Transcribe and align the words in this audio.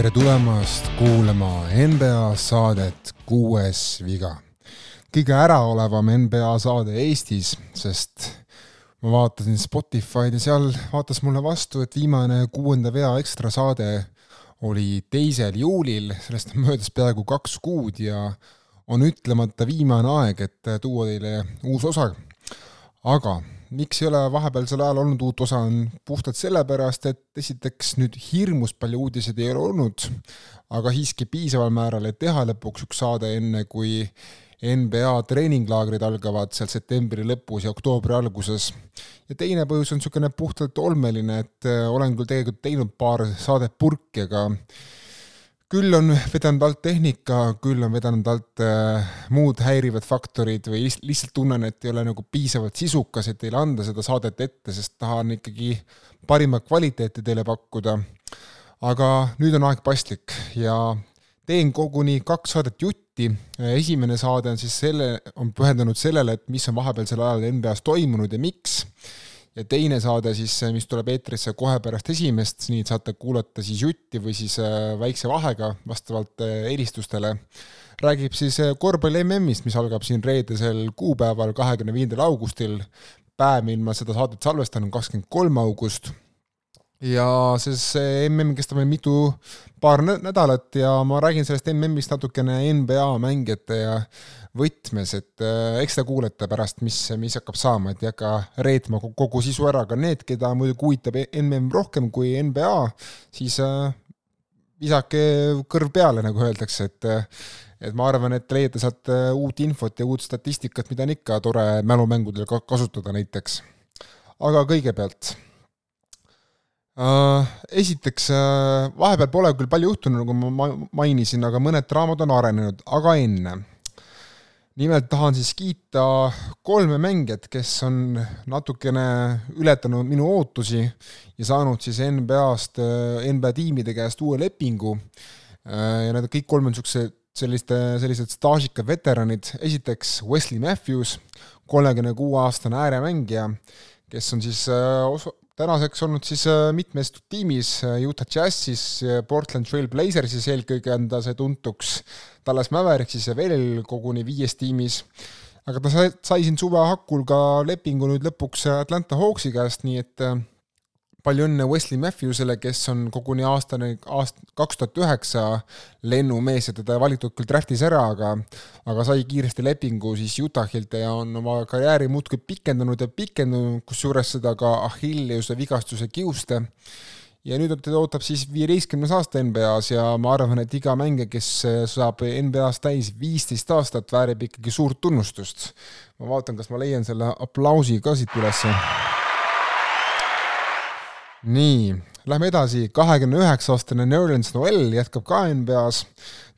tere 0.00 0.14
tulemast 0.16 0.86
kuulama 0.96 1.66
NBA 1.76 2.30
saadet 2.40 3.10
Kuues 3.28 3.98
viga. 4.00 4.30
kõige 5.12 5.34
äraolevam 5.36 6.08
NBA 6.22 6.54
saade 6.62 6.94
Eestis, 7.02 7.50
sest 7.76 8.30
ma 9.04 9.12
vaatasin 9.12 9.60
Spotify'd 9.60 10.38
ja 10.38 10.40
seal 10.40 10.70
vaatas 10.94 11.20
mulle 11.20 11.42
vastu, 11.44 11.84
et 11.84 11.98
viimane 12.00 12.46
kuuenda 12.48 12.88
vea 12.94 13.10
ekstra 13.20 13.52
saade 13.52 13.90
oli 14.64 15.02
teisel 15.12 15.60
juulil, 15.60 16.14
sellest 16.24 16.56
on 16.56 16.64
möödas 16.64 16.88
peaaegu 16.96 17.26
kaks 17.28 17.58
kuud 17.60 18.00
ja 18.00 18.30
on 18.88 19.04
ütlemata 19.04 19.68
viimane 19.68 20.16
aeg, 20.22 20.40
et 20.48 20.76
tuua 20.80 21.10
teile 21.12 21.42
uus 21.60 21.84
osa. 21.92 22.14
aga 23.04 23.42
miks 23.70 24.02
ei 24.02 24.08
ole 24.08 24.20
vahepealsel 24.32 24.82
ajal 24.82 25.00
olnud 25.04 25.22
uut 25.22 25.40
osa, 25.46 25.62
on 25.66 25.84
puhtalt 26.06 26.38
sellepärast, 26.38 27.06
et 27.10 27.42
esiteks 27.42 27.96
nüüd 28.00 28.18
hirmus 28.30 28.74
palju 28.74 29.06
uudiseid 29.06 29.38
ei 29.38 29.50
ole 29.52 29.64
olnud, 29.70 30.06
aga 30.76 30.92
siiski 30.94 31.26
piisaval 31.30 31.72
määral, 31.74 32.08
et 32.10 32.18
teha 32.18 32.44
lõpuks 32.50 32.86
üks 32.88 33.02
saade, 33.04 33.30
enne 33.38 33.64
kui 33.70 34.02
NBA 34.60 35.12
treeninglaagrid 35.24 36.02
algavad 36.04 36.52
seal 36.52 36.68
septembri 36.68 37.24
lõpus 37.24 37.64
ja 37.64 37.72
oktoobri 37.72 38.12
alguses. 38.12 38.72
ja 39.28 39.34
teine 39.38 39.64
põhjus 39.64 39.94
on 39.94 40.00
niisugune 40.02 40.28
puhtalt 40.36 40.78
olmeline, 40.78 41.38
et 41.40 41.68
olen 41.88 42.16
küll 42.16 42.28
tegelikult 42.28 42.62
teinud 42.62 42.90
paar 42.98 43.24
saadet 43.40 43.78
purki, 43.78 44.26
aga 44.26 44.48
küll 45.70 45.94
on 45.94 46.10
vedanud 46.32 46.64
alt 46.66 46.80
tehnika, 46.82 47.38
küll 47.62 47.82
on 47.86 47.92
vedanud 47.94 48.26
alt 48.30 48.62
äh, 48.64 49.10
muud 49.34 49.60
häirivad 49.62 50.06
faktorid 50.06 50.66
või 50.70 50.88
lihtsalt, 50.88 51.32
tunnen, 51.36 51.66
et 51.68 51.86
ei 51.86 51.92
ole 51.92 52.04
nagu 52.08 52.24
piisavalt 52.26 52.78
sisukas, 52.80 53.30
et 53.30 53.38
teile 53.38 53.60
anda 53.60 53.86
seda 53.86 54.02
saadet 54.02 54.40
ette, 54.42 54.74
sest 54.74 54.96
tahan 54.98 55.36
ikkagi 55.38 55.76
parimat 56.26 56.66
kvaliteeti 56.66 57.22
teile 57.22 57.46
pakkuda. 57.46 57.98
aga 58.80 59.06
nüüd 59.38 59.54
on 59.58 59.68
aeg 59.68 59.82
paslik 59.84 60.32
ja 60.56 60.74
teen 61.46 61.72
koguni 61.72 62.20
kaks 62.24 62.56
saadet 62.56 62.82
jutti. 62.82 63.30
esimene 63.58 64.16
saade 64.16 64.50
on 64.50 64.58
siis 64.58 64.74
selle, 64.74 65.20
on 65.36 65.52
pühendunud 65.52 65.96
sellele, 65.96 66.32
et 66.32 66.48
mis 66.48 66.66
on 66.68 66.74
vahepealsel 66.74 67.20
ajal 67.20 67.46
NBA-s 67.52 67.82
toimunud 67.86 68.32
ja 68.32 68.38
miks 68.38 68.82
ja 69.58 69.64
teine 69.68 69.98
saade 70.02 70.32
siis, 70.38 70.54
mis 70.74 70.86
tuleb 70.90 71.10
eetrisse 71.14 71.52
kohe 71.58 71.78
pärast 71.82 72.10
esimest, 72.14 72.68
nii 72.70 72.84
et 72.84 72.92
saate 72.92 73.14
kuulata 73.18 73.64
siis 73.66 73.82
jutti 73.84 74.22
või 74.22 74.34
siis 74.36 74.56
äh, 74.62 74.94
väikse 75.00 75.30
vahega 75.30 75.72
vastavalt 75.88 76.44
äh, 76.46 76.70
eelistustele, 76.70 77.34
räägib 78.02 78.36
siis 78.38 78.60
äh, 78.62 78.74
korvpalli 78.78 79.24
MM-ist, 79.26 79.66
mis 79.66 79.76
algab 79.80 80.06
siin 80.06 80.22
reedesel 80.24 80.88
kuupäeval, 80.96 81.54
kahekümne 81.56 81.94
viiendal 81.96 82.26
augustil. 82.28 82.80
päev, 83.40 83.64
mil 83.64 83.80
ma 83.80 83.94
seda 83.96 84.12
saadet 84.12 84.42
salvestan, 84.44 84.84
on 84.84 84.90
kakskümmend 84.92 85.26
kolm 85.32 85.56
august 85.58 86.10
ja 87.00 87.26
see 87.60 88.28
mm 88.28 88.52
kestab 88.58 88.78
meil 88.80 88.90
mitu, 88.90 89.32
paar 89.80 90.02
nädalat 90.04 90.76
ja 90.76 90.92
ma 91.08 91.20
räägin 91.22 91.46
sellest 91.48 91.70
MM-ist 91.72 92.12
natukene 92.12 92.58
NBA 92.76 93.06
mängijate 93.22 93.78
ja 93.80 93.94
võtmes, 94.56 95.14
et 95.16 95.44
äh, 95.46 95.78
eks 95.80 95.96
te 95.96 96.04
kuulete 96.04 96.48
pärast, 96.50 96.82
mis, 96.84 96.98
mis 97.20 97.38
hakkab 97.38 97.56
saama, 97.56 97.94
et 97.94 98.04
ei 98.04 98.10
hakka 98.10 98.34
reetma 98.66 99.00
kogu 99.00 99.42
sisu 99.44 99.68
ära, 99.70 99.86
aga 99.86 99.96
need, 99.96 100.26
keda 100.28 100.52
muidugi 100.58 100.84
huvitab 100.84 101.16
MM 101.40 101.70
rohkem 101.72 102.10
kui 102.12 102.34
NBA, 102.50 102.76
siis 103.36 103.60
äh, 103.64 103.92
visake 104.82 105.24
kõrv 105.70 105.92
peale, 105.94 106.24
nagu 106.26 106.46
öeldakse, 106.46 106.90
et 106.90 107.12
et 107.80 107.94
ma 107.96 108.10
arvan, 108.10 108.34
et 108.36 108.52
leiate 108.52 108.80
sealt 108.82 109.08
äh, 109.08 109.30
uut 109.32 109.60
infot 109.64 109.96
ja 109.96 110.04
uut 110.04 110.20
statistikat, 110.20 110.90
mida 110.92 111.06
on 111.06 111.14
ikka 111.14 111.38
tore 111.40 111.62
mälumängudel 111.80 112.44
kasutada 112.44 113.14
näiteks. 113.16 113.62
aga 114.40 114.66
kõigepealt 114.68 115.32
esiteks 117.00 118.30
uh, 118.34 118.90
vahepeal 119.00 119.30
pole 119.32 119.52
küll 119.56 119.70
palju 119.72 119.92
juhtunud, 119.92 120.20
nagu 120.20 120.34
ma 120.52 120.70
mainisin, 121.00 121.44
aga 121.48 121.62
mõned 121.62 121.86
draamad 121.88 122.20
on 122.26 122.34
arenenud, 122.36 122.82
aga 122.98 123.14
enne 123.22 123.54
nimelt 124.80 125.08
tahan 125.10 125.34
siis 125.36 125.50
kiita 125.56 126.02
kolme 126.64 126.96
mängijat, 127.02 127.48
kes 127.52 127.72
on 127.84 128.16
natukene 128.50 129.04
ületanud 129.60 130.08
minu 130.08 130.28
ootusi 130.30 130.80
ja 130.80 131.48
saanud 131.48 131.82
siis 131.84 132.00
NBA-st, 132.06 132.80
NBA 133.34 133.52
tiimide 133.56 133.94
käest 133.96 134.22
uue 134.24 134.38
lepingu. 134.40 134.96
ja 135.66 136.12
need 136.16 136.30
kõik 136.32 136.46
kolm 136.48 136.70
on 136.70 136.72
niisugused 136.72 137.12
selliste, 137.36 137.76
sellised 138.00 138.32
staažikad 138.32 138.86
veteranid, 138.88 139.52
esiteks 139.60 140.20
Wesley 140.26 140.60
Matthews, 140.62 141.18
kolmekümne 141.68 142.14
kuue 142.16 142.40
aastane 142.40 142.78
ääremängija, 142.80 143.50
kes 144.10 144.32
on 144.34 144.42
siis 144.42 144.64
osa, 144.70 145.34
tänaseks 145.60 146.02
olnud 146.06 146.24
siis 146.24 146.46
mitmes 146.76 147.12
tiimis 147.30 147.72
Utah 148.08 148.28
Jazzis, 148.34 148.84
Portland 149.28 149.68
Trail 149.68 149.88
Blazersis 149.92 150.48
eelkõige 150.48 150.94
on 150.94 151.08
ta 151.10 151.20
see 151.24 151.36
tuntuks 151.36 151.98
Dallas 152.46 152.72
Mavericks 152.74 153.28
ja 153.28 153.36
veel 153.36 153.82
koguni 153.88 154.24
viies 154.26 154.56
tiimis. 154.60 155.02
aga 155.68 155.82
ta 155.84 155.92
sai, 155.92 156.12
sai 156.24 156.44
siin 156.46 156.56
suve 156.58 156.80
hakul 156.80 157.26
ka 157.28 157.60
lepingu 157.68 158.08
nüüd 158.08 158.24
lõpuks 158.26 158.64
Atlanta 158.72 159.18
Hawksi 159.20 159.52
käest, 159.54 159.84
nii 159.84 160.00
et 160.00 160.24
äh, 160.24 160.40
palju 161.24 161.46
õnne 161.48 161.66
Wesley 161.68 162.00
Matthewsele, 162.00 162.56
kes 162.62 162.82
on 162.92 163.06
koguni 163.12 163.44
aastane, 163.46 163.92
aast-, 164.06 164.40
kaks 164.58 164.80
tuhat 164.80 165.00
üheksa 165.02 165.44
lennumees 166.02 166.70
ja 166.70 166.74
teda 166.76 166.96
ei 166.96 167.02
valitud 167.02 167.34
küll 167.36 167.48
draftis 167.48 167.84
ära, 167.86 168.02
aga 168.14 168.34
aga 168.90 169.06
sai 169.06 169.24
kiiresti 169.28 169.64
lepingu 169.64 170.14
siis 170.18 170.38
Utahilt 170.44 170.94
ja 170.96 171.12
on 171.12 171.36
oma 171.42 171.60
karjääri 171.68 172.08
muudkui 172.08 172.40
pikendanud 172.40 173.00
ja 173.00 173.08
pikendanud, 173.08 173.84
kusjuures 173.88 174.36
seda 174.36 174.54
ka 174.58 174.74
Achilleuse 174.88 175.56
vigastuse 175.58 176.08
kiuste 176.08 176.62
ja 177.44 177.58
nüüd 177.60 177.72
teda 177.80 178.00
ootab 178.00 178.24
siis 178.24 178.44
viieteistkümnes 178.52 179.12
aasta 179.16 179.42
NBA-s 179.44 179.94
ja 179.94 180.04
ma 180.20 180.34
arvan, 180.36 180.60
et 180.62 180.74
iga 180.76 180.96
mängija, 180.98 181.28
kes 181.30 181.48
saab 181.94 182.24
NBA-s 182.24 182.82
täis 182.84 183.12
viisteist 183.20 183.72
aastat, 183.76 184.12
väärib 184.12 184.48
ikkagi 184.50 184.74
suurt 184.74 185.00
tunnustust. 185.00 185.70
ma 186.20 186.34
vaatan, 186.34 186.56
kas 186.56 186.68
ma 186.70 186.80
leian 186.80 187.04
selle 187.04 187.32
aplausi 187.40 188.00
ka 188.04 188.14
siit 188.14 188.36
ülesse. 188.36 188.74
Nii, 191.42 191.94
lähme 192.28 192.50
edasi, 192.50 192.88
kahekümne 192.92 193.40
üheksa 193.40 193.72
aastane 193.74 194.06
Nerlens 194.08 194.54
Noel 194.54 194.92
jätkab 194.92 195.24
ka 195.28 195.44
NBA-s 195.48 196.04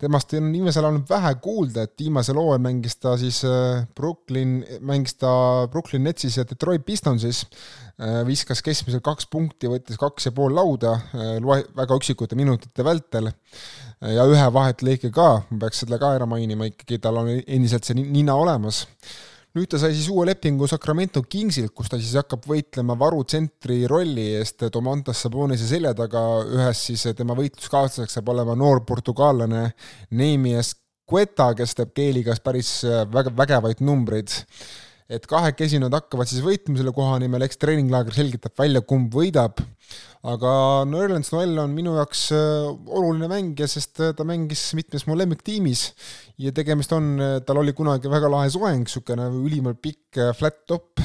temast 0.03 0.34
on 0.34 0.50
viimasel 0.50 0.87
ajal 0.87 1.00
vähe 1.06 1.32
kuulda, 1.44 1.87
et 1.87 1.94
viimasel 2.00 2.38
hooajal 2.41 2.62
mängis 2.65 2.97
ta 2.98 3.15
siis 3.21 3.42
äh, 3.47 3.84
Brooklyn, 3.94 4.59
mängis 4.82 5.15
ta 5.21 5.31
Brooklyn 5.71 6.03
Netsis 6.06 6.41
ja 6.41 6.44
Detroit 6.48 6.84
Pistonsis, 6.87 7.44
äh, 8.03 8.22
viskas 8.26 8.65
keskmiselt 8.66 9.04
kaks 9.06 9.28
punkti, 9.31 9.71
võttis 9.71 10.00
kaks 10.00 10.26
ja 10.26 10.34
pool 10.34 10.56
lauda, 10.59 10.97
äh, 11.15 11.37
väga 11.78 11.98
üksikute 12.00 12.38
minutite 12.38 12.87
vältel. 12.87 13.31
Ja 14.03 14.25
ühe 14.26 14.47
vahetlõike 14.50 15.12
ka, 15.15 15.44
ma 15.47 15.60
peaks 15.62 15.84
selle 15.84 15.94
ka 16.03 16.09
ära 16.16 16.26
mainima 16.26 16.66
ikkagi, 16.66 16.97
tal 16.98 17.21
on 17.21 17.28
endiselt 17.31 17.87
see 17.87 17.94
nina 18.00 18.34
olemas 18.34 18.81
nüüd 19.57 19.69
ta 19.69 19.79
sai 19.81 19.93
siis 19.93 20.09
uue 20.13 20.25
lepingu 20.29 20.67
Sacramento 20.71 21.23
Kingsilt, 21.29 21.75
kus 21.77 21.91
ta 21.93 21.99
siis 22.01 22.15
hakkab 22.17 22.47
võitlema 22.49 22.97
varutsentri 22.99 23.83
rolli 23.91 24.31
eest 24.39 24.65
Domantas 24.73 25.21
Sabonise 25.25 25.69
selja 25.69 25.93
taga, 25.97 26.23
ühes 26.47 26.87
siis 26.89 27.05
tema 27.19 27.37
võitluskaaslaseks 27.39 28.17
saab 28.19 28.33
olema 28.33 28.57
noor 28.59 28.85
portugaallane 28.89 29.67
Neemias 30.17 30.75
Cueta, 31.09 31.51
kes 31.59 31.75
teeb 31.77 31.93
keeligas 31.97 32.41
päris 32.41 32.79
väga 33.13 33.35
vägevaid 33.37 33.83
numbreid 33.85 34.33
et 35.12 35.27
kahekesi 35.28 35.81
nad 35.83 35.93
hakkavad 35.95 36.31
siis 36.31 36.43
võitlema 36.45 36.81
selle 36.81 36.95
koha 36.97 37.19
nimel, 37.23 37.45
eks 37.47 37.61
treeninglaager 37.61 38.17
selgitab 38.17 38.56
välja, 38.59 38.83
kumb 38.87 39.12
võidab, 39.15 39.61
aga 40.23 40.53
Nerlens 40.87 41.33
Noel 41.34 41.56
on 41.59 41.73
minu 41.75 41.97
jaoks 41.99 42.28
äh, 42.37 42.69
oluline 42.95 43.28
mängija, 43.31 43.67
sest 43.71 44.01
äh, 44.01 44.12
ta 44.17 44.25
mängis 44.27 44.62
mitmes 44.78 45.05
mu 45.09 45.17
lemmiktiimis 45.19 45.84
ja 46.43 46.55
tegemist 46.55 46.95
on, 46.95 47.12
äh, 47.19 47.34
tal 47.47 47.61
oli 47.61 47.75
kunagi 47.77 48.11
väga 48.11 48.31
lahe 48.31 48.51
soeng, 48.55 48.87
niisugune 48.87 49.28
ülimalt 49.43 49.83
pikk 49.83 50.21
flat 50.39 50.62
top. 50.69 51.01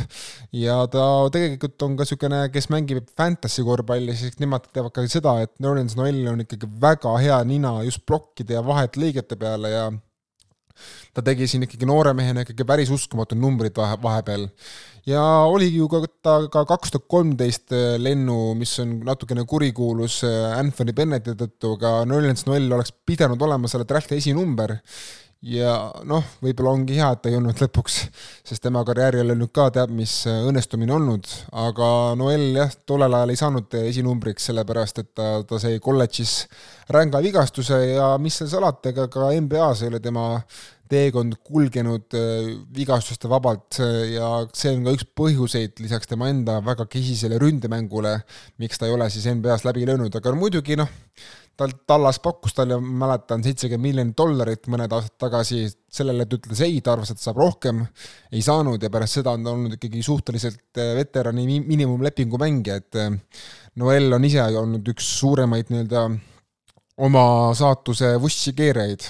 Ja 0.56 0.80
ta 0.92 1.04
tegelikult 1.34 1.82
on 1.84 1.98
ka 1.98 2.06
niisugune, 2.06 2.42
kes 2.54 2.70
mängib 2.74 3.10
fantasy 3.18 3.66
korvpalli, 3.68 4.16
siis 4.18 4.38
nemad 4.42 4.70
teevad 4.72 4.94
ka 4.96 5.06
seda, 5.12 5.40
et 5.44 5.56
Nerlens 5.64 5.98
Noel 6.00 6.22
on 6.32 6.46
ikkagi 6.46 6.70
väga 6.82 7.18
hea 7.24 7.42
nina 7.50 7.80
just 7.88 8.06
plokkide 8.08 8.60
ja 8.60 8.66
vahetlõigete 8.66 9.40
peale 9.40 9.74
ja 9.74 9.88
ta 11.14 11.24
tegi 11.26 11.48
siin 11.48 11.66
ikkagi 11.68 11.90
noore 11.90 12.14
mehena 12.18 12.46
ikkagi 12.46 12.66
päris 12.68 12.92
uskumatud 12.94 13.40
numbrid 13.40 13.76
vahe, 13.78 13.98
vahepeal. 14.04 14.48
ja 15.08 15.24
oligi 15.50 15.82
ju 15.82 15.88
ka 15.92 16.02
ta 16.24 16.36
ka 16.54 16.66
kaks 16.70 16.96
tuhat 16.96 17.08
kolmteist 17.08 17.76
äh, 17.76 17.96
lennu, 18.02 18.54
mis 18.60 18.78
on 18.84 19.00
natukene 19.08 19.46
kurikuulus 19.46 20.24
äh, 20.28 20.58
Anthony 20.58 20.94
Bennetti 20.94 21.38
tõttu, 21.38 21.76
aga 21.78 22.02
Nerlens 22.10 22.46
Noel 22.50 22.72
oleks 22.72 22.94
pidanud 23.06 23.42
olema 23.42 23.72
selle 23.72 23.88
drafti 23.90 24.20
esinumber 24.22 24.78
ja 25.46 25.74
noh, 26.08 26.24
võib-olla 26.42 26.74
ongi 26.74 26.98
hea, 26.98 27.10
et 27.14 27.22
ta 27.22 27.30
ei 27.30 27.38
olnud 27.38 27.60
lõpuks, 27.62 27.98
sest 28.48 28.64
tema 28.64 28.82
karjääri 28.88 29.20
ei 29.20 29.26
ole 29.26 29.36
nüüd 29.38 29.52
ka 29.56 29.68
teab 29.74 29.92
mis 29.94 30.14
äh, 30.30 30.40
õnnestumine 30.50 30.96
olnud, 30.96 31.28
aga 31.66 31.90
Noel 32.18 32.48
jah, 32.58 32.74
tollel 32.90 33.14
ajal 33.20 33.34
ei 33.34 33.42
saanud 33.42 33.78
esinumbriks, 33.84 34.50
sellepärast 34.50 35.04
et 35.04 35.12
ta, 35.18 35.28
ta 35.48 35.62
sai 35.62 35.78
kolledžis 35.84 36.40
ränga 36.94 37.22
vigastuse 37.24 37.78
ja 37.94 38.16
mis 38.22 38.40
seal 38.40 38.50
salata, 38.56 38.90
ega 38.94 39.08
ka 39.14 39.30
NBA-s 39.38 39.86
ei 39.86 39.94
ole 39.94 40.02
tema 40.04 40.32
teekond 40.90 41.36
kulgenud 41.46 42.16
äh, 42.16 42.52
vigastuste 42.76 43.30
vabalt 43.30 43.80
äh, 43.84 44.14
ja 44.16 44.30
see 44.56 44.74
on 44.74 44.86
ka 44.88 44.96
üks 44.96 45.08
põhjuseid 45.20 45.82
lisaks 45.84 46.10
tema 46.10 46.32
enda 46.32 46.60
väga 46.66 46.88
kesisele 46.90 47.40
ründemängule, 47.44 48.18
miks 48.62 48.80
ta 48.80 48.88
ei 48.88 48.96
ole 48.96 49.10
siis 49.14 49.28
NBA-s 49.30 49.68
läbi 49.68 49.86
löönud, 49.88 50.16
aga 50.16 50.34
muidugi 50.38 50.80
noh, 50.80 50.90
tal, 51.58 51.74
Tallas 51.90 52.20
pakkus 52.24 52.56
talle, 52.58 52.78
mäletan, 52.80 53.44
seitsekümmend 53.46 53.88
miljonit 53.88 54.18
dollarit 54.18 54.70
mõned 54.72 54.94
aastad 54.94 55.18
tagasi, 55.28 55.66
sellele 56.00 56.28
ta 56.28 56.38
ütles 56.40 56.62
ei, 56.66 56.80
ta 56.86 56.94
arvas, 56.94 57.12
et 57.14 57.22
saab 57.22 57.42
rohkem, 57.42 57.84
ei 58.32 58.44
saanud 58.46 58.84
ja 58.84 58.92
pärast 58.94 59.20
seda 59.20 59.34
on 59.36 59.46
ta 59.46 59.54
olnud 59.56 59.78
ikkagi 59.78 60.04
suhteliselt 60.06 60.82
äh, 60.82 60.94
veterani 60.98 61.48
miinimumlepingu 61.68 62.40
mängija, 62.42 62.80
et 62.82 63.00
äh, 63.02 63.14
Noel 63.78 64.12
on 64.18 64.26
ise 64.26 64.44
olnud 64.62 64.94
üks 64.94 65.08
suuremaid 65.20 65.72
nii-öelda 65.74 66.10
oma 67.06 67.24
saatuse 67.58 68.16
vussi 68.22 68.56
keerajaid 68.58 69.06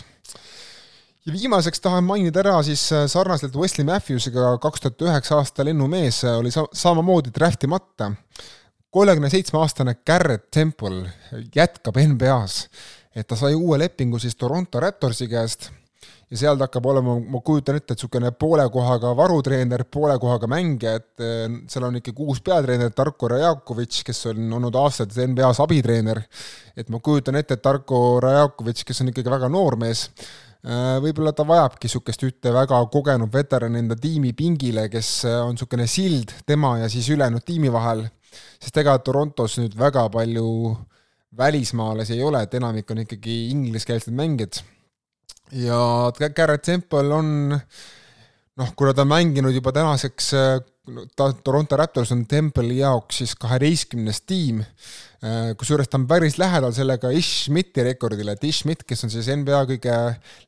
ja 1.27 1.33
viimaseks 1.35 1.81
tahan 1.83 2.05
mainida 2.07 2.39
ära 2.43 2.57
siis 2.63 2.85
äh, 2.95 3.05
sarnaselt 3.11 3.55
Wesley 3.59 3.87
Matthewsiga 3.87 4.53
kaks 4.63 4.83
tuhat 4.83 5.07
üheksa 5.09 5.41
aasta 5.41 5.65
lennumees 5.67 6.23
oli 6.31 6.51
sa-, 6.53 6.69
samamoodi 6.71 7.33
draft 7.35 7.67
imata. 7.67 8.13
Kolmekümne 8.97 9.29
seitsme 9.29 9.59
aastane 9.61 9.95
Garrett 10.07 10.47
Temple 10.51 11.11
jätkab 11.55 11.99
NBA-s, 12.01 12.63
et 13.15 13.27
ta 13.29 13.37
sai 13.37 13.53
uue 13.53 13.77
lepingu 13.77 14.17
siis 14.21 14.35
Toronto 14.35 14.81
Raptorsi 14.81 15.27
käest 15.29 15.67
ja 16.31 16.39
seal 16.41 16.57
ta 16.57 16.65
hakkab 16.65 16.87
olema, 16.89 17.13
ma 17.21 17.41
kujutan 17.45 17.77
ette, 17.77 17.93
et 17.93 18.01
niisugune 18.01 18.31
poole 18.41 18.65
kohaga 18.73 19.13
varutreener, 19.15 19.85
poole 19.93 20.17
kohaga 20.19 20.49
mängija, 20.49 20.95
et 20.97 21.23
äh, 21.23 21.45
seal 21.69 21.85
on 21.87 21.99
ikkagi 22.01 22.25
uus 22.25 22.41
peatreener 22.41 22.89
Tarko 22.95 23.29
Rajakovitš, 23.35 24.01
kes 24.07 24.25
on 24.33 24.57
olnud 24.57 24.81
aastaid 24.81 25.13
NBA-s 25.29 25.61
abitreener, 25.63 26.23
et 26.75 26.89
ma 26.89 26.99
kujutan 27.03 27.37
ette, 27.37 27.59
et 27.59 27.63
Tarko 27.63 28.01
Rajakovitš, 28.25 28.87
kes 28.89 29.05
on 29.05 29.13
ikkagi 29.13 29.33
väga 29.37 29.51
noor 29.53 29.77
mees, 29.79 30.07
Äh, 30.67 30.97
võib-olla 30.99 31.31
ta 31.37 31.45
vajabki 31.47 31.87
niisugust 31.87 32.23
ühte 32.25 32.51
väga 32.51 32.79
kogenud 32.91 33.29
veterani 33.31 33.79
enda 33.83 33.95
tiimi 33.95 34.33
pingile, 34.35 34.87
kes 34.91 35.11
äh, 35.29 35.37
on 35.45 35.53
niisugune 35.55 35.85
sild 35.87 36.33
tema 36.49 36.73
ja 36.81 36.89
siis 36.91 37.07
ülejäänud 37.13 37.45
tiimi 37.45 37.69
vahel, 37.71 38.01
sest 38.61 38.77
ega 38.83 38.97
Torontos 38.99 39.57
nüüd 39.61 39.77
väga 39.77 40.07
palju 40.13 40.47
välismaalasi 41.37 42.17
ei 42.17 42.23
ole, 42.23 42.41
et 42.43 42.53
enamik 42.57 42.91
on 42.91 43.03
ikkagi 43.03 43.49
ingliskeelsed 43.51 44.13
mängijad. 44.15 44.61
ja 45.51 46.11
Garrett 46.35 46.65
Temple 46.65 47.13
on 47.13 47.59
noh, 48.57 48.73
kuna 48.75 48.93
ta 48.93 49.05
on 49.05 49.11
mänginud 49.11 49.55
juba 49.55 49.71
tänaseks, 49.75 50.31
ta, 51.15 51.27
Toronto 51.43 51.77
Raptors 51.77 52.11
on 52.15 52.25
Temple'i 52.29 52.79
jaoks 52.79 53.21
siis 53.21 53.35
kaheteistkümnes 53.39 54.21
tiim, 54.25 54.63
kusjuures 55.59 55.89
ta 55.91 55.99
on 55.99 56.07
päris 56.09 56.37
lähedal 56.41 56.73
sellega 56.75 57.11
Ish 57.13 57.43
Schmidti 57.45 57.85
rekordile, 57.85 58.37
et 58.37 58.47
Ish 58.47 58.63
Schmidt, 58.63 58.85
kes 58.87 59.05
on 59.05 59.13
siis 59.13 59.29
NBA 59.33 59.61
kõige 59.73 59.99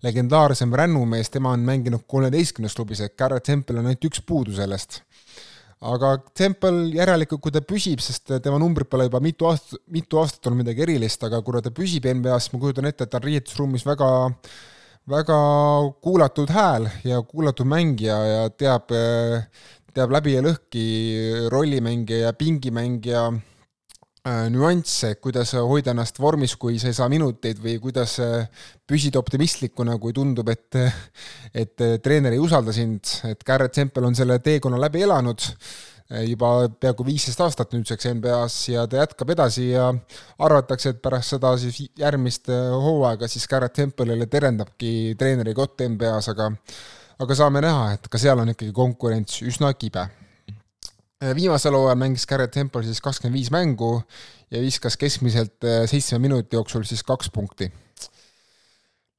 legendaarsem 0.05 0.73
rännumees, 0.81 1.31
tema 1.33 1.53
on 1.55 1.65
mänginud 1.67 2.07
kolmeteistkümnes 2.09 2.77
klubis, 2.77 3.03
et 3.05 3.17
Garrett 3.19 3.45
Temple 3.45 3.81
on 3.81 3.91
ainult 3.91 4.09
üks 4.11 4.23
puudu 4.25 4.55
sellest. 4.57 5.03
Aga 5.79 6.15
Temple 6.35 6.89
järelikult, 6.91 7.41
kui 7.43 7.53
ta 7.55 7.61
püsib, 7.63 8.01
sest 8.03 8.33
tema 8.43 8.57
numbrid 8.59 8.89
pole 8.91 9.07
juba 9.07 9.21
mitu 9.23 9.47
aastat, 9.47 9.79
mitu 9.87 10.19
aastat 10.19 10.49
olnud 10.49 10.65
midagi 10.65 10.83
erilist, 10.83 11.23
aga 11.23 11.39
kuna 11.45 11.61
ta 11.63 11.71
püsib 11.71 12.07
NBA-s, 12.09 12.51
ma 12.53 12.59
kujutan 12.59 12.89
ette, 12.89 13.07
et 13.07 13.11
ta 13.11 13.21
on 13.21 13.27
riietusruumis 13.29 13.87
väga 13.87 14.09
väga 15.09 15.37
kuulatud 16.03 16.51
hääl 16.53 16.89
ja 17.07 17.21
kuulatud 17.25 17.65
mängija 17.65 18.17
ja 18.27 18.41
teab, 18.49 18.91
teab 19.95 20.11
läbi 20.13 20.35
ja 20.35 20.43
lõhki 20.45 20.83
rollimängija 21.49 22.27
ja 22.27 22.33
pingimängija 22.37 23.23
nüansse, 24.51 25.13
kuidas 25.23 25.53
hoida 25.55 25.93
ennast 25.93 26.19
vormis, 26.19 26.55
kui 26.59 26.79
sa 26.79 26.89
ei 26.89 26.97
saa 26.97 27.07
minuteid 27.11 27.61
või 27.63 27.77
kuidas 27.79 28.17
äh, 28.23 28.49
püsida 28.87 29.19
optimistlikuna, 29.19 29.97
kui 29.97 30.13
tundub, 30.13 30.49
et 30.51 30.79
et 31.53 31.81
äh, 31.81 31.95
treener 32.03 32.35
ei 32.35 32.41
usalda 32.41 32.73
sind, 32.75 33.07
et 33.29 33.43
Garrett 33.47 33.75
Semple 33.75 34.05
on 34.05 34.15
selle 34.15 34.39
teekonna 34.43 34.79
läbi 34.79 35.05
elanud 35.07 35.47
juba 36.25 36.65
peaaegu 36.81 37.05
viisteist 37.05 37.41
aastat 37.45 37.75
nüüdseks 37.75 38.07
NBA-s 38.17 38.69
ja 38.71 38.87
ta 38.89 38.97
jätkab 39.03 39.29
edasi 39.29 39.67
ja 39.69 39.91
arvatakse, 40.41 40.95
et 40.95 41.03
pärast 41.03 41.35
seda 41.35 41.51
siis 41.61 41.83
järgmist 42.01 42.49
hooaega 42.49 43.29
siis 43.29 43.45
Garrett 43.47 43.77
Temple'ile 43.77 44.25
terendabki 44.25 45.13
treeneri 45.19 45.53
kott 45.53 45.85
NBA-s, 45.85 46.31
aga 46.33 46.49
aga 47.19 47.37
saame 47.37 47.61
näha, 47.61 47.91
et 47.93 48.09
ka 48.09 48.17
seal 48.17 48.41
on 48.41 48.55
ikkagi 48.55 48.73
konkurents 48.73 49.43
üsna 49.45 49.69
kibe. 49.77 50.07
Äh, 50.07 50.18
viimasel 51.19 51.75
hooajal 51.75 51.99
mängis 51.99 52.25
Garrett 52.27 52.53
Temple 52.55 52.83
siis 52.87 53.01
kakskümmend 53.03 53.35
viis 53.35 53.51
mängu 53.51 53.97
ja 54.51 54.61
viskas 54.63 54.95
keskmiselt 54.97 55.65
äh, 55.67 55.83
seitsme 55.89 56.19
minuti 56.23 56.55
jooksul 56.55 56.85
siis 56.87 57.03
kaks 57.03 57.31
punkti. 57.35 57.69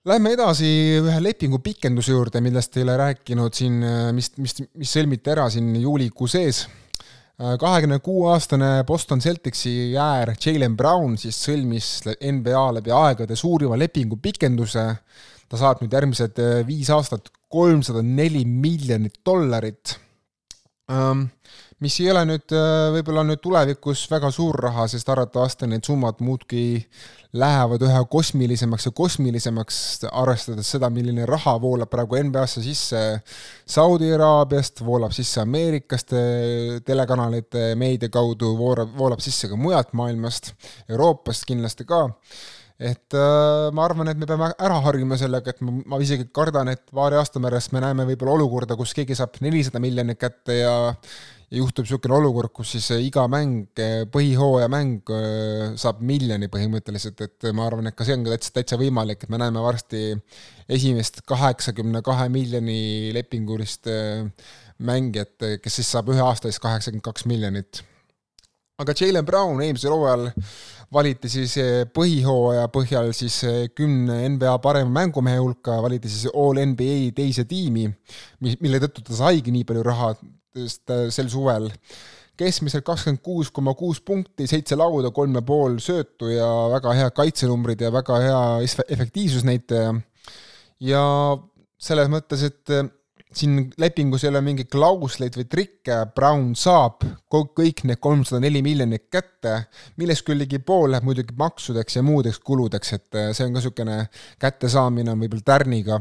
Lähme 0.08 0.32
edasi 0.32 0.69
ühe 0.97 1.19
lepingu 1.20 1.58
pikenduse 1.61 2.14
juurde, 2.14 2.41
millest 2.41 2.73
teile 2.73 2.94
rääkinud 2.97 3.56
siin, 3.56 3.82
äh, 3.85 4.06
mis, 4.17 4.32
mis, 4.41 4.56
mis 4.81 4.94
sõlmiti 4.97 5.32
ära 5.32 5.49
siin 5.52 5.75
juulikuu 5.76 6.29
sees. 6.31 6.69
kahekümne 7.41 7.97
kuue 8.05 8.26
aastane 8.35 8.85
Boston 8.85 9.20
Celticsi 9.20 9.93
jäär 9.94 10.35
Jalen 10.44 10.75
Brown 10.76 11.14
siis 11.17 11.38
sõlmis 11.41 12.02
NBA 12.20 12.64
läbi 12.76 12.93
aegade 12.93 13.37
suurima 13.37 13.79
lepingu 13.81 14.19
pikenduse. 14.20 14.85
ta 15.49 15.56
saab 15.56 15.81
nüüd 15.81 15.93
järgmised 15.93 16.37
viis 16.69 16.91
aastat 16.91 17.31
kolmsada 17.49 18.02
neli 18.02 18.44
miljonit 18.44 19.23
dollarit 19.25 19.97
mis 21.80 21.96
ei 22.02 22.10
ole 22.12 22.22
nüüd 22.28 22.52
äh, 22.52 22.90
võib-olla 22.94 23.24
nüüd 23.24 23.40
tulevikus 23.40 24.02
väga 24.10 24.30
suur 24.34 24.58
raha, 24.66 24.84
sest 24.90 25.08
arvatavasti 25.08 25.68
need 25.70 25.86
summad 25.86 26.20
muudkui 26.24 26.82
lähevad 27.40 27.82
üha 27.86 28.02
kosmilisemaks 28.10 28.88
ja 28.88 28.92
kosmilisemaks, 28.96 29.80
arvestades 30.10 30.72
seda, 30.74 30.90
milline 30.92 31.24
raha 31.30 31.54
voolab 31.62 31.90
praegu 31.92 32.18
NBA-sse 32.28 32.62
sisse 32.64 33.02
Saudi 33.64 34.10
Araabiast, 34.12 34.84
voolab 34.84 35.14
sisse 35.16 35.40
Ameerikast 35.44 36.16
telekanalite 36.84 37.74
meedia 37.80 38.12
kaudu, 38.12 38.52
voolab, 38.58 38.92
voolab 38.98 39.22
sisse 39.24 39.48
ka 39.48 39.58
mujalt 39.58 39.94
maailmast, 39.96 40.52
Euroopast 40.90 41.46
kindlasti 41.48 41.88
ka. 41.88 42.08
Et 42.80 43.12
äh, 43.12 43.66
ma 43.76 43.84
arvan, 43.84 44.08
et 44.08 44.16
me 44.16 44.24
peame 44.28 44.54
ära 44.56 44.78
harjuma 44.86 45.18
sellega, 45.20 45.52
et 45.52 45.58
ma, 45.64 45.74
ma 45.92 45.98
isegi 46.00 46.30
kardan, 46.32 46.70
et 46.72 46.86
paari 46.96 47.18
aasta 47.20 47.40
pärast 47.44 47.74
me 47.76 47.82
näeme 47.84 48.06
võib-olla 48.08 48.38
olukorda, 48.38 48.76
kus 48.76 48.94
keegi 48.96 49.18
saab 49.18 49.36
nelisada 49.44 49.82
miljonit 49.84 50.16
kätte 50.20 50.62
ja 50.62 50.72
juhtub 51.50 51.87
niisugune 51.87 52.14
olukord, 52.14 52.52
kus 52.55 52.76
siis 52.76 52.87
iga 53.02 53.25
mäng, 53.31 53.69
põhihooaja 54.14 54.70
mäng 54.70 55.11
äh, 55.14 55.75
saab 55.81 56.02
miljoni 56.06 56.50
põhimõtteliselt, 56.52 57.20
et 57.26 57.50
ma 57.56 57.67
arvan, 57.67 57.91
et 57.91 57.99
ka 57.99 58.06
see 58.06 58.17
on 58.19 58.26
täitsa, 58.29 58.55
täitsa 58.55 58.79
võimalik, 58.81 59.25
et 59.25 59.32
me 59.32 59.41
näeme 59.43 59.62
varsti 59.64 60.14
esimest 60.70 61.25
kaheksakümne 61.29 62.05
kahe 62.06 62.29
miljoni 62.31 63.11
lepingulist 63.17 63.91
mängijat, 64.81 65.37
kes 65.62 65.81
siis 65.81 65.91
saab 65.93 66.12
ühe 66.14 66.23
aasta 66.25 66.49
eest 66.49 66.62
kaheksakümmend 66.62 67.05
kaks 67.05 67.26
miljonit. 67.29 67.82
aga 68.81 68.94
Jalen 68.97 69.26
Brown 69.26 69.58
eelmisel 69.61 69.93
hooajal 69.93 70.31
valiti 70.93 71.31
siis 71.31 71.54
eh, 71.61 71.85
põhihooaja 71.95 72.66
põhjal 72.75 73.12
siis 73.16 73.38
eh, 73.47 73.62
kümne 73.76 74.19
NBA 74.35 74.57
parema 74.62 75.00
mängumehe 75.00 75.38
hulka, 75.38 75.78
valiti 75.83 76.11
siis 76.11 76.30
All 76.35 76.59
NBA 76.73 77.12
teise 77.16 77.47
tiimi, 77.49 77.87
mille 78.40 78.83
tõttu 78.83 79.04
ta 79.07 79.19
saigi 79.23 79.54
nii 79.54 79.66
palju 79.69 79.85
raha 79.87 80.12
sel 80.54 81.28
suvel. 81.30 81.71
keskmiselt 82.40 82.87
kakskümmend 82.87 83.21
kuus 83.21 83.50
koma 83.52 83.75
kuus 83.76 83.99
punkti, 84.00 84.47
seitse 84.49 84.76
lauda, 84.76 85.11
kolm 85.12 85.35
ja 85.37 85.42
pool 85.45 85.76
söötu 85.78 86.30
ja 86.33 86.47
väga 86.73 86.95
head 86.97 87.12
kaitsenumbrid 87.12 87.83
ja 87.85 87.92
väga 87.92 88.16
hea 88.23 88.40
efektiivsusnäitaja. 88.88 89.95
ja 90.80 91.04
selles 91.80 92.09
mõttes, 92.12 92.45
et 92.45 92.73
eh, 92.73 92.88
siin 93.33 93.71
lepingus 93.78 94.25
ei 94.25 94.30
ole 94.33 94.42
mingeid 94.45 94.71
klausleid 94.73 95.37
või 95.38 95.47
trikke, 95.50 95.99
Brown 96.14 96.54
saab 96.59 97.04
kõik 97.30 97.85
need 97.88 98.00
kolmsada 98.02 98.40
neli 98.42 98.62
miljonit 98.64 99.07
kätte, 99.12 99.57
millest 100.00 100.26
küll 100.26 100.40
ligi 100.42 100.59
pool 100.59 100.90
läheb 100.90 101.07
muidugi 101.07 101.37
maksudeks 101.38 101.99
ja 101.99 102.04
muudeks 102.07 102.40
kuludeks, 102.45 102.95
et 102.97 103.21
äh, 103.21 103.30
see 103.37 103.47
on 103.47 103.54
ka 103.54 103.61
niisugune 103.61 104.00
kättesaamine 104.42 105.14
on 105.14 105.23
võib-olla 105.23 105.47
tärniga. 105.52 106.00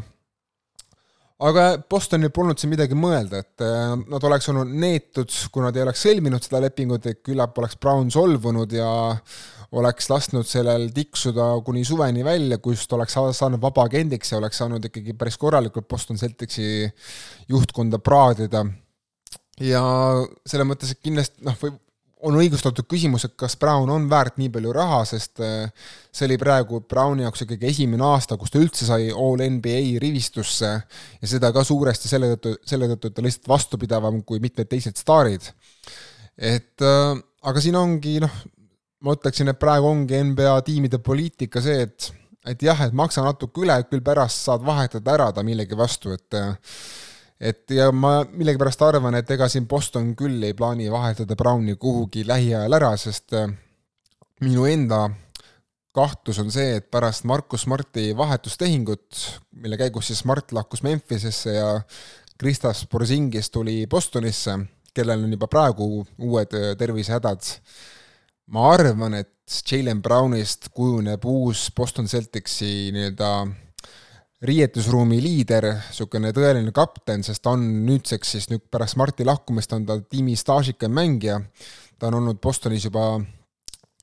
Aga 1.39 1.65
Bostonil 1.91 2.31
polnud 2.36 2.60
siin 2.60 2.74
midagi 2.74 2.98
mõelda, 3.00 3.43
et 3.43 3.63
äh, 3.63 3.93
nad 4.12 4.25
oleks 4.27 4.50
olnud 4.51 4.74
neetud, 4.81 5.31
kui 5.53 5.63
nad 5.63 5.77
ei 5.77 5.86
oleks 5.86 6.03
sõlminud 6.03 6.43
seda 6.43 6.62
lepingut, 6.65 7.08
et 7.08 7.22
küllap 7.25 7.58
oleks 7.62 7.79
Brown 7.79 8.12
solvunud 8.12 8.74
ja 8.75 8.89
oleks 9.79 10.10
lasknud 10.10 10.48
sellel 10.50 10.88
tiksuda 10.96 11.51
kuni 11.65 11.86
suveni 11.86 12.25
välja, 12.25 12.58
kust 12.63 12.91
oleks 12.98 13.15
saanud 13.38 13.62
vaba 13.62 13.86
agendiks 13.86 14.34
ja 14.34 14.39
oleks 14.39 14.60
saanud 14.60 14.86
ikkagi 14.89 15.13
päris 15.17 15.38
korralikult 15.39 15.88
Boston 15.88 16.17
Celticsi 16.17 16.89
juhtkonda 17.50 18.01
praadida. 18.01 18.65
ja 19.60 19.84
selles 20.48 20.67
mõttes, 20.67 20.91
et 20.96 21.03
kindlasti 21.03 21.46
noh, 21.46 21.55
või 21.62 21.75
on 22.27 22.35
õigustatud 22.35 22.88
küsimus, 22.89 23.23
et 23.27 23.35
kas 23.39 23.55
Brown 23.59 23.89
on 23.93 24.07
väärt 24.11 24.39
nii 24.39 24.49
palju 24.51 24.73
raha, 24.75 24.99
sest 25.07 25.39
äh, 25.43 25.69
see 26.11 26.27
oli 26.27 26.38
praegu 26.41 26.81
Browni 26.89 27.23
jaoks 27.23 27.45
ikkagi 27.45 27.69
esimene 27.69 28.03
aasta, 28.05 28.38
kus 28.39 28.51
ta 28.51 28.59
üldse 28.59 28.88
sai 28.88 29.07
All 29.13 29.39
NBA 29.39 29.99
rivistusse 30.03 30.71
ja 30.73 31.31
seda 31.31 31.53
ka 31.55 31.63
suuresti 31.67 32.11
selle 32.11 32.33
tõttu, 32.33 32.57
selle 32.67 32.89
tõttu, 32.91 33.11
et 33.11 33.17
ta 33.17 33.25
lihtsalt 33.25 33.47
vastupidavam 33.51 34.21
kui 34.27 34.43
mitmed 34.43 34.67
teised 34.71 34.99
staarid. 34.99 35.47
et 36.35 36.83
äh, 36.83 37.13
aga 37.47 37.63
siin 37.63 37.79
ongi 37.79 38.17
noh, 38.23 38.39
ma 39.05 39.15
ütleksin, 39.15 39.51
et 39.51 39.59
praegu 39.59 39.88
ongi 39.88 40.19
NBA 40.31 40.57
tiimide 40.67 40.99
poliitika 41.03 41.63
see, 41.63 41.85
et, 41.88 42.09
et 42.51 42.67
jah, 42.67 42.83
et 42.83 42.95
maksa 42.95 43.23
natuke 43.23 43.63
üle, 43.63 43.77
küll 43.88 44.03
pärast 44.03 44.43
saad 44.49 44.65
vahetada 44.67 45.15
ära 45.15 45.29
ta 45.35 45.45
millegi 45.47 45.77
vastu, 45.79 46.11
et 46.15 46.39
et 47.39 47.72
ja 47.72 47.89
ma 47.96 48.19
millegipärast 48.27 48.81
arvan, 48.84 49.15
et 49.15 49.31
ega 49.31 49.48
siin 49.51 49.67
Boston 49.67 50.12
küll 50.19 50.43
ei 50.43 50.53
plaani 50.53 50.89
vahetada 50.91 51.38
Browni 51.39 51.77
kuhugi 51.79 52.25
lähiajal 52.27 52.75
ära, 52.79 52.91
sest 53.00 53.36
minu 54.43 54.65
enda 54.67 55.05
kahtlus 55.96 56.39
on 56.41 56.51
see, 56.53 56.77
et 56.79 56.89
pärast 56.91 57.25
Markus 57.27 57.65
Smarti 57.65 58.12
vahetustehingut, 58.17 59.24
mille 59.63 59.79
käigus 59.79 60.12
siis 60.12 60.22
Smart 60.24 60.51
lahkus 60.55 60.84
Memphisesse 60.86 61.55
ja 61.55 61.69
Kristaps 62.39 62.86
Porzingis 62.91 63.50
tuli 63.51 63.81
Bostonisse, 63.89 64.58
kellel 64.93 65.24
on 65.25 65.34
juba 65.34 65.50
praegu 65.51 66.05
uued 66.17 66.53
tervisehädad, 66.77 67.50
ma 68.53 68.69
arvan, 68.74 69.17
et 69.19 69.34
Jalen 69.72 70.01
Brownist 70.01 70.69
kujuneb 70.75 71.25
uus 71.25 71.69
Boston 71.75 72.08
Celticsi 72.08 72.91
nii-öelda 72.93 73.31
riietusruumi 74.46 75.17
liider, 75.19 75.65
niisugune 75.89 76.31
tõeline 76.36 76.72
kapten, 76.75 77.25
sest 77.27 77.43
ta 77.43 77.53
on 77.58 77.65
nüüdseks 77.88 78.36
siis 78.38 78.48
nüüd 78.51 78.63
pärast 78.72 78.96
Marti 79.00 79.27
lahkumist 79.27 79.74
on 79.75 79.88
ta 79.88 80.00
tiimi 80.00 80.38
staažikam 80.39 80.93
mängija, 80.96 81.41
ta 82.00 82.08
on 82.08 82.22
olnud 82.22 82.39
Bostonis 82.39 82.86
juba 82.88 83.17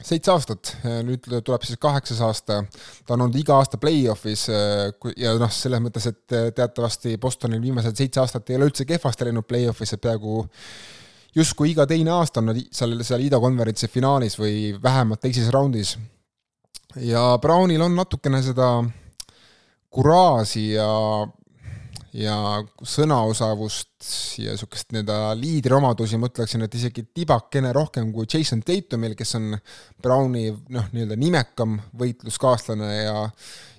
seitse 0.05 0.29
aastat, 0.29 0.75
nüüd 1.07 1.25
tuleb 1.25 1.65
siis 1.65 1.81
kaheksas 1.81 2.21
aasta, 2.27 2.59
ta 3.07 3.15
on 3.15 3.25
olnud 3.25 3.39
iga 3.41 3.57
aasta 3.57 3.81
play-off'is 3.81 4.45
ja 5.17 5.33
noh, 5.41 5.55
selles 5.57 5.81
mõttes, 5.81 6.11
et 6.11 6.37
teatavasti 6.59 7.17
Bostonil 7.21 7.63
viimased 7.63 7.97
seitse 7.97 8.21
aastat 8.21 8.53
ei 8.53 8.59
ole 8.59 8.69
üldse 8.69 8.85
kehvasti 8.89 9.31
läinud 9.31 9.49
play-off'is, 9.49 9.95
et 9.97 10.05
peaaegu 10.05 10.43
justkui 11.37 11.73
iga 11.73 11.89
teine 11.89 12.13
aasta 12.13 12.43
on 12.45 12.51
nad 12.53 12.61
seal, 12.77 12.93
seal 13.09 13.25
Ida 13.25 13.41
konverentsi 13.41 13.89
finaalis 13.89 14.37
või 14.41 14.77
vähemalt 14.83 15.25
teises 15.25 15.49
raundis. 15.55 15.97
ja 17.01 17.39
Brownil 17.41 17.81
on 17.81 17.97
natukene 17.97 18.43
seda 18.45 18.69
kuraasi 19.97 20.69
ja 20.77 20.91
ja 22.17 22.37
sõnaosavust 22.81 24.07
ja 24.41 24.55
niisugust 24.55 24.93
nii-öelda 24.95 25.35
liidriomadusi, 25.37 26.17
ma 26.17 26.31
ütleksin, 26.31 26.65
et 26.65 26.75
isegi 26.79 27.05
tibakene 27.13 27.75
rohkem 27.77 28.09
kui 28.15 28.25
Jason 28.33 28.63
Tatumil, 28.65 29.13
kes 29.19 29.37
on 29.37 29.51
Browni 30.03 30.49
noh, 30.73 30.87
nii-öelda 30.95 31.19
nimekam 31.21 31.77
võitluskaaslane 32.01 32.93
ja 33.03 33.17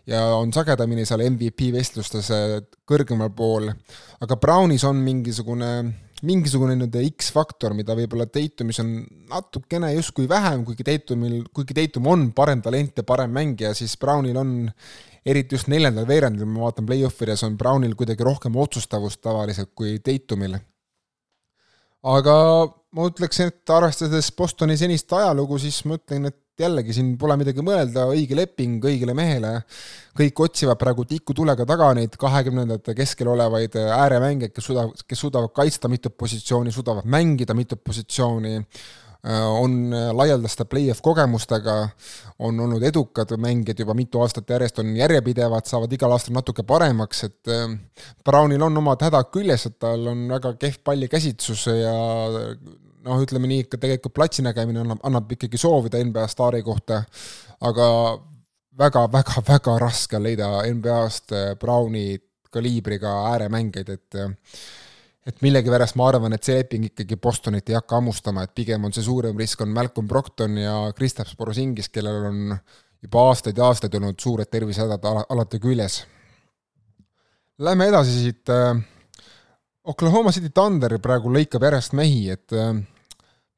ja 0.08 0.22
on 0.38 0.54
sagedamini 0.56 1.04
seal 1.04 1.26
MVP 1.26 1.72
vestlustes 1.74 2.30
kõrgemal 2.88 3.34
pool, 3.36 3.72
aga 4.24 4.38
Brownis 4.40 4.86
on 4.88 5.02
mingisugune 5.04 5.72
mingisugune 6.26 6.76
nii-öelda 6.78 7.04
X-faktor, 7.12 7.76
mida 7.78 7.96
võib-olla 7.98 8.26
Tatumis 8.32 8.80
on 8.82 8.94
natukene 9.30 9.92
justkui 9.94 10.26
vähem, 10.30 10.64
kuigi 10.66 10.86
Tatumil, 10.88 11.44
kuigi 11.54 11.76
Tatum 11.78 12.10
on 12.10 12.26
parem 12.38 12.64
talent 12.66 12.98
ja 12.98 13.06
parem 13.08 13.36
mängija, 13.36 13.74
siis 13.78 13.98
Brownil 14.02 14.40
on 14.42 14.56
eriti 15.28 15.58
just 15.58 15.70
neljandal 15.70 16.08
veerandil, 16.10 16.48
ma 16.50 16.66
vaatan 16.66 16.88
play-off 16.88 17.22
ides, 17.26 17.44
on 17.46 17.58
Brownil 17.60 17.94
kuidagi 18.00 18.26
rohkem 18.26 18.58
otsustavust 18.58 19.22
tavaliselt 19.22 19.74
kui 19.76 20.00
Tatumil. 20.00 20.58
aga 22.08 22.36
ma 22.96 23.08
ütleksin, 23.10 23.52
et 23.52 23.74
arvestades 23.74 24.32
Bostoni 24.38 24.78
senist 24.80 25.12
ajalugu, 25.14 25.60
siis 25.62 25.84
ma 25.86 25.98
ütlen, 26.00 26.32
et 26.32 26.40
jällegi 26.60 26.96
siin 26.96 27.14
pole 27.22 27.38
midagi 27.40 27.64
mõelda, 27.66 28.08
õige 28.12 28.38
leping 28.38 28.84
õigele 28.90 29.14
mehele, 29.18 29.54
kõik 30.18 30.40
otsivad 30.48 30.80
praegu 30.82 31.06
tikutulega 31.06 31.66
taga 31.70 31.92
neid 31.98 32.18
kahekümnendate 32.20 32.96
keskel 32.98 33.30
olevaid 33.34 33.78
ääremängijaid, 33.78 34.56
kes 34.56 34.70
suudavad, 34.72 35.04
kes 35.08 35.26
suudavad 35.26 35.54
kaitsta 35.56 35.92
mitut 35.92 36.18
positsiooni, 36.18 36.74
suudavad 36.74 37.06
mängida 37.06 37.54
mitut 37.58 37.84
positsiooni, 37.86 38.56
on 39.28 39.92
laialdaste 40.14 40.66
play-off 40.70 41.02
kogemustega, 41.04 41.76
on 42.40 42.60
olnud 42.60 42.84
edukad 42.84 43.34
mängijad 43.42 43.82
juba 43.82 43.96
mitu 43.98 44.22
aastat 44.22 44.50
järjest, 44.50 44.80
on 44.80 44.96
järjepidevad, 44.96 45.66
saavad 45.68 45.94
igal 45.94 46.14
aastal 46.16 46.38
natuke 46.38 46.64
paremaks, 46.64 47.24
et 47.28 47.52
äh, 47.52 47.74
Brownil 48.26 48.62
on 48.64 48.78
omad 48.78 49.04
hädad 49.04 49.32
küljes, 49.34 49.68
et 49.68 49.80
tal 49.84 50.08
on 50.14 50.28
väga 50.32 50.54
kehv 50.62 50.80
pallikäsitsus 50.86 51.68
ja 51.68 51.96
noh, 53.08 53.22
ütleme 53.24 53.50
nii, 53.50 53.66
ikka 53.66 53.80
tegelikult 53.82 54.16
platsi 54.16 54.46
nägemine 54.46 54.84
annab, 54.84 55.04
annab 55.08 55.32
ikkagi 55.36 55.60
soovida 55.62 56.02
NBA 56.04 56.26
staari 56.32 56.64
kohta, 56.66 57.02
aga 57.68 57.88
väga-väga-väga 58.78 59.78
raske 59.82 60.20
leida 60.22 60.50
NBA-st 60.70 61.56
Browni 61.60 62.18
kaliibriga 62.54 63.14
ääremängijaid, 63.34 63.96
et 63.96 64.22
et 65.28 65.42
millegipärast 65.44 65.98
ma 66.00 66.06
arvan, 66.08 66.32
et 66.32 66.46
see 66.48 66.56
leping 66.56 66.86
ikkagi 66.88 67.18
Bostonit 67.20 67.68
ei 67.68 67.76
hakka 67.76 67.98
hammustama, 68.00 68.46
et 68.46 68.54
pigem 68.56 68.86
on 68.88 68.94
see 68.96 69.04
suurem 69.04 69.36
risk, 69.36 69.60
on 69.60 69.74
Malcolm 69.76 70.08
Brockton 70.08 70.56
ja 70.62 70.76
Kristaps 70.96 71.36
Porosingis, 71.36 71.90
kellel 71.92 72.30
on 72.30 72.54
juba 73.04 73.26
aastaid 73.28 73.60
ja 73.60 73.68
aastaid 73.68 73.98
olnud 74.00 74.20
suured 74.24 74.48
tervisehädad 74.48 75.04
alati 75.28 75.60
küljes. 75.60 76.06
Lähme 77.60 77.90
edasi 77.92 78.14
siit, 78.22 78.54
äh, 78.54 78.80
Oklahoma 79.84 80.32
City 80.32 80.54
Thunder 80.54 80.96
praegu 81.04 81.32
lõikab 81.34 81.66
järjest 81.68 81.98
mehi, 81.98 82.30
et 82.32 82.56
äh, 82.56 82.72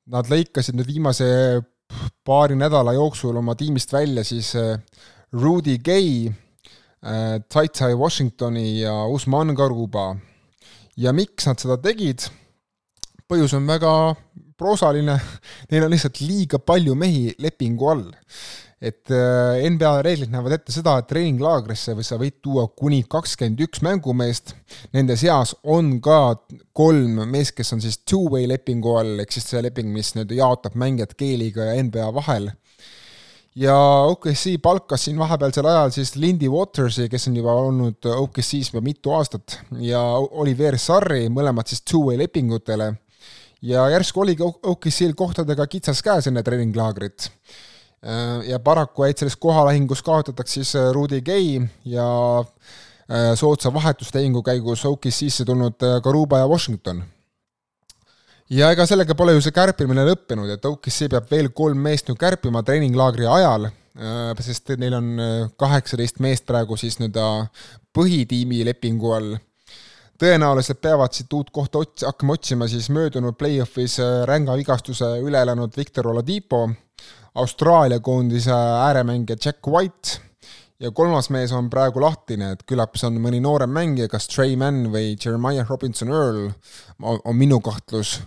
nad 0.09 0.29
lõikasid 0.31 0.77
nüüd 0.77 0.89
viimase 0.89 1.27
paari 2.25 2.57
nädala 2.57 2.93
jooksul 2.97 3.37
oma 3.39 3.55
tiimist 3.57 3.93
välja 3.93 4.23
siis 4.25 4.53
äh, 4.57 4.77
Rudy 5.33 5.77
Gay, 5.77 6.31
Tai-Tai 6.99 7.93
Washingtoni 7.95 8.81
ja 8.81 8.91
Usman 9.07 9.53
Garuba 9.55 10.15
ja 10.99 11.13
miks 11.15 11.47
nad 11.47 11.61
seda 11.61 11.77
tegid, 11.79 12.25
põhjus 13.29 13.53
on 13.55 13.67
väga 13.69 13.91
proosaline, 14.59 15.15
neil 15.71 15.85
on 15.85 15.93
lihtsalt 15.93 16.19
liiga 16.25 16.59
palju 16.59 16.95
mehi 16.99 17.29
lepingu 17.39 17.91
all. 17.93 18.07
Et 18.79 19.11
äh, 19.11 19.65
NBA 19.67 19.91
reeglid 20.05 20.31
näevad 20.31 20.55
ette 20.55 20.71
seda, 20.71 20.95
et 20.99 21.09
treeninglaagrisse 21.09 21.97
või 21.97 22.07
sa 22.07 22.19
võid 22.21 22.37
tuua 22.43 22.67
kuni 22.71 23.01
kakskümmend 23.03 23.59
üks 23.67 23.83
mängumeest, 23.83 24.55
nende 24.95 25.17
seas 25.19 25.51
on 25.63 25.97
ka 26.03 26.37
kolm 26.71 27.19
meest, 27.27 27.57
kes 27.57 27.75
on 27.75 27.83
siis 27.83 27.99
two-way 28.07 28.47
lepingu 28.47 28.95
all, 29.01 29.19
ehk 29.19 29.35
siis 29.35 29.49
see 29.51 29.63
leping, 29.65 29.91
mis 29.91 30.13
nüüd 30.15 30.31
jaotab 30.37 30.79
mängijad 30.79 31.17
G-liiga 31.19 31.71
ja 31.71 31.83
NBA 31.83 32.07
vahel 32.15 32.51
ja 33.59 33.75
OKC 34.07 34.55
palkas 34.61 35.03
siin 35.07 35.19
vahepealsel 35.19 35.67
ajal 35.67 35.91
siis 35.93 36.15
Lindy 36.15 36.47
Watersi, 36.51 37.09
kes 37.09 37.27
on 37.29 37.37
juba 37.39 37.55
olnud 37.59 38.05
OKC-s 38.15 38.71
juba 38.71 38.83
mitu 38.85 39.13
aastat, 39.15 39.59
ja 39.83 40.01
Oliver 40.41 40.77
Sarri, 40.79 41.27
mõlemad 41.33 41.67
siis 41.69 41.83
two-way 41.83 42.19
lepingutele. 42.19 42.93
ja 43.61 43.89
järsku 43.91 44.21
oligi 44.21 44.43
OKC-l 44.43 45.17
kohtadega 45.19 45.67
kitsas 45.67 46.01
käes 46.01 46.27
enne 46.27 46.43
treeninglaagrit. 46.43 47.31
Ja 48.47 48.59
paraku 48.63 49.03
jäid 49.03 49.19
selles 49.19 49.35
kohalahingus 49.35 49.99
kaotataks 50.07 50.53
siis 50.53 50.73
Rudy 50.95 51.19
Gay 51.21 51.65
ja 51.85 52.05
äh, 52.39 53.33
soodsa 53.35 53.73
vahetustehingu 53.73 54.43
käigus 54.43 54.85
OKC-sse 54.85 55.45
tulnud 55.45 55.83
Garuba 56.03 56.39
ja 56.39 56.47
Washington 56.47 57.03
ja 58.49 58.71
ega 58.73 58.85
sellega 58.89 59.15
pole 59.17 59.35
ju 59.35 59.43
see 59.43 59.53
kärpimine 59.55 60.05
lõppenud, 60.07 60.49
et 60.53 60.65
OKC 60.65 61.09
peab 61.13 61.29
veel 61.31 61.51
kolm 61.55 61.81
meest 61.85 62.09
nüüd 62.09 62.19
kärpima 62.21 62.63
treeninglaagri 62.65 63.27
ajal, 63.29 63.69
äh, 63.69 64.41
sest 64.45 64.73
neil 64.81 64.97
on 64.97 65.11
äh, 65.21 65.35
kaheksateist 65.59 66.21
meest 66.23 66.47
praegu 66.49 66.77
siis 66.79 66.99
nii-öelda 67.01 67.27
põhitiimi 67.95 68.63
lepingu 68.67 69.13
all. 69.15 69.37
tõenäoliselt 70.19 70.81
peavad 70.83 71.13
siit 71.15 71.31
uut 71.33 71.47
kohta 71.55 71.79
ots-, 71.79 72.03
hakkama 72.03 72.35
otsima 72.35 72.67
siis 72.67 72.89
möödunud 72.91 73.37
play-off'is 73.39 73.99
äh, 74.03 74.23
ränga 74.27 74.57
vigastuse 74.59 75.13
üle 75.23 75.41
elanud 75.45 75.77
Victor 75.77 76.09
Oladipo, 76.11 76.65
Austraalia 77.35 77.99
koondise 77.99 78.51
ääremängija 78.53 79.37
Jack 79.45 79.67
White 79.67 80.19
ja 80.79 80.91
kolmas 80.95 81.29
mees 81.33 81.51
on 81.55 81.69
praegu 81.71 82.01
lahtine, 82.01 82.53
et 82.55 82.63
küllap 82.67 82.97
see 82.97 83.09
on 83.09 83.19
mõni 83.21 83.41
noorem 83.43 83.71
mängija, 83.75 84.09
kas 84.11 84.29
Trey 84.31 84.55
Mann 84.59 84.89
või 84.93 85.13
Jeremiah 85.13 85.67
Robinson 85.67 86.11
Earl, 86.13 86.47
on 87.03 87.35
minu 87.37 87.59
kahtlus, 87.63 88.17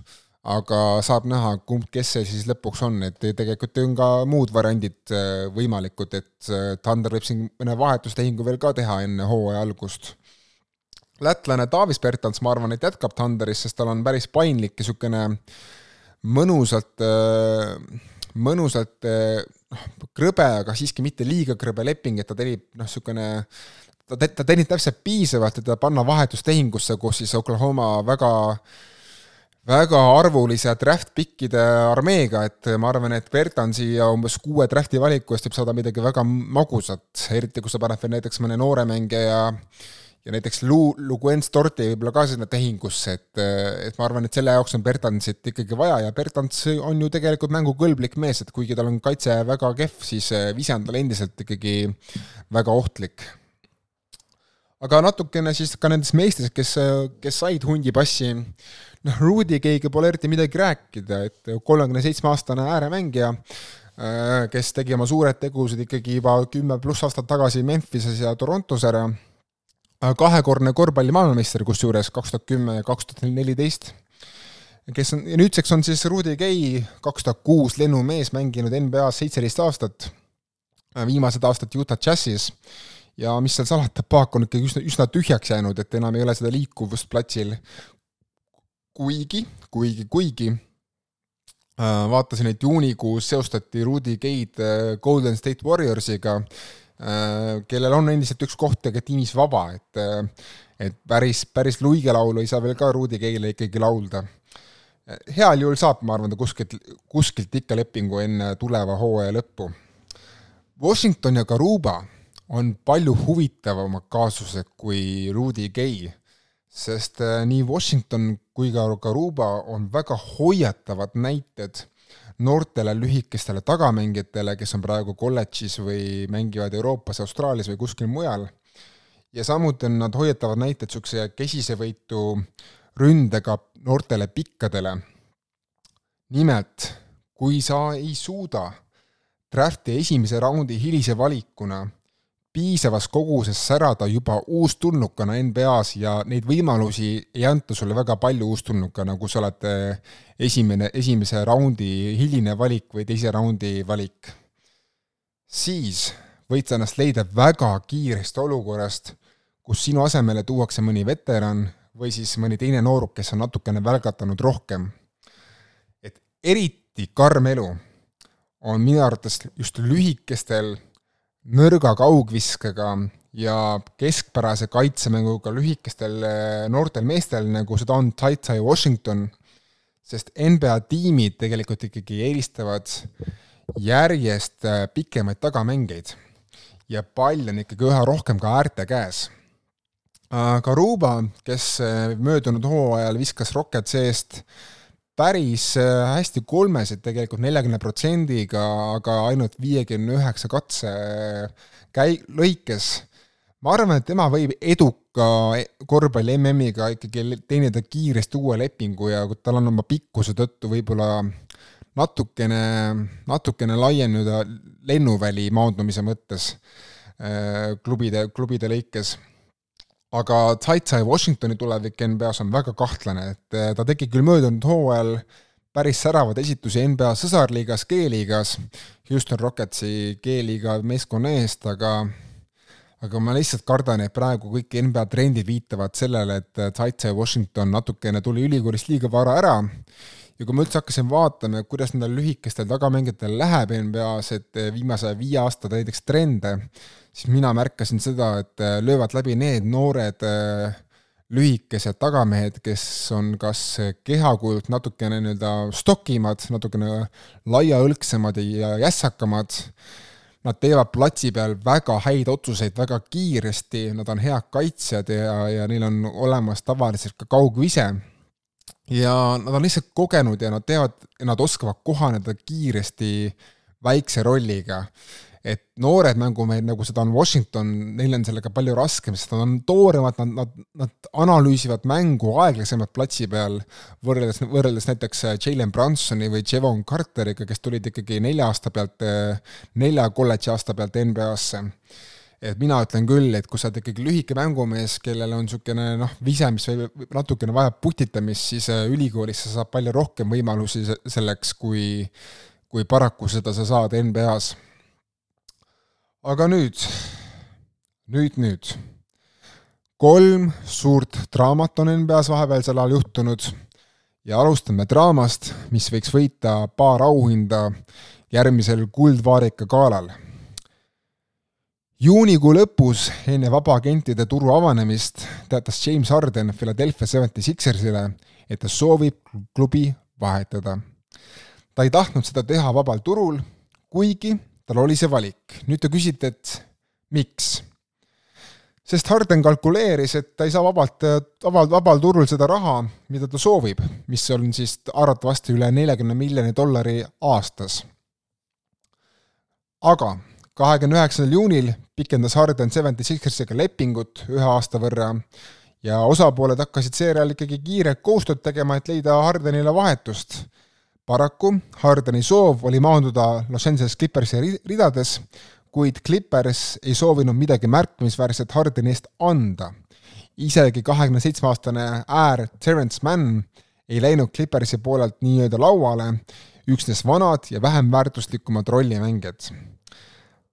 aga 0.43 1.01
saab 1.07 1.27
näha, 1.31 1.55
kumb, 1.67 1.87
kes 1.95 2.17
see 2.17 2.27
siis 2.27 2.47
lõpuks 2.51 2.83
on, 2.87 2.99
et 3.07 3.19
tegelikult 3.23 3.79
on 3.85 3.95
ka 3.99 4.09
muud 4.29 4.53
variandid 4.55 5.15
äh, 5.15 5.47
võimalikud, 5.55 6.17
et 6.19 6.51
äh, 6.51 6.73
Thunder 6.83 7.15
võib 7.15 7.27
siin 7.27 7.47
mõne 7.61 7.77
vahetustehingu 7.79 8.47
veel 8.47 8.59
ka 8.63 8.75
teha 8.77 9.03
enne 9.07 9.29
hooaja 9.31 9.63
algust. 9.63 10.17
lätlane 11.23 11.69
Davis 11.71 12.03
Bertans, 12.03 12.43
ma 12.43 12.51
arvan, 12.51 12.75
et 12.75 12.83
jätkab 12.83 13.15
Thunderis, 13.15 13.63
sest 13.63 13.79
tal 13.79 13.93
on 13.93 14.03
päris 14.05 14.27
paindlik 14.27 14.75
ja 14.75 14.83
niisugune 14.83 15.23
mõnusalt, 16.23 16.99
äh, 17.07 18.11
mõnusalt 18.35 19.09
noh, 19.09 19.87
krõbe, 20.17 20.47
aga 20.63 20.77
siiski 20.79 21.05
mitte 21.05 21.27
liiga 21.29 21.57
krõbe 21.61 21.85
leping, 21.87 22.21
et 22.21 22.29
ta 22.29 22.37
teenib 22.39 22.65
noh, 22.75 22.87
niisugune 22.87 23.27
ta, 24.07 24.17
ta 24.17 24.47
teenib 24.47 24.71
täpselt 24.71 25.03
piisavalt, 25.05 25.61
et 25.61 25.69
ta 25.69 25.77
panna 25.81 26.05
vahetustehingusse, 26.07 26.97
kus 27.01 27.23
siis 27.23 27.35
Oklahoma 27.39 27.95
väga 28.07 28.33
väga 29.69 29.99
arvulise 30.19 30.75
draft-pikkide 30.79 31.63
armeega, 31.93 32.43
et 32.49 32.71
ma 32.83 32.91
arvan, 32.91 33.15
et 33.15 33.29
Bertansi 33.31 33.93
ja 33.95 34.09
umbes 34.11 34.39
kuue 34.43 34.67
drafti 34.71 34.99
valiku 35.01 35.37
eest 35.37 35.47
võib 35.47 35.59
saada 35.59 35.75
midagi 35.77 36.03
väga 36.03 36.25
magusat, 36.27 37.29
eriti 37.37 37.63
kui 37.63 37.71
sa 37.71 37.79
paned 37.83 38.01
veel 38.03 38.17
näiteks 38.17 38.43
mõne 38.43 38.59
noore 38.59 38.85
mängija 38.89 39.53
ja 40.23 40.33
näiteks 40.35 40.63
Lu-, 40.63 40.95
Luguen 41.03 41.43
Storti 41.43 41.89
võib-olla 41.93 42.13
ka 42.15 42.25
sinna 42.31 42.47
tehingusse, 42.51 43.17
et, 43.19 43.43
et 43.89 43.99
ma 43.99 44.07
arvan, 44.07 44.27
et 44.27 44.39
selle 44.39 44.55
jaoks 44.55 44.77
on 44.79 44.85
Bertansit 44.87 45.53
ikkagi 45.53 45.79
vaja 45.79 45.99
ja 46.05 46.15
Bertans 46.15 46.65
on 46.79 47.01
ju 47.03 47.11
tegelikult 47.13 47.55
mängukõlblik 47.55 48.17
mees, 48.23 48.43
et 48.45 48.53
kuigi 48.55 48.79
tal 48.79 48.91
on 48.93 49.01
kaitse 49.03 49.41
väga 49.49 49.73
kehv, 49.83 49.97
siis 50.07 50.31
vise 50.57 50.77
on 50.77 50.87
tal 50.87 50.99
endiselt 51.01 51.47
ikkagi 51.47 51.77
väga 52.55 52.75
ohtlik. 52.83 53.27
aga 54.83 54.99
natukene 55.03 55.53
siis 55.55 55.77
ka 55.79 55.91
nendest 55.91 56.15
meestest, 56.19 56.55
kes, 56.55 56.73
kes 57.23 57.37
said 57.39 57.67
hundipassi, 57.67 58.33
noh, 59.07 59.21
Rudy 59.23 59.61
Keiga 59.63 59.91
pole 59.95 60.11
eriti 60.11 60.31
midagi 60.31 60.59
rääkida, 60.59 61.21
et 61.29 61.53
kolmekümne 61.67 62.03
seitsme 62.03 62.31
aastane 62.31 62.67
ääremängija, 62.77 63.29
äh, 63.31 64.49
kes 64.51 64.73
tegi 64.79 64.95
oma 64.95 65.07
suured 65.07 65.39
tegused 65.43 65.83
ikkagi 65.87 66.19
juba 66.19 66.35
kümme 66.51 66.79
pluss 66.83 67.07
aastat 67.07 67.31
tagasi 67.31 67.63
Memphises 67.67 68.23
ja 68.23 68.35
Torontos 68.39 68.87
ära, 68.87 69.07
kahekordne 70.19 70.73
korvpalli 70.75 71.13
maailmameister 71.15 71.65
kusjuures, 71.65 72.11
kaks 72.11 72.33
tuhat 72.33 72.47
kümme 72.47 72.81
ja 72.81 72.87
kaks 72.87 73.07
tuhat 73.07 73.29
neliteist, 73.31 73.93
kes 74.95 75.15
on, 75.15 75.23
ja 75.31 75.39
nüüdseks 75.39 75.73
on 75.73 75.85
siis 75.87 76.05
Rudi 76.11 76.35
Gay, 76.37 76.83
kaks 77.05 77.27
tuhat 77.29 77.43
kuus 77.47 77.79
lennumees, 77.79 78.33
mänginud 78.35 78.75
NBA-s 78.75 79.23
seitseteist 79.23 79.63
aastat, 79.63 80.09
viimased 81.07 81.45
aastad 81.47 81.79
Utah 81.79 82.01
Jazzis 82.07 82.51
ja 83.17 83.37
mis 83.45 83.55
seal 83.57 83.69
salata, 83.69 84.03
paak 84.03 84.37
on 84.37 84.49
ikkagi 84.49 84.67
üsna, 84.67 84.83
üsna 84.89 85.07
tühjaks 85.13 85.55
jäänud, 85.55 85.79
et 85.79 85.95
enam 85.95 86.19
ei 86.19 86.27
ole 86.27 86.35
seda 86.35 86.51
liikuvust 86.53 87.09
platsil. 87.11 87.55
kuigi, 88.93 89.47
kuigi, 89.71 90.05
kuigi 90.11 90.51
äh, 90.53 92.11
vaatasin, 92.11 92.51
et 92.51 92.63
juunikuus 92.63 93.29
seostati 93.29 93.85
Rudy 93.85 94.17
Gay'd 94.17 94.61
äh, 94.61 94.99
Golden 95.01 95.37
State 95.37 95.65
Warriorsiga, 95.65 96.37
äh, 96.37 96.82
kellel 97.69 97.95
on 97.97 98.11
endiselt 98.13 98.43
üks 98.47 98.55
koht 98.59 98.79
tegelikult 98.83 99.09
tiimis 99.09 99.33
vaba, 99.35 99.65
et 99.75 100.01
et 100.83 100.97
päris, 101.09 101.45
päris 101.47 101.81
luigelaulu 101.83 102.43
ei 102.43 102.51
saa 102.51 102.63
veel 102.63 102.75
ka 102.79 102.91
Rudy 102.93 103.19
Gay'le 103.19 103.53
ikkagi 103.55 103.81
laulda. 103.83 104.23
heal 105.37 105.61
juhul 105.61 105.77
saab, 105.77 106.03
ma 106.07 106.15
arvan, 106.15 106.31
ta 106.31 106.39
kuskilt, 106.39 106.77
kuskilt 107.11 107.55
ikka 107.55 107.77
lepingu 107.77 108.21
enne 108.23 108.55
tuleva 108.57 108.97
hooaja 109.01 109.35
lõppu. 109.35 109.67
Washington 110.83 111.37
ja 111.37 111.45
Garuba 111.45 112.01
on 112.49 112.75
palju 112.85 113.15
huvitavamad 113.27 114.09
kaasused 114.11 114.73
kui 114.77 115.31
Rudy 115.33 115.69
Gay, 115.75 116.11
sest 116.69 117.21
äh, 117.21 117.43
nii 117.47 117.63
Washington 117.69 118.37
kui 118.55 118.73
ka 118.73 118.87
Garuba 118.97 119.49
on 119.71 119.89
väga 119.93 120.17
hoiatavad 120.17 121.15
näited 121.15 121.85
noortele 122.39 122.95
lühikestele 122.95 123.61
tagamängijatele, 123.61 124.57
kes 124.57 124.75
on 124.75 124.83
praegu 124.83 125.15
kolledžis 125.15 125.79
või 125.81 126.27
mängivad 126.33 126.75
Euroopas, 126.75 127.21
Austraalias 127.21 127.71
või 127.73 127.81
kuskil 127.85 128.07
mujal. 128.07 128.49
ja 129.33 129.45
samuti 129.45 129.87
on 129.87 129.99
nad 129.99 130.15
hoiatavad 130.15 130.59
näited 130.59 130.89
niisuguse 130.89 131.29
kesisevõitu 131.29 132.43
ründega 132.97 133.59
noortele 133.85 134.27
pikkadele. 134.27 134.97
nimelt, 136.31 136.93
kui 137.35 137.61
sa 137.61 137.95
ei 137.95 138.15
suuda 138.15 138.73
drafti 139.53 139.99
esimese 139.99 140.41
raundi 140.41 140.79
hilise 140.81 141.17
valikuna 141.19 141.87
piisavas 142.53 143.09
koguses 143.09 143.67
särada 143.67 144.07
juba 144.07 144.41
uustulnukana 144.47 145.39
NBA-s 145.43 145.97
ja 145.97 146.19
neid 146.29 146.45
võimalusi 146.45 147.15
ei 147.35 147.47
anta 147.49 147.75
sulle 147.75 147.97
väga 147.97 148.17
palju 148.21 148.49
uustulnukana, 148.53 149.17
kui 149.17 149.31
sa 149.33 149.41
oled 149.41 149.69
eh, 149.69 150.13
esimene, 150.39 150.91
esimese 150.95 151.45
raundi 151.49 151.89
hiline 152.19 152.57
valik 152.59 152.93
või 152.93 153.07
teise 153.09 153.33
raundi 153.33 153.81
valik. 153.89 154.33
siis 155.47 156.13
võid 156.51 156.69
sa 156.69 156.77
ennast 156.77 156.99
leida 156.99 157.25
väga 157.25 157.73
kiirest 157.89 158.39
olukorrast, 158.39 159.15
kus 159.63 159.85
sinu 159.85 160.05
asemele 160.05 160.43
tuuakse 160.45 160.83
mõni 160.85 161.07
veteran 161.07 161.65
või 161.97 162.13
siis 162.13 162.37
mõni 162.41 162.59
teine 162.61 162.83
nooruk, 162.83 163.15
kes 163.15 163.33
on 163.33 163.45
natukene 163.47 163.85
välgatanud 163.85 164.41
rohkem. 164.41 164.91
et 166.03 166.21
eriti 166.45 167.09
karm 167.15 167.47
elu 167.47 167.69
on 168.61 168.81
minu 168.81 169.01
arvates 169.03 169.41
just 169.57 169.79
lühikestel 169.79 170.77
nõrga 171.51 171.95
kaugviskega 171.99 172.89
ja 173.35 173.57
keskpärase 173.99 174.69
kaitsemänguga 174.71 175.53
lühikestel 175.55 176.19
eh, 176.27 176.65
noortel 176.71 177.07
meestel, 177.09 177.49
nagu 177.51 177.79
seda 177.81 177.97
on 177.99 178.13
Taitai 178.13 178.61
Washington, 178.61 179.27
sest 180.03 180.33
NBA 180.37 180.77
tiimid 180.91 181.39
tegelikult 181.41 181.89
ikkagi 181.89 182.21
eelistavad 182.29 182.91
järjest 183.81 184.69
eh, 184.69 184.85
pikemaid 184.95 185.41
tagamängeid 185.43 186.15
ja 186.93 187.03
pall 187.03 187.49
on 187.49 187.63
ikkagi 187.65 187.89
üha 187.89 188.03
rohkem 188.07 188.41
ka 188.43 188.59
äärte 188.59 188.87
käes. 188.87 189.29
Garuba, 190.33 191.19
kes 191.45 191.65
eh, 191.85 192.15
möödunud 192.17 192.65
hooajal 192.65 193.19
viskas 193.21 193.53
Rocket 193.57 193.91
seest 193.91 194.43
päris 195.19 195.75
äh, 195.81 196.15
hästi 196.17 196.43
kolmesed 196.49 197.03
tegelikult 197.05 197.43
neljakümne 197.45 197.79
protsendiga, 197.83 198.63
aga 198.97 199.19
ainult 199.29 199.59
viiekümne 199.61 200.17
üheksa 200.19 200.51
katse 200.53 200.93
äh, 200.93 201.73
käi-, 201.95 202.21
lõikes. 202.33 202.93
ma 203.63 203.77
arvan, 203.77 203.99
et 204.01 204.07
tema 204.09 204.29
võib 204.33 204.55
eduka 204.59 205.27
korvpalli 205.87 206.39
MM-iga 206.39 206.89
ikkagi 206.95 207.43
teenida 207.47 207.83
kiiresti 207.85 208.41
uue 208.41 208.57
lepingu 208.65 209.13
ja 209.13 209.27
tal 209.43 209.61
on 209.61 209.71
oma 209.71 209.85
pikkuse 209.87 210.35
tõttu 210.39 210.73
võib-olla 210.73 211.21
natukene, 211.99 212.63
natukene 213.29 213.77
laienuda 213.77 214.43
lennuväli 214.89 215.51
maandumise 215.55 216.03
mõttes 216.07 216.55
äh, 217.21 217.77
klubide, 217.85 218.31
klubide 218.33 218.73
lõikes 218.73 219.19
aga 220.13 220.41
Tsai-Tsai 220.61 221.03
Washingtoni 221.09 221.57
tulevik 221.57 222.03
NBA-s 222.05 222.43
on 222.45 222.53
väga 222.53 222.75
kahtlane, 222.77 223.31
et 223.33 223.57
eh, 223.57 223.71
ta 223.77 223.87
tegi 223.89 224.11
küll 224.13 224.25
möödunud 224.27 224.65
hooajal 224.69 225.15
päris 225.73 226.03
säravad 226.05 226.37
esitusi 226.43 226.85
NBA 226.93 227.15
sõsarliigas, 227.17 227.87
G-liigas, 227.89 228.59
Houston 229.09 229.41
Rocketsi 229.41 230.19
G-liiga 230.23 230.77
meeskonna 230.85 231.33
eest, 231.39 231.65
aga 231.71 232.03
aga 233.03 233.19
ma 233.19 233.35
lihtsalt 233.35 233.65
kardan, 233.67 234.05
et 234.05 234.15
praegu 234.15 234.53
kõik 234.53 234.77
NBA 234.87 235.07
trendid 235.11 235.49
viitavad 235.49 235.97
sellele, 235.99 236.39
et 236.43 236.61
Tsai-Tsai 236.77 237.11
Washington 237.17 237.73
natukene 237.75 238.21
tuli 238.23 238.45
ülikoolist 238.47 238.93
liiga 238.93 239.11
vara 239.11 239.35
ära. 239.41 239.57
Ja 240.39 240.47
kui 240.47 240.55
ma 240.55 240.63
üldse 240.63 240.79
hakkasin 240.79 241.09
vaatama, 241.11 241.65
kuidas 241.67 241.97
nendel 241.97 242.15
lühikestel 242.21 242.69
tagamängijatel 242.71 243.35
läheb 243.41 243.75
NBA-s, 243.89 244.37
et 244.39 244.61
viimase 244.75 245.11
viie 245.19 245.41
aasta 245.43 245.71
näiteks 245.73 246.05
trende, 246.07 246.55
siis 247.13 247.29
mina 247.33 247.53
märkasin 247.55 248.01
seda, 248.01 248.39
et 248.43 248.61
äh, 248.61 248.79
löövad 248.85 249.15
läbi 249.15 249.37
need 249.37 249.69
noored 249.69 250.25
äh, 250.27 250.75
lühikesed 251.33 251.97
tagamehed, 252.01 252.61
kes 252.65 252.85
on 253.17 253.35
kas 253.41 253.61
kehakujult 254.05 254.69
natukene 254.73 255.21
nii-öelda 255.23 255.53
stokimad, 255.77 256.45
natukene 256.53 257.07
laiaõlgsemad 257.49 258.41
ja 258.45 258.75
jässakamad, 258.83 259.57
nad 260.45 260.59
teevad 260.61 260.91
platsi 260.93 261.31
peal 261.33 261.55
väga 261.65 261.97
häid 262.05 262.29
otsuseid 262.29 262.77
väga 262.77 262.99
kiiresti, 263.07 263.87
nad 263.97 264.09
on 264.13 264.21
head 264.21 264.51
kaitsjad 264.53 265.13
ja, 265.15 265.37
ja 265.49 265.69
neil 265.71 265.87
on 265.89 266.03
olemas 266.11 266.65
tavaliselt 266.67 267.17
ka 267.17 267.29
kaugvise. 267.31 267.95
ja 268.91 269.15
nad 269.41 269.55
on 269.55 269.63
lihtsalt 269.63 269.93
kogenud 269.95 270.43
ja 270.43 270.51
nad 270.51 270.67
teavad, 270.67 270.99
nad 271.23 271.41
oskavad 271.41 271.81
kohaneda 271.85 272.35
kiiresti 272.35 273.33
väikse 273.85 274.23
rolliga 274.23 274.85
et 275.43 275.63
noored 275.83 276.19
mängumehed, 276.23 276.65
nagu 276.69 276.85
seda 276.87 277.03
on 277.03 277.11
Washington, 277.15 277.71
neil 277.99 278.15
on 278.15 278.25
sellega 278.27 278.53
palju 278.55 278.77
raskem, 278.79 279.17
sest 279.19 279.33
nad 279.35 279.43
on 279.43 279.57
tooremad, 279.67 280.21
nad, 280.21 280.37
nad, 280.39 280.55
nad 280.79 281.11
analüüsivad 281.25 281.87
mängu 281.91 282.37
aeglasemalt 282.45 282.93
platsi 282.95 283.27
peal, 283.31 283.59
võrreldes, 284.07 284.45
võrreldes 284.53 284.87
näiteks 284.93 285.25
äh, 285.27 285.37
Jalen 285.43 285.75
Brunsoni 285.75 286.31
või 286.31 286.45
Jevon 286.47 286.85
Carteriga, 286.87 287.47
kes 287.49 287.63
tulid 287.65 287.91
ikkagi 287.91 288.23
nelja 288.23 288.47
aasta 288.53 288.71
pealt, 288.75 289.03
äh, 289.03 289.59
nelja 289.83 290.09
kolledži 290.15 290.55
aasta 290.55 290.79
pealt 290.79 291.01
NBA-sse 291.11 291.67
et 292.43 292.59
mina 292.59 292.81
ütlen 292.83 293.05
küll, 293.07 293.31
et 293.39 293.47
kui 293.47 293.61
sa 293.61 293.69
oled 293.69 293.79
ikkagi 293.79 294.03
lühike 294.03 294.35
mängumees, 294.35 294.97
kellel 295.03 295.31
on 295.37 295.45
niisugune 295.47 295.93
noh, 296.01 296.17
vise, 296.27 296.49
mis 296.55 296.67
või 296.71 296.89
natukene 297.15 297.55
vajab 297.55 297.79
putitamist, 297.83 298.49
siis 298.55 298.71
äh, 298.71 298.87
ülikoolis 298.91 299.45
sa 299.45 299.59
saad 299.59 299.71
palju 299.75 299.95
rohkem 299.95 300.31
võimalusi 300.31 300.87
selleks, 300.87 301.55
kui 301.59 301.87
kui 302.73 302.87
paraku 302.89 303.29
seda 303.29 303.53
sa 303.53 303.67
saad 303.69 303.93
NBA-s 303.99 304.55
aga 306.23 306.47
nüüd, 306.47 306.79
nüüd, 308.07 308.37
nüüd. 308.39 308.69
kolm 309.99 310.53
suurt 310.67 311.17
draamat 311.35 311.81
on 311.83 311.89
NBA-s 312.03 312.31
vahepealsel 312.31 312.79
ajal 312.79 312.95
juhtunud 312.95 313.47
ja 314.31 314.39
alustame 314.39 314.87
draamast, 314.87 315.51
mis 315.75 315.89
võiks 315.91 316.13
võita 316.15 316.53
paar 316.79 317.03
auhinda 317.03 317.65
järgmisel 318.31 318.85
Kuldvaarika 318.87 319.67
galal. 319.67 320.13
juunikuu 321.99 322.55
lõpus, 322.55 323.09
enne 323.27 323.51
vabaagentide 323.51 324.27
turu 324.27 324.55
avanemist, 324.55 325.27
teatas 325.51 325.83
James 325.87 326.11
Harden 326.11 326.55
Philadelphia 326.55 327.07
Seventy 327.07 327.43
Sixersile, 327.43 328.11
et 328.49 328.61
ta 328.61 328.69
soovib 328.69 329.19
klubi 329.55 329.93
vahetada. 330.21 330.79
ta 331.75 331.83
ei 331.83 331.91
tahtnud 331.91 332.25
seda 332.25 332.47
teha 332.47 332.75
vabal 332.75 333.03
turul, 333.03 333.41
kuigi 333.91 334.39
tal 334.67 334.83
oli 334.85 334.97
see 334.99 335.11
valik. 335.11 335.63
nüüd 335.67 335.83
te 335.83 335.91
küsite, 335.93 336.33
et 336.33 336.57
miks? 337.11 337.63
sest 338.93 339.09
Harden 339.09 339.43
kalkuleeris, 339.43 340.17
et 340.19 340.33
ta 340.37 340.45
ei 340.45 340.53
saa 340.53 340.65
vabalt, 340.65 341.05
vabal, 341.45 341.71
vabal 341.71 342.01
turul 342.03 342.27
seda 342.29 342.49
raha, 342.51 342.83
mida 343.15 343.29
ta 343.31 343.39
soovib, 343.41 343.79
mis 344.11 344.25
on 344.35 344.51
siis 344.53 344.81
arvatavasti 344.93 345.55
üle 345.55 345.71
neljakümne 345.73 346.17
miljoni 346.19 346.53
dollari 346.57 346.99
aastas. 347.33 347.83
aga 349.83 350.17
kahekümne 350.55 350.99
üheksandal 350.99 351.33
juunil 351.33 351.73
pikendas 351.97 352.37
Harden 352.39 352.71
Seventy 352.71 353.05
Sixersiga 353.05 353.57
lepingut 353.57 354.25
ühe 354.29 354.45
aasta 354.45 354.79
võrra 354.83 355.09
ja 355.83 356.03
osapooled 356.07 356.61
hakkasid 356.63 356.95
seejärel 356.95 357.35
ikkagi 357.35 357.59
kiiret 357.65 358.03
koostööd 358.03 358.43
tegema, 358.43 358.77
et 358.77 358.89
leida 358.89 359.17
Hardenile 359.25 359.75
vahetust 359.75 360.43
paraku 361.07 361.55
Hardeni 361.83 362.23
soov 362.23 362.65
oli 362.69 362.81
maanduda 362.81 363.45
Los 363.49 363.67
Angeles 363.67 363.97
Clippersi 363.99 364.41
ridades, 364.69 365.21
kuid 365.73 366.03
Clippers 366.07 366.79
ei 366.83 366.95
soovinud 366.95 367.37
midagi 367.37 367.67
märkimisväärset 367.67 368.53
Hardeni 368.53 368.93
eest 368.93 369.09
anda. 369.19 369.73
isegi 370.37 370.83
kahekümne 370.83 371.21
seitsme 371.21 371.49
aastane 371.49 371.83
äär 372.09 372.47
Terence 372.65 372.99
Mann 373.03 373.43
ei 373.89 374.01
läinud 374.03 374.31
Clippersi 374.37 374.79
poolelt 374.79 375.19
nii-öelda 375.21 375.59
lauale, 375.61 376.15
üksnes 376.69 377.05
vanad 377.07 377.51
ja 377.51 377.63
vähem 377.63 377.91
väärtuslikumad 377.93 378.69
rollimängijad. 378.69 379.53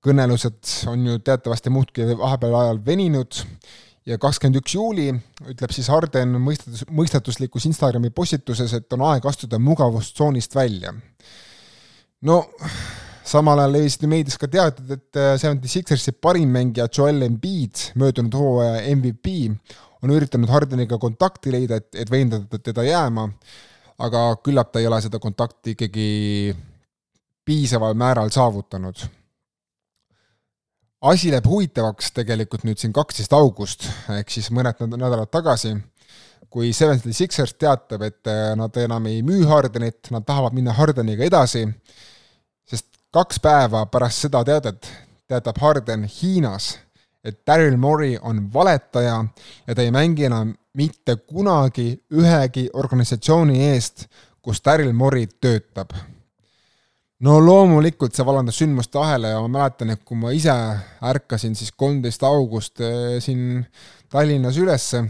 kõnelused 0.05 0.87
on 0.87 1.05
ju 1.05 1.19
teatavasti 1.19 1.69
muudkui 1.69 2.17
vahepeal 2.17 2.55
ajal 2.55 2.85
veninud 2.85 3.43
ja 4.09 4.17
kakskümmend 4.21 4.59
üks 4.61 4.73
juuli 4.75 5.09
ütleb 5.51 5.73
siis 5.75 5.89
Harden 5.91 6.37
mõistatus, 6.41 6.85
mõistatuslikus 6.89 7.67
Instagrami 7.69 8.11
postituses, 8.15 8.73
et 8.73 8.97
on 8.97 9.05
aeg 9.11 9.25
astuda 9.29 9.59
mugavustsoonist 9.61 10.55
välja. 10.57 10.93
no 12.25 12.41
samal 13.29 13.61
ajal 13.61 13.75
levisid 13.77 14.07
meedias 14.09 14.39
ka 14.41 14.49
teated, 14.49 14.89
et 14.97 15.19
äh, 15.19 15.35
Seventy 15.37 15.69
Sixersi 15.69 16.15
parim 16.17 16.49
mängija 16.53 16.89
Joel 16.89 17.21
Embiid, 17.27 17.91
möödunud 17.99 18.33
hooaja 18.33 18.81
MVP, 18.95 19.35
on 20.01 20.15
üritanud 20.15 20.49
Hardeniga 20.49 20.97
kontakti 20.97 21.53
leida, 21.53 21.77
et, 21.77 21.91
et 21.93 22.11
veendada 22.11 22.59
teda 22.63 22.85
jääma, 22.87 23.27
aga 23.99 24.25
küllap 24.43 24.71
ta 24.71 24.81
ei 24.81 24.87
ole 24.89 25.01
seda 25.03 25.19
kontakti 25.21 25.75
ikkagi 25.75 26.09
piisaval 27.45 27.97
määral 27.99 28.31
saavutanud 28.33 29.05
asi 31.01 31.31
läheb 31.31 31.47
huvitavaks 31.47 32.11
tegelikult 32.15 32.65
nüüd 32.67 32.79
siin 32.81 32.93
kaksteist 32.95 33.33
august, 33.35 33.87
ehk 34.11 34.31
siis 34.33 34.49
mõned 34.55 34.81
nädalad 34.91 35.31
tagasi, 35.31 35.75
kui 36.49 36.73
Seventy 36.73 37.13
Sixers 37.13 37.53
teatab, 37.59 38.03
et 38.07 38.27
äh, 38.27 38.53
nad 38.57 38.75
enam 38.81 39.05
ei 39.07 39.21
müü 39.23 39.45
Hardenit, 39.47 40.09
nad 40.11 40.25
tahavad 40.27 40.55
minna 40.57 40.73
Hardeniga 40.75 41.23
edasi, 41.25 41.65
sest 42.67 42.87
kaks 43.13 43.39
päeva 43.43 43.85
pärast 43.91 44.25
seda 44.25 44.43
teadet 44.47 44.89
teatab 45.29 45.61
Harden 45.61 46.07
Hiinas, 46.09 46.73
et 47.23 47.41
Daryl 47.47 47.77
Morey 47.77 48.17
on 48.21 48.47
valetaja 48.53 49.19
ja 49.67 49.75
ta 49.75 49.83
ei 49.83 49.91
mängi 49.91 50.25
enam 50.25 50.55
mitte 50.73 51.15
kunagi 51.27 51.91
ühegi 52.15 52.69
organisatsiooni 52.73 53.59
eest, 53.69 54.07
kus 54.41 54.63
Daryl 54.65 54.93
Morey 54.95 55.27
töötab 55.41 55.93
no 57.25 57.39
loomulikult 57.43 58.15
see 58.15 58.25
vallandas 58.27 58.59
sündmuste 58.61 58.99
ahela 59.01 59.33
ja 59.33 59.41
ma 59.43 59.51
mäletan, 59.59 59.91
et 59.93 60.03
kui 60.07 60.19
ma 60.19 60.31
ise 60.35 60.53
ärkasin 61.11 61.57
siis 61.57 61.73
kolmteist 61.75 62.23
august 62.27 62.79
eh, 62.83 63.17
siin 63.23 63.65
Tallinnas 64.09 64.57
ülesse 64.57 65.03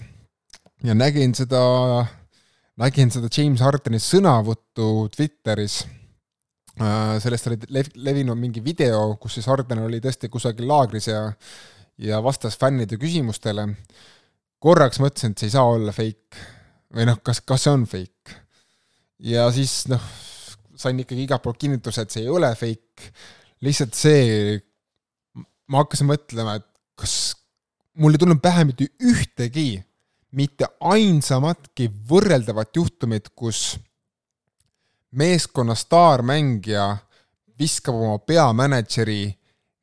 ja 0.84 0.96
nägin 0.96 1.36
seda, 1.38 1.62
nägin 2.80 3.12
seda 3.14 3.30
James 3.36 3.62
Hardeni 3.64 4.00
sõnavõttu 4.04 5.10
Twitteris, 5.16 5.82
äh, 6.80 7.18
sellest 7.24 7.50
oli 7.52 7.60
lev-, 7.76 7.92
levinud 7.96 8.40
mingi 8.40 8.64
video, 8.64 9.16
kus 9.22 9.38
siis 9.38 9.50
Harden 9.52 9.84
oli 9.86 10.02
tõesti 10.04 10.32
kusagil 10.32 10.68
laagris 10.70 11.12
ja 11.12 11.28
ja 12.00 12.22
vastas 12.24 12.56
fännide 12.56 12.96
küsimustele, 12.96 13.66
korraks 14.64 15.02
mõtlesin, 15.04 15.34
et 15.34 15.42
see 15.42 15.50
ei 15.50 15.56
saa 15.58 15.66
olla 15.68 15.92
fake. 15.92 16.46
või 16.96 17.06
noh, 17.06 17.20
kas, 17.22 17.42
kas 17.44 17.66
see 17.66 17.74
on 17.76 17.84
fake? 17.86 18.38
ja 19.20 19.50
siis 19.52 19.82
noh, 19.92 20.04
sain 20.80 21.00
ikkagi 21.02 21.26
igalt 21.26 21.44
poolt 21.44 21.60
kinnituse, 21.60 22.06
et 22.06 22.16
see 22.16 22.24
ei 22.24 22.32
ole 22.32 22.50
fake, 22.56 23.12
lihtsalt 23.66 23.98
see, 23.98 24.56
ma 25.70 25.84
hakkasin 25.84 26.10
mõtlema, 26.10 26.58
et 26.60 26.68
kas 27.00 27.16
mul 28.00 28.16
ei 28.16 28.22
tulnud 28.22 28.42
pähe 28.44 28.66
mitte 28.68 28.88
ühtegi, 29.04 29.72
mitte 30.40 30.70
ainsamatki 30.80 31.90
võrreldavat 32.10 32.76
juhtumit, 32.78 33.32
kus 33.36 33.80
meeskonna 35.18 35.76
staarmängija 35.76 36.86
viskab 37.60 37.98
oma 37.98 38.20
peamänedžeri 38.22 39.24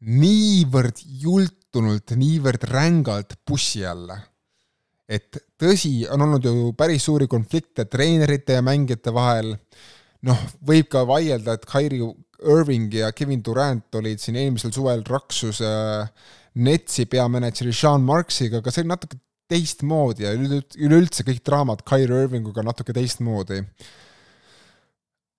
niivõrd 0.07 1.03
jultunult, 1.23 2.15
niivõrd 2.17 2.65
rängalt 2.71 3.37
bussi 3.47 3.85
alla. 3.87 4.19
et 5.07 5.37
tõsi, 5.55 6.03
on 6.11 6.23
olnud 6.25 6.43
ju 6.43 6.73
päris 6.75 7.05
suuri 7.07 7.29
konflikte 7.31 7.85
treenerite 7.87 8.57
ja 8.57 8.63
mängijate 8.63 9.13
vahel 9.15 9.53
noh, 10.27 10.41
võib 10.67 10.89
ka 10.93 11.05
vaielda, 11.09 11.57
et 11.57 11.67
Kyrie 11.69 12.09
Irving 12.47 12.93
ja 12.95 13.13
Kevin 13.17 13.43
Durant 13.45 13.99
olid 13.99 14.21
siin 14.21 14.39
eelmisel 14.41 14.73
suvel 14.75 15.05
raksus 15.09 15.63
äh, 15.65 16.09
Netsi 16.57 17.05
peamänedžeri 17.13 17.73
Sean 17.77 18.05
Marksiga, 18.05 18.63
aga 18.63 18.73
see 18.73 18.85
oli 18.85 18.93
natuke 18.95 19.21
teistmoodi 19.51 20.25
ja 20.25 20.33
üleüldse 20.35 21.25
kõik 21.27 21.43
draamad 21.47 21.85
Kyrie 21.87 22.25
Irvinguga 22.25 22.65
natuke 22.67 22.95
teistmoodi 22.97 23.61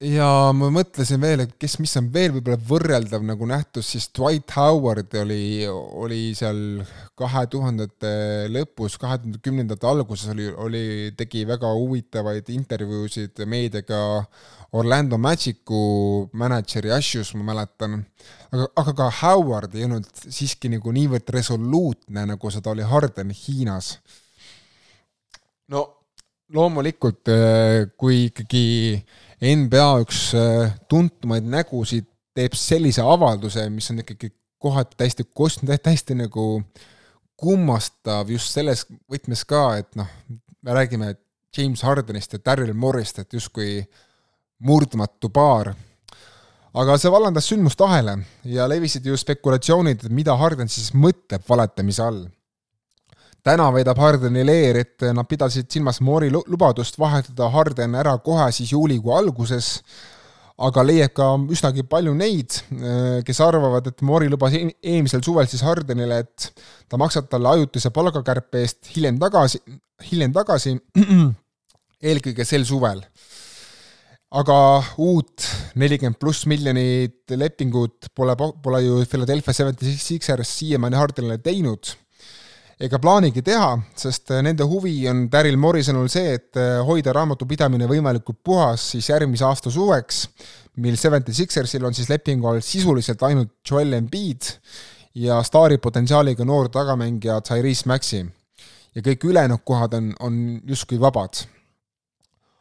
ja 0.04 0.28
ma 0.54 0.68
mõtlesin 0.74 1.22
veel, 1.22 1.42
et 1.46 1.54
kes, 1.58 1.78
mis 1.82 1.96
on 1.98 2.10
veel 2.14 2.36
võib-olla 2.36 2.60
võrreldav 2.70 3.24
nagu 3.26 3.48
nähtus, 3.50 3.90
siis 3.94 4.06
Dwight 4.14 4.54
Howard 4.54 5.16
oli, 5.24 5.66
oli 5.68 6.20
seal 6.38 6.84
kahe 7.18 7.46
tuhandete 7.50 8.12
lõpus, 8.54 9.00
kahe 9.02 9.18
tuhande 9.18 9.42
kümnendate 9.42 9.90
alguses 9.90 10.30
oli, 10.36 10.52
oli, 10.54 10.84
tegi 11.18 11.48
väga 11.50 11.74
huvitavaid 11.74 12.54
intervjuusid 12.54 13.42
meediaga 13.50 14.00
Orlando 14.78 15.18
Magicu 15.18 15.82
mänedžeri 16.38 16.92
asjus, 16.94 17.34
ma 17.40 17.54
mäletan. 17.54 18.04
aga, 18.52 18.70
aga 18.78 18.96
ka 19.02 19.12
Howard 19.24 19.76
ei 19.76 19.88
olnud 19.88 20.06
siiski 20.28 20.70
nagu 20.70 20.94
niivõrd 20.94 21.30
resoluutne, 21.34 22.28
nagu 22.36 22.54
seda 22.54 22.76
oli 22.76 22.86
Harden 22.86 23.34
Hiinas. 23.34 23.96
no 25.74 25.88
loomulikult, 26.54 27.28
kui 27.98 28.28
ikkagi 28.30 28.68
NBA 29.42 29.88
üks 30.02 30.32
äh, 30.38 30.74
tuntumaid 30.90 31.46
nägusid 31.46 32.08
teeb 32.38 32.56
sellise 32.58 33.04
avalduse, 33.06 33.68
mis 33.74 33.90
on 33.94 34.02
ikkagi 34.02 34.32
kohati 34.62 34.98
täiesti 34.98 35.26
kostnud, 35.34 35.74
täiesti 35.84 36.18
nagu 36.18 36.62
kummastav 37.38 38.32
just 38.34 38.54
selles 38.54 38.86
võtmes 39.10 39.44
ka, 39.46 39.64
et 39.82 39.90
noh, 39.98 40.10
me 40.66 40.78
räägime 40.78 41.14
James 41.58 41.84
Hardenist 41.86 42.34
ja 42.34 42.42
Daryl 42.46 42.74
Morrist, 42.74 43.20
et 43.22 43.34
justkui 43.34 43.82
murdmatu 44.66 45.30
paar. 45.30 45.74
aga 46.78 46.98
see 46.98 47.10
vallandas 47.10 47.48
sündmuste 47.50 47.86
ahela 47.86 48.18
ja 48.46 48.68
levisid 48.70 49.06
ju 49.06 49.18
spekulatsioonid, 49.18 50.10
mida 50.14 50.36
Harden 50.38 50.70
siis 50.70 50.92
mõtleb 50.94 51.46
valetamise 51.50 52.04
all 52.04 52.26
täna 53.48 53.70
väidab 53.72 54.00
Hardeni 54.02 54.44
leer, 54.46 54.82
et 54.84 55.08
nad 55.16 55.28
pidasid 55.30 55.70
silmas 55.72 56.02
Moori 56.04 56.30
lubadust 56.34 57.00
vahetada 57.00 57.50
Harden 57.54 57.96
ära 58.00 58.18
kohe 58.24 58.50
siis 58.56 58.74
juulikuu 58.74 59.14
alguses, 59.16 59.78
aga 60.68 60.84
leiab 60.84 61.14
ka 61.16 61.28
üsnagi 61.54 61.86
palju 61.88 62.16
neid, 62.18 62.60
kes 63.26 63.42
arvavad, 63.46 63.88
et 63.92 64.04
Moori 64.06 64.30
lubas 64.32 64.56
eelmisel 64.58 65.24
suvel 65.26 65.48
siis 65.50 65.64
Hardenile, 65.66 66.24
et 66.26 66.50
ta 66.90 67.00
maksab 67.00 67.30
talle 67.32 67.54
ajutise 67.54 67.92
palgakärpe 67.96 68.64
eest 68.66 68.92
hiljem 68.96 69.20
tagasi, 69.22 69.62
hiljem 70.10 70.34
tagasi, 70.36 70.76
eelkõige 72.12 72.46
sel 72.46 72.66
suvel. 72.68 73.04
aga 74.38 74.56
uut 75.00 75.46
nelikümmend 75.80 76.18
pluss 76.20 76.44
miljonit 76.52 77.32
lepingut 77.32 78.10
pole, 78.14 78.36
pole 78.36 78.82
ju 78.84 79.06
Philadelphia 79.08 79.54
Seventy 79.54 79.94
Sixers 79.96 80.52
siiamaani 80.58 81.00
Hardenile 81.00 81.38
teinud 81.40 81.94
ega 82.78 83.00
plaanigi 83.02 83.42
teha, 83.42 83.72
sest 83.98 84.30
äh, 84.36 84.44
nende 84.46 84.66
huvi 84.70 85.00
on 85.10 85.26
Daryl 85.34 85.58
Mori 85.58 85.82
sõnul 85.86 86.12
see, 86.14 86.36
et 86.38 86.60
äh, 86.62 86.78
hoida 86.86 87.14
raamatupidamine 87.16 87.90
võimalikult 87.90 88.40
puhas 88.46 88.92
siis 88.94 89.10
järgmise 89.10 89.48
aasta 89.48 89.74
suveks, 89.74 90.28
mil 90.86 90.98
Seventy 91.02 91.34
Sixersil 91.34 91.88
on 91.90 91.98
siis 91.98 92.12
lepingu 92.12 92.52
all 92.52 92.62
sisuliselt 92.62 93.24
ainult 93.26 93.56
Joel 93.66 93.98
Embiid 93.98 94.52
ja 95.18 95.42
staari 95.42 95.82
potentsiaaliga 95.82 96.46
noor 96.46 96.70
tagamängija 96.70 97.42
Tyrese 97.50 97.90
Maxi. 97.90 98.26
ja 98.94 99.02
kõik 99.02 99.26
ülejäänud 99.26 99.66
kohad 99.66 99.94
on, 99.98 100.14
on 100.20 100.42
justkui 100.66 101.02
vabad. 101.02 101.48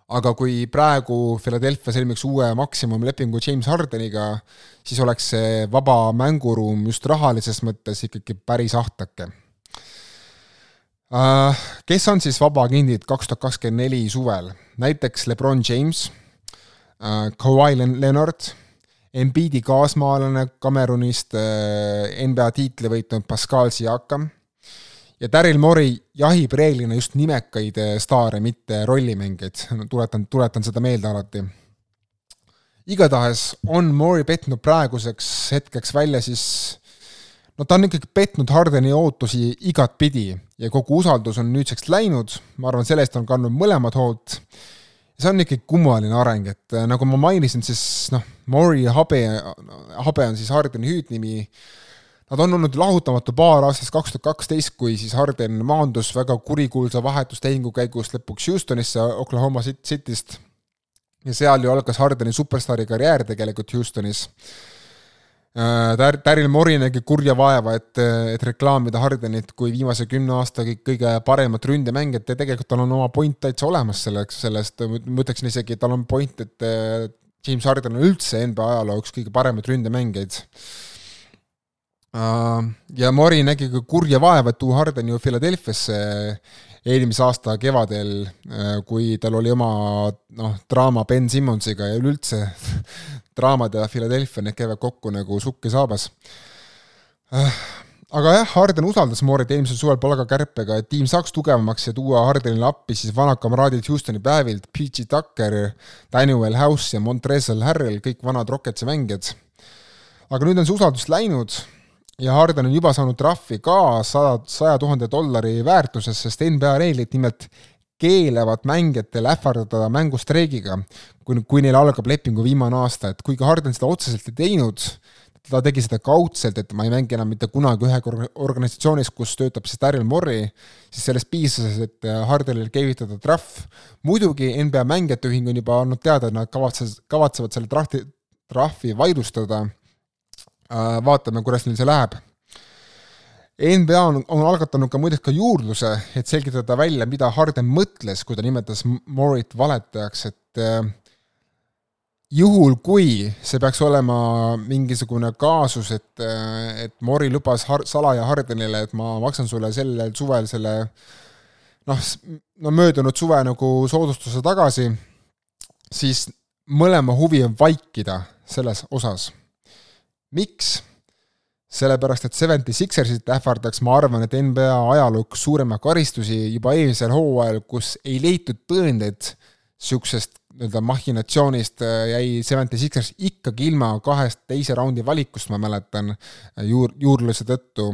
aga 0.09 0.33
kui 0.39 0.67
praegu 0.67 1.37
Philadelphia 1.43 1.93
sõlmiks 1.93 2.25
uue 2.25 2.55
maksimumlepingu 2.55 3.41
James 3.43 3.67
Hardeniga, 3.67 4.39
siis 4.87 5.01
oleks 5.01 5.33
see 5.35 5.67
vaba 5.69 6.13
mänguruum 6.13 6.87
just 6.87 7.05
rahalises 7.05 7.61
mõttes 7.67 8.07
ikkagi 8.07 8.39
päris 8.47 8.75
ahtake 8.75 9.29
kes 11.87 12.09
on 12.09 12.21
siis 12.21 12.41
vabakindid 12.43 13.05
kaks 13.07 13.29
tuhat 13.31 13.41
kakskümmend 13.41 13.85
neli 13.85 14.09
suvel? 14.11 14.51
näiteks 14.77 15.27
Lebron 15.27 15.63
James, 15.69 16.13
äh, 17.01 17.31
Kawhi 17.39 17.77
Leonard, 18.01 18.53
Embiidi 19.15 19.63
kaasmaalane 19.63 20.47
Cameronist 20.61 21.35
äh, 21.35 22.27
NBA 22.27 22.51
tiitli 22.53 22.91
võitnud 22.93 23.25
Pascal 23.29 23.71
Siakam 23.71 24.27
ja 25.21 25.31
Daryl 25.33 25.59
Morey 25.59 25.95
jahib 26.15 26.53
reeglina 26.53 26.95
just 26.95 27.15
nimekaid 27.15 27.79
staare, 27.99 28.41
mitte 28.41 28.83
rollimängijaid, 28.85 29.87
tuletan, 29.89 30.27
tuletan 30.27 30.67
seda 30.67 30.81
meelde 30.81 31.09
alati. 31.09 31.45
igatahes 32.87 33.57
on 33.67 33.95
Morey 33.95 34.25
petnud 34.25 34.61
praeguseks 34.61 35.53
hetkeks 35.53 35.95
välja 35.95 36.21
siis 36.21 36.43
no 37.57 37.65
ta 37.65 37.79
on 37.79 37.89
ikkagi 37.89 38.11
petnud 38.15 38.51
Hardeni 38.53 38.93
ootusi 38.93 39.53
igatpidi 39.71 40.29
ja 40.59 40.71
kogu 40.73 41.01
usaldus 41.03 41.39
on 41.43 41.53
nüüdseks 41.55 41.89
läinud, 41.93 42.37
ma 42.61 42.73
arvan, 42.73 42.89
selle 42.89 43.07
eest 43.07 43.17
on 43.19 43.27
kandnud 43.29 43.55
mõlemad 43.55 43.97
hoolt, 43.97 44.39
see 45.17 45.33
on 45.33 45.41
ikkagi 45.45 45.65
kummaline 45.69 46.17
areng, 46.17 46.51
et 46.53 46.77
äh, 46.77 46.87
nagu 46.91 47.09
ma 47.09 47.21
mainisin, 47.29 47.65
siis 47.67 48.13
noh, 48.15 48.25
Mori 48.53 48.85
ja 48.85 48.95
Habe, 48.97 49.25
Habe 50.07 50.29
on 50.31 50.39
siis 50.39 50.53
Hardeni 50.55 50.93
hüüdnimi, 50.93 51.49
Nad 52.27 52.41
on 52.43 52.55
olnud 52.57 52.75
lahutamatu 52.75 53.31
paar 53.39 53.63
aastast 53.69 53.93
kaks 53.95 54.17
tuhat 54.17 54.25
kaksteist, 54.25 54.73
kui 54.75 54.97
siis 54.99 55.13
Harden 55.15 55.61
maandus 55.67 56.09
väga 56.15 56.35
kurikuulsa 56.43 56.99
vahetustehingu 57.03 57.71
käigus 57.73 58.11
lõpuks 58.11 58.49
Houstonisse 58.51 59.03
Oklahoma 59.23 59.63
Cityst. 59.63 60.41
ja 61.25 61.35
seal 61.35 61.63
ju 61.63 61.71
algas 61.71 61.99
Hardeni 62.03 62.33
superstaari 62.33 62.87
karjäär 62.87 63.25
tegelikult 63.25 63.75
Houstonis 63.75 64.25
Dar-, 65.57 66.19
Daryl 66.21 66.51
Mori 66.53 66.75
nägi 66.77 67.01
kurja 67.07 67.33
vaeva, 67.37 67.77
et, 67.79 67.97
et 68.35 68.43
reklaamida 68.45 69.01
Hardenit 69.01 69.55
kui 69.57 69.71
viimase 69.73 70.05
kümne 70.11 70.35
aasta 70.37 70.67
kõige 70.67 71.15
paremat 71.25 71.69
ründemängijat 71.71 72.29
ja 72.29 72.37
tegelikult 72.37 72.69
tal 72.69 72.83
on 72.85 72.93
oma 72.99 73.09
point 73.15 73.39
täitsa 73.41 73.69
olemas 73.71 74.03
selleks, 74.05 74.43
sellest, 74.45 74.85
ma 74.85 75.25
ütleksin 75.25 75.49
isegi, 75.49 75.79
tal 75.81 75.97
on 75.97 76.05
point, 76.09 76.45
et 76.45 76.67
James 77.47 77.65
Harden 77.65 77.97
on 77.97 78.05
üldse 78.05 78.43
NBA 78.51 78.69
ajaloo 78.75 79.01
üks 79.01 79.15
kõige 79.17 79.33
paremaid 79.33 79.69
ründemängijaid. 79.71 80.39
Ja 82.97 83.13
Mori 83.13 83.43
nägi 83.45 83.71
ka 83.73 83.83
kurja 83.89 84.21
vaeva, 84.21 84.53
et 84.53 84.61
tuua 84.61 84.83
Harden 84.83 85.09
ju 85.09 85.21
Philadelphiasse 85.23 85.99
eelmise 86.87 87.25
aasta 87.27 87.57
kevadel, 87.59 88.13
kui 88.87 89.17
tal 89.23 89.39
oli 89.41 89.51
oma 89.51 89.71
noh, 90.39 90.53
draama 90.71 91.03
Ben 91.09 91.27
Simmonsiga 91.31 91.91
ja 91.91 91.99
üleüldse 91.99 92.43
draamad 93.37 93.75
ja 93.75 93.89
Philadelphia, 93.91 94.45
need 94.47 94.57
käivad 94.59 94.81
kokku 94.83 95.11
nagu 95.15 95.41
sukk 95.43 95.67
ja 95.67 95.75
saabas. 95.77 96.09
aga 98.17 98.35
jah, 98.39 98.53
Harden 98.55 98.87
usaldas 98.87 99.23
Moorit 99.27 99.51
eelmisel 99.51 99.79
suvel 99.81 99.99
palgakärpega, 100.03 100.79
et 100.79 100.91
tiim 100.93 101.09
saaks 101.11 101.35
tugevamaks 101.35 101.89
ja 101.89 101.97
tuua 101.97 102.23
Hardenile 102.29 102.69
appi 102.71 102.95
siis 102.95 103.15
vanad 103.17 103.43
kamraadid 103.43 103.89
Houstoni 103.91 104.23
päevilt, 104.23 104.71
PG 104.71 105.09
Tucker, 105.11 105.59
Daniel 106.13 106.59
House 106.61 106.95
ja 106.97 107.03
Montrezl 107.03 107.67
Harrell, 107.67 107.99
kõik 108.05 108.23
vanad 108.25 108.49
Rocketsi 108.53 108.87
mängijad. 108.87 109.35
aga 110.31 110.47
nüüd 110.47 110.59
on 110.59 110.67
see 110.67 110.75
usaldus 110.75 111.11
läinud 111.11 111.55
ja 112.23 112.33
Harden 112.33 112.69
on 112.69 112.75
juba 112.75 112.93
saanud 112.97 113.17
trahvi 113.19 113.59
ka 113.65 114.03
sada, 114.07 114.39
saja 114.49 114.79
tuhande 114.81 115.09
dollari 115.13 115.59
väärtuses, 115.65 116.23
sest 116.27 116.45
NBA 116.49 116.77
reeglid 116.81 117.13
nimelt 117.13 117.49
keelavad 118.01 118.65
mängijatel 118.69 119.29
ähvardada 119.31 119.89
mängustreigiga, 119.93 120.79
kui, 121.25 121.41
kui 121.49 121.63
neil 121.65 121.77
algab 121.79 122.09
lepingu 122.09 122.45
viimane 122.45 122.77
aasta, 122.77 123.13
et 123.13 123.23
kuigi 123.25 123.45
Harden 123.45 123.77
seda 123.77 123.89
otseselt 123.89 124.29
ei 124.29 124.37
teinud, 124.37 124.83
ta 125.47 125.63
tegi 125.65 125.85
seda 125.85 125.99
kaudselt, 126.03 126.59
et 126.59 126.73
ma 126.77 126.85
ei 126.85 126.93
mängi 126.93 127.17
enam 127.17 127.31
mitte 127.31 127.49
kunagi 127.53 127.87
ühe 127.87 128.01
organisatsioonis, 128.49 129.13
kus 129.15 129.37
töötab 129.39 129.69
siis 129.69 129.81
Daryl 129.81 130.05
Morey, 130.09 130.49
siis 130.91 131.07
sellest 131.09 131.31
piisas, 131.31 131.79
et 131.87 132.09
Hardenil 132.29 132.69
keevitada 132.75 133.17
trahv. 133.23 133.65
muidugi 134.03 134.51
NBA 134.65 134.85
mängijate 134.85 135.31
ühing 135.31 135.49
on 135.49 135.57
juba 135.57 135.81
andnud 135.85 136.03
teada, 136.03 136.29
et 136.29 136.37
nad 136.37 136.51
kavatsevad, 136.53 137.01
kavatsevad 137.09 137.57
selle 137.57 137.71
trahvi, 137.71 138.03
trahvi 138.53 138.97
vaidlustada. 138.99 139.67
Äh, 140.67 140.97
vaatame, 141.05 141.45
kuidas 141.47 141.67
neil 141.67 141.79
see 141.79 141.87
läheb 141.87 142.17
NBA 143.57 144.01
on, 144.03 144.21
on 144.29 144.43
algatanud 144.45 144.91
ka 144.93 144.99
muideks 145.01 145.23
ka 145.25 145.33
juurdluse, 145.33 145.95
et 146.19 146.29
selgitada 146.29 146.77
välja, 146.77 147.07
mida 147.09 147.31
Harden 147.33 147.65
mõtles, 147.73 148.21
kui 148.27 148.37
ta 148.37 148.45
nimetas 148.45 148.83
Morit 148.85 149.57
valetajaks, 149.57 150.27
et 150.29 150.61
äh, 150.61 150.83
juhul, 152.37 152.77
kui 152.85 153.31
see 153.41 153.63
peaks 153.63 153.81
olema 153.87 154.19
mingisugune 154.61 155.31
kaasus, 155.41 155.93
et, 155.97 156.21
äh, 156.21 156.85
et 156.85 156.95
Mori 157.01 157.31
lubas 157.33 157.65
har-, 157.71 157.87
salaja 157.89 158.27
Hardenile, 158.29 158.85
et 158.85 158.93
ma 158.93 159.17
maksan 159.23 159.49
sulle 159.49 159.73
sellel 159.73 160.13
suvel 160.19 160.51
selle 160.51 160.77
noh, 161.87 162.05
no 162.61 162.75
möödunud 162.75 163.17
suve 163.17 163.41
nagu 163.47 163.73
soodustuse 163.89 164.45
tagasi, 164.45 164.91
siis 165.93 166.27
mõlema 166.67 167.15
huvi 167.17 167.45
on 167.47 167.57
vaikida 167.59 168.21
selles 168.45 168.85
osas. 168.91 169.31
Miks? 170.35 170.79
sellepärast, 171.77 172.25
et 172.29 172.37
Seventy 172.37 172.73
Sixersit 172.73 173.29
ähvardaks, 173.35 173.83
ma 173.85 173.97
arvan, 173.99 174.23
et 174.25 174.33
NBA 174.33 174.69
ajaloo 174.95 175.25
üks 175.27 175.43
suuremaid 175.45 175.83
karistusi 175.83 176.39
juba 176.55 176.73
eelmisel 176.77 177.13
hooajal, 177.13 177.61
kus 177.69 177.97
ei 178.07 178.21
leitud 178.23 178.63
tõendeid 178.71 179.33
niisugusest 179.35 180.39
nii-öelda 180.57 180.81
mahhinatsioonist, 180.81 181.83
äh, 181.85 182.07
jäi 182.15 182.43
Seventy 182.47 182.79
Sixers 182.81 183.13
ikkagi 183.19 183.69
ilma 183.73 183.91
kahest 184.01 184.47
teise 184.49 184.75
raundi 184.79 185.05
valikust, 185.05 185.51
ma 185.53 185.59
mäletan, 185.61 186.15
juur, 186.65 186.95
juurluse 187.01 187.45
tõttu. 187.45 187.91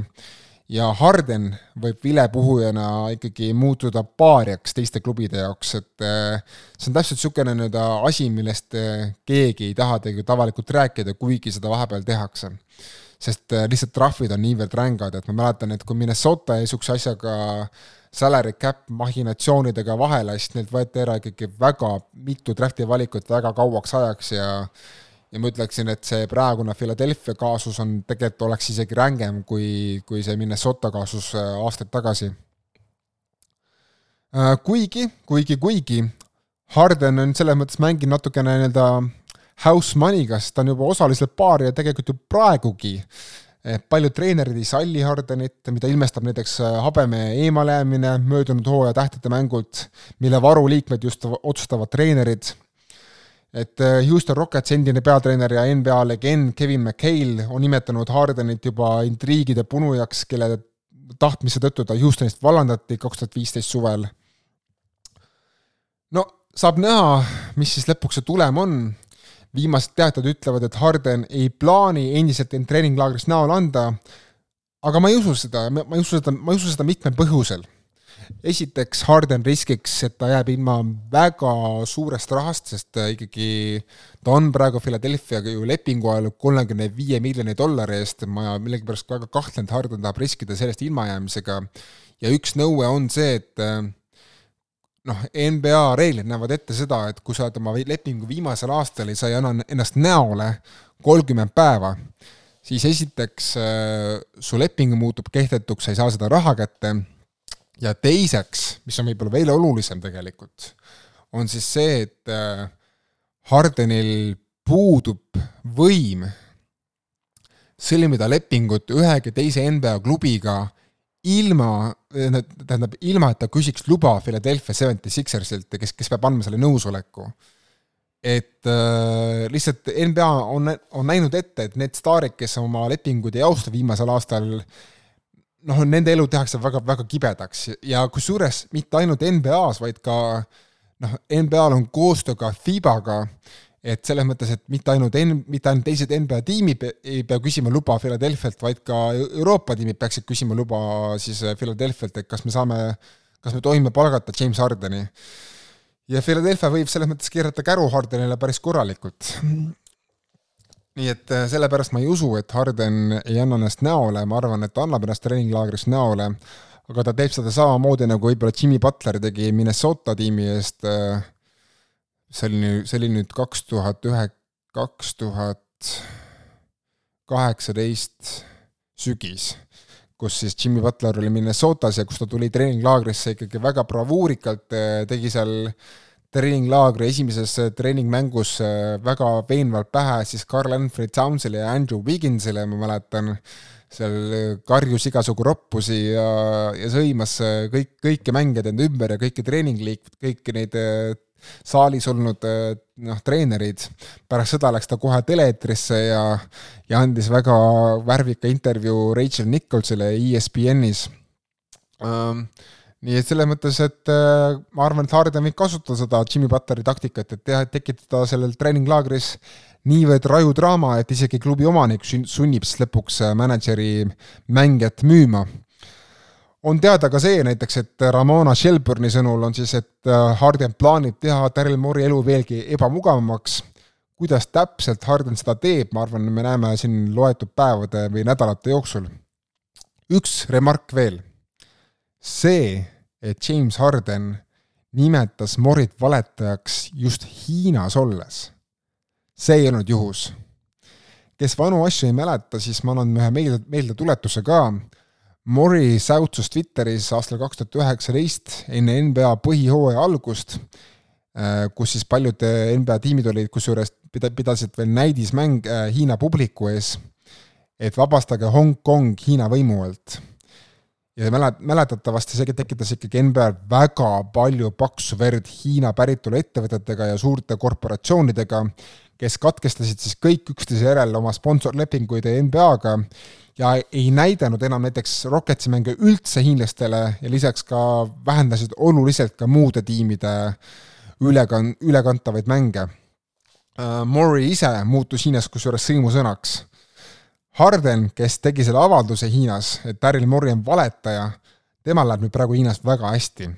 Ja 0.73 0.89
Harden 0.97 1.51
võib 1.83 2.01
vilepuhujana 2.05 2.87
ikkagi 3.17 3.53
muutuda 3.57 4.03
paariaks 4.05 4.75
teiste 4.77 5.03
klubide 5.05 5.43
jaoks, 5.43 5.75
et 5.81 6.05
äh, 6.07 6.59
see 6.79 6.91
on 6.91 6.97
täpselt 6.97 7.19
niisugune 7.19 7.55
nii-öelda 7.59 7.85
asi, 8.09 8.29
millest 8.33 8.77
äh, 8.79 9.13
keegi 9.29 9.71
ei 9.71 9.79
taha 9.79 10.01
tegelikult 10.01 10.35
avalikult 10.37 10.75
rääkida, 10.79 11.17
kuigi 11.21 11.53
seda 11.53 11.73
vahepeal 11.73 12.05
tehakse. 12.09 12.55
Sest 13.23 13.55
äh, 13.55 13.67
lihtsalt 13.71 13.93
trahvid 13.97 14.33
on 14.35 14.43
niivõrd 14.43 14.77
rängad, 14.79 15.19
et 15.19 15.29
ma 15.31 15.39
mäletan, 15.45 15.75
et 15.77 15.85
kui 15.87 15.99
Minnesota 15.99 16.57
jäi 16.57 16.67
niisuguse 16.67 16.97
asjaga 16.97 17.37
salary 18.13 18.53
cap 18.61 18.83
mahhinatsioonidega 18.93 19.97
vahele, 19.99 20.37
siis 20.39 20.57
neilt 20.57 20.73
võeti 20.73 21.01
ära 21.05 21.17
ikkagi 21.21 21.49
väga 21.61 21.95
mitu 22.27 22.57
drafti 22.57 22.89
valikut 22.89 23.31
väga 23.31 23.55
kauaks 23.57 23.95
ajaks 24.01 24.35
ja 24.37 24.49
ja 25.33 25.41
ma 25.41 25.49
ütleksin, 25.49 25.89
et 25.89 26.05
see 26.05 26.27
praegune 26.29 26.75
Philadelphia 26.77 27.35
kaasus 27.39 27.81
on, 27.81 28.03
tegelikult 28.09 28.49
oleks 28.49 28.71
isegi 28.75 28.97
rängem 28.99 29.43
kui, 29.49 30.03
kui 30.07 30.23
see 30.23 30.37
Minnesota 30.37 30.93
kaasus 30.93 31.33
äh, 31.39 31.55
aastaid 31.65 31.93
tagasi. 31.93 32.31
Äh, 34.33 34.57
kuigi, 34.65 35.09
kuigi, 35.27 35.57
kuigi 35.61 36.03
Harden 36.73 37.21
on 37.21 37.35
selles 37.37 37.57
mõttes 37.61 37.81
mänginud 37.83 38.17
natukene 38.17 38.55
nii-öelda 38.61 38.87
house 39.67 39.99
money'ga, 39.99 40.39
sest 40.41 40.57
ta 40.57 40.65
on 40.65 40.73
juba 40.73 40.89
osaliselt 40.89 41.35
baar 41.39 41.67
ja 41.67 41.75
tegelikult 41.77 42.09
ju 42.09 42.17
praegugi 42.33 42.95
eh, 42.99 43.79
paljud 43.93 44.15
treenerid 44.17 44.57
ei 44.59 44.67
salli 44.67 45.05
Hardenit, 45.05 45.61
mida 45.75 45.91
ilmestab 45.91 46.27
näiteks 46.27 46.59
eh, 46.65 46.79
Habemee 46.87 47.29
eemalejäämine 47.45 48.17
möödunud 48.25 48.69
hooaja 48.73 48.97
tähtede 48.97 49.33
mängult, 49.33 49.87
mille 50.25 50.43
varuliikmed 50.43 51.05
just 51.05 51.29
otsustavad 51.43 51.93
treenerid. 51.93 52.55
Et 53.53 53.81
eh, 53.85 54.01
Houston 54.09 54.37
Rockets 54.37 54.73
endine 54.73 55.03
peatreener 55.05 55.53
ja 55.53 55.65
NBA 55.75 55.99
legend 56.09 56.55
Kevin 56.57 56.87
McHale 56.87 57.47
on 57.51 57.61
nimetanud 57.61 58.09
Hardenit 58.09 58.65
juba 58.65 59.03
intriigide 59.05 59.65
punujaks, 59.69 60.25
kelle 60.31 60.57
tahtmise 61.21 61.61
tõttu 61.61 61.85
ta 61.85 61.97
Houstonist 62.01 62.41
vallandati 62.43 62.97
kaks 62.99 63.21
tuhat 63.21 63.37
viisteist 63.37 63.69
suvel. 63.69 64.07
no 66.17 66.25
saab 66.57 66.81
näha, 66.81 67.23
mis 67.57 67.75
siis 67.77 67.89
lõpuks 67.89 68.21
see 68.21 68.29
tulem 68.29 68.59
on 68.61 68.77
viimased 69.57 69.93
teated 69.97 70.27
ütlevad, 70.33 70.65
et 70.65 70.81
Harden 70.81 71.27
ei 71.29 71.51
plaani 71.51 72.13
endiselt 72.19 72.55
end 72.57 72.69
treeninglaagrist 72.69 73.29
näole 73.29 73.53
anda, 73.53 73.91
aga 74.83 75.01
ma 75.01 75.11
ei 75.13 75.19
usu 75.21 75.35
seda, 75.37 75.67
ma 75.71 75.85
ei 75.93 76.01
usu 76.01 76.19
seda, 76.19 76.33
ma 76.33 76.55
ei 76.55 76.61
usu 76.61 76.73
seda 76.73 76.87
mitmel 76.89 77.17
põhjusel. 77.19 77.65
Esiteks, 78.45 79.05
Harden 79.09 79.45
riskiks, 79.47 79.95
et 80.07 80.17
ta 80.21 80.29
jääb 80.31 80.53
ilma 80.55 80.79
väga 81.13 81.53
suurest 81.89 82.33
rahast, 82.35 82.73
sest 82.75 83.01
ikkagi 83.15 83.81
ta 84.25 84.37
on 84.37 84.51
praegu 84.55 84.81
Philadelphiaga 84.83 85.55
ju 85.55 85.65
lepingu 85.69 86.13
ajal 86.13 86.31
kolmekümne 86.35 86.91
viie 86.97 87.21
miljoni 87.25 87.57
dollari 87.59 88.01
eest, 88.03 88.27
ma 88.27 88.59
millegipärast 88.63 89.11
väga 89.11 89.31
kahtlen, 89.33 89.69
et 89.69 89.75
Harden 89.75 90.05
tahab 90.05 90.21
riskida 90.23 90.57
sellest 90.59 90.85
ilmajäämisega. 90.87 91.59
ja 92.23 92.31
üks 92.31 92.55
nõue 92.59 92.87
on 92.87 93.11
see, 93.11 93.41
et 93.41 93.67
noh, 95.09 95.25
NBA 95.35 95.83
reeglid 95.99 96.29
näevad 96.29 96.55
ette 96.55 96.77
seda, 96.77 97.05
et 97.11 97.21
kui 97.25 97.35
sa 97.37 97.47
oled 97.47 97.59
oma 97.61 97.75
lepingu 97.87 98.29
viimasel 98.29 98.71
aastal 98.75 99.11
ja 99.11 99.19
sa 99.19 99.31
ei 99.31 99.39
anna 99.39 99.67
ennast 99.67 99.99
näole 99.99 100.49
kolmkümmend 101.03 101.55
päeva, 101.55 101.97
siis 102.63 102.85
esiteks 102.87 103.55
äh, 103.59 104.21
su 104.41 104.61
leping 104.61 104.95
muutub 104.99 105.31
kehtetuks, 105.35 105.87
sa 105.87 105.95
ei 105.95 105.99
saa 105.99 106.13
seda 106.15 106.31
raha 106.33 106.55
kätte, 106.59 106.95
ja 107.81 107.95
teiseks, 107.95 108.83
mis 108.87 108.99
on 109.01 109.09
võib-olla 109.11 109.33
veel 109.33 109.51
olulisem 109.55 110.01
tegelikult, 110.03 110.73
on 111.33 111.49
siis 111.49 111.67
see, 111.79 112.03
et 112.07 112.33
äh, 112.33 112.67
Hardenil 113.51 114.37
puudub 114.67 115.41
võim 115.77 116.27
sõlmida 117.83 118.29
lepingut 118.31 118.93
ühegi 118.95 119.33
teise 119.35 119.65
NBA 119.67 119.97
klubiga 120.05 120.61
ilma, 121.23 121.93
tähendab, 122.11 122.95
ilma, 123.07 123.31
et 123.31 123.41
ta 123.43 123.49
küsiks 123.51 123.87
luba 123.91 124.17
Philadelphia 124.25 124.75
Seventy 124.75 125.11
Sixersilt, 125.11 125.69
kes, 125.79 125.95
kes 125.95 126.11
peab 126.11 126.25
andma 126.27 126.47
selle 126.47 126.59
nõusoleku. 126.63 127.29
et 128.23 128.69
äh, 128.71 129.49
lihtsalt 129.51 129.89
NBA 129.91 130.27
on, 130.55 130.71
on 130.95 131.07
näinud 131.11 131.35
ette, 131.35 131.65
et 131.67 131.73
need 131.79 131.97
staarid, 131.99 132.37
kes 132.39 132.55
oma 132.61 132.85
lepinguid 132.93 133.35
ei 133.35 133.43
austa 133.43 133.73
viimasel 133.75 134.13
aastal, 134.15 134.61
noh, 135.69 135.83
nende 135.89 136.13
elu 136.13 136.27
tehakse 136.31 136.61
väga, 136.63 136.83
väga 136.87 137.07
kibedaks 137.09 137.67
ja 137.89 138.05
kusjuures 138.13 138.67
mitte 138.73 139.01
ainult 139.01 139.23
NBA-s, 139.23 139.83
vaid 139.83 140.01
ka 140.05 140.17
noh, 141.03 141.19
NBA-l 141.29 141.77
on 141.77 141.87
koostöö 141.93 142.39
ka 142.39 142.53
FIBA-ga 142.65 143.21
et 143.83 144.03
selles 144.07 144.27
mõttes, 144.27 144.53
et 144.55 144.63
mitte 144.71 144.93
ainult 144.95 145.17
N-, 145.19 145.43
mitte 145.51 145.71
ainult 145.71 145.87
teised 145.89 146.13
NBA 146.15 146.41
tiimid 146.47 146.87
ei 146.87 147.25
pea 147.27 147.41
küsima 147.43 147.73
luba 147.75 147.99
Philadelphialt, 148.03 148.61
vaid 148.63 148.83
ka 148.87 148.99
Euroopa 149.17 149.77
tiimid 149.79 149.99
peaksid 149.99 150.27
küsima 150.29 150.57
luba 150.59 150.79
siis 151.23 151.43
Philadelphialt, 151.59 152.23
et 152.23 152.31
kas 152.31 152.47
me 152.47 152.55
saame, 152.55 152.79
kas 153.43 153.57
me 153.57 153.63
tohime 153.65 153.91
palgata 153.95 154.35
James 154.39 154.61
Hardeni. 154.63 155.03
ja 156.13 156.23
Philadelphia 156.23 156.71
võib 156.71 156.91
selles 156.91 157.11
mõttes 157.11 157.31
keerata 157.33 157.65
käru 157.67 157.89
Hardenile 157.91 158.39
päris 158.39 158.63
korralikult. 158.63 159.35
Nii 160.99 161.09
et 161.13 161.33
äh, 161.33 161.47
sellepärast 161.51 161.95
ma 161.95 162.03
ei 162.03 162.11
usu, 162.11 162.35
et 162.41 162.53
Harden 162.53 163.19
ei 163.23 163.39
anna 163.41 163.59
ennast 163.61 163.85
näole, 163.87 164.25
ma 164.29 164.39
arvan, 164.41 164.67
et 164.67 164.75
ta 164.75 164.85
annab 164.87 165.07
ennast 165.07 165.25
treeninglaagris 165.25 165.87
näole, 165.93 166.29
aga 166.93 167.07
ta 167.09 167.17
teeb 167.17 167.33
seda 167.35 167.53
samamoodi, 167.55 168.09
nagu 168.11 168.29
võib-olla 168.29 168.55
Jimmy 168.57 168.81
Butler 168.83 169.21
tegi 169.23 169.53
Minnesota 169.57 170.17
tiimi 170.19 170.51
eest, 170.53 170.85
äh, 170.89 171.25
see 172.33 172.51
oli, 172.51 172.73
see 172.87 173.01
oli 173.01 173.13
nüüd 173.17 173.33
kaks 173.37 173.67
tuhat 173.71 174.05
ühe, 174.09 174.29
kaks 174.77 175.17
tuhat 175.21 175.93
kaheksateist 177.33 178.37
sügis 179.01 179.53
kus 180.23 180.39
siis 180.45 180.55
Jimmy 180.55 180.83
Butler 180.83 181.19
oli 181.19 181.33
Minnesotas 181.35 181.99
ja 181.99 182.07
kus 182.07 182.21
ta 182.21 182.29
tuli 182.31 182.47
treeninglaagrisse 182.55 183.35
ikkagi 183.35 183.59
väga 183.63 183.83
bravuurikalt, 183.91 184.69
eh, 184.79 185.03
tegi 185.11 185.33
seal 185.35 185.51
treeninglaagri 186.33 187.09
esimeses 187.13 187.53
eh, 187.61 187.71
treeningmängus 187.77 188.57
eh, 188.65 188.97
väga 189.05 189.29
veenvalt 189.49 189.91
pähe 189.93 190.23
siis 190.29 190.47
Carl 190.49 190.73
Anthony 190.77 191.11
Townsile 191.13 191.61
ja 191.61 191.73
Andrew 191.77 192.01
Wigginsile, 192.07 192.65
ma 192.69 192.81
mäletan, 192.81 193.35
seal 193.93 194.57
karjus 194.65 195.05
igasugu 195.11 195.45
roppusi 195.45 195.99
ja, 196.15 196.25
ja 196.73 196.89
sõimas 196.89 197.37
kõik, 197.73 197.99
kõiki 198.01 198.33
mängijaid 198.33 198.71
enda 198.71 198.87
ümber 198.89 199.13
ja 199.13 199.21
kõiki 199.21 199.45
treeningliik-, 199.45 200.15
kõiki 200.17 200.55
neid 200.57 200.79
saalis 201.67 202.07
olnud 202.09 202.41
noh, 202.41 203.21
treenerid, 203.27 203.85
pärast 204.31 204.57
seda 204.57 204.71
läks 204.73 204.89
ta 204.89 204.97
kohe 205.03 205.19
tele-eetrisse 205.29 205.99
ja, 206.07 206.23
ja 206.89 207.03
andis 207.05 207.29
väga 207.35 207.57
värvika 208.07 208.49
intervjuu 208.49 209.11
Rachel 209.19 209.51
Nicholsile 209.53 210.15
ESPN-is 210.17 211.11
ähm,. 212.01 212.47
Nii 213.03 213.19
et 213.19 213.27
selles 213.27 213.49
mõttes, 213.51 213.81
et 213.83 214.13
äh, 214.13 214.59
ma 214.79 214.87
arvan, 214.87 215.09
et 215.09 215.15
Harden 215.17 215.45
võib 215.49 215.59
kasutada 215.59 215.99
seda 215.99 216.23
Jimmy 216.29 216.51
Butleri 216.51 216.85
taktikat, 216.87 217.35
et 217.35 217.45
teha, 217.45 217.65
tekitada 217.67 218.25
sellel 218.31 218.55
treeninglaagris 218.59 219.35
niivõrd 219.91 220.29
raju 220.31 220.55
draama, 220.55 220.95
et 221.03 221.11
isegi 221.11 221.41
klubi 221.43 221.67
omanik 221.67 222.07
sunnib 222.07 222.67
siis 222.69 222.85
lõpuks 222.85 223.23
äh, 223.27 223.35
mänedžeri 223.39 223.91
mängijat 224.55 225.03
müüma 225.03 225.43
on 226.63 226.79
teada 226.81 227.11
ka 227.11 227.21
see 227.23 227.43
näiteks, 227.47 227.77
et 227.81 228.05
Ramona 228.15 228.55
Shelburni 228.59 229.11
sõnul 229.11 229.49
on 229.49 229.55
siis, 229.57 229.75
et 229.79 230.11
äh, 230.11 230.31
Harden 230.39 230.77
plaanib 230.79 231.19
teha 231.23 231.51
Daryl 231.55 231.79
Moore'i 231.81 232.07
elu 232.07 232.21
veelgi 232.27 232.63
ebamugavamaks. 232.77 233.63
kuidas 234.23 234.47
täpselt 234.47 235.03
Harden 235.05 235.35
seda 235.37 235.57
teeb, 235.59 235.89
ma 235.93 236.05
arvan, 236.05 236.29
me 236.31 236.43
näeme 236.47 236.77
siin 236.79 237.11
loetud 237.15 237.51
päevade 237.57 238.07
või 238.13 238.23
nädalate 238.25 238.71
jooksul. 238.71 239.09
üks 240.13 240.47
remark 240.49 240.95
veel. 240.95 241.21
see, 242.21 242.87
et 243.23 243.49
James 243.49 243.77
Harden 243.79 244.33
nimetas 244.93 245.59
Morit 245.59 245.95
valetajaks 246.01 246.91
just 246.95 247.25
Hiinas 247.25 247.97
olles, 247.97 248.51
see 249.39 249.63
ei 249.63 249.69
olnud 249.69 249.89
juhus. 249.89 250.33
kes 251.39 251.57
vanu 251.59 251.81
asju 251.85 252.07
ei 252.07 252.15
mäleta, 252.15 252.61
siis 252.61 252.83
ma 252.85 252.93
annan 252.93 253.17
ühe 253.17 253.31
meelde, 253.35 253.65
meeldetuletuse 253.73 254.43
ka 254.47 254.67
Mori 255.45 255.99
säutsus 255.99 256.51
Twitteris 256.51 257.09
aastal 257.17 257.41
kaks 257.41 257.59
tuhat 257.59 257.79
üheksateist 257.81 258.61
enne 258.71 258.95
NBA 259.09 259.33
põhihooaja 259.43 260.05
algust, 260.05 260.55
äh, 261.35 261.67
kus 261.75 261.97
siis 261.97 262.07
paljud 262.07 262.45
äh, 262.47 262.71
NBA 262.79 262.99
tiimid 263.03 263.27
olid, 263.27 263.49
kusjuures 263.51 263.91
pida-, 264.15 264.31
pidasid 264.31 264.77
veel 264.79 264.93
näidismäng 264.95 265.67
äh, 265.67 265.89
Hiina 265.97 266.15
publiku 266.21 266.71
ees, 266.71 266.95
et 267.75 267.99
vabastage 267.99 268.53
Hongkong 268.55 269.17
Hiina 269.27 269.51
võimu 269.51 269.81
alt. 269.83 270.21
Ja 271.17 271.31
mälet-, 271.31 271.61
mäletatavasti 271.61 272.37
see 272.39 272.57
tekitas 272.57 272.95
ikkagi 272.97 273.23
NBA-l 273.29 273.59
väga 273.71 274.11
palju 274.33 274.71
paksu 274.79 275.19
verd 275.21 275.49
Hiina 275.51 275.93
päritolu 275.97 276.41
ettevõtetega 276.41 277.13
ja 277.13 277.19
suurte 277.21 277.57
korporatsioonidega, 277.61 278.65
kes 279.21 279.39
katkestasid 279.39 280.01
siis 280.01 280.17
kõik 280.17 280.55
üksteise 280.55 280.89
järel 280.89 281.15
oma 281.19 281.35
sponsorlepinguid 281.37 282.27
NBA-ga 282.49 282.97
ja 283.59 283.75
ei 283.93 284.11
näidanud 284.11 284.63
enam 284.63 284.89
näiteks 284.89 285.25
Rocketsi 285.31 285.71
mänge 285.71 285.95
üldse 285.99 286.43
hiinlastele 286.43 287.03
ja 287.21 287.31
lisaks 287.31 287.65
ka 287.69 288.09
vähendasid 288.27 288.73
oluliselt 288.77 289.37
ka 289.37 289.47
muude 289.47 289.83
tiimide 289.83 290.33
ülekan-, 291.23 291.75
ülekantavaid 291.81 292.49
mänge. 292.51 292.89
Äh, 293.79 294.05
Murray 294.05 294.51
ise 294.53 294.73
muutus 294.85 295.27
Hiinas 295.27 295.49
kusjuures 295.49 295.85
sõimusõnaks. 295.91 296.63
Harden, 297.61 298.09
kes 298.17 298.39
tegi 298.41 298.65
selle 298.65 298.81
avalduse 298.81 299.29
Hiinas, 299.29 299.81
et 299.85 299.99
Daryl 300.03 300.27
Murray 300.27 300.55
on 300.57 300.63
valetaja, 300.65 301.27
temal 301.85 302.09
läheb 302.09 302.25
nüüd 302.25 302.33
praegu 302.33 302.57
Hiinas 302.57 302.81
väga 302.85 303.11
hästi. 303.13 303.51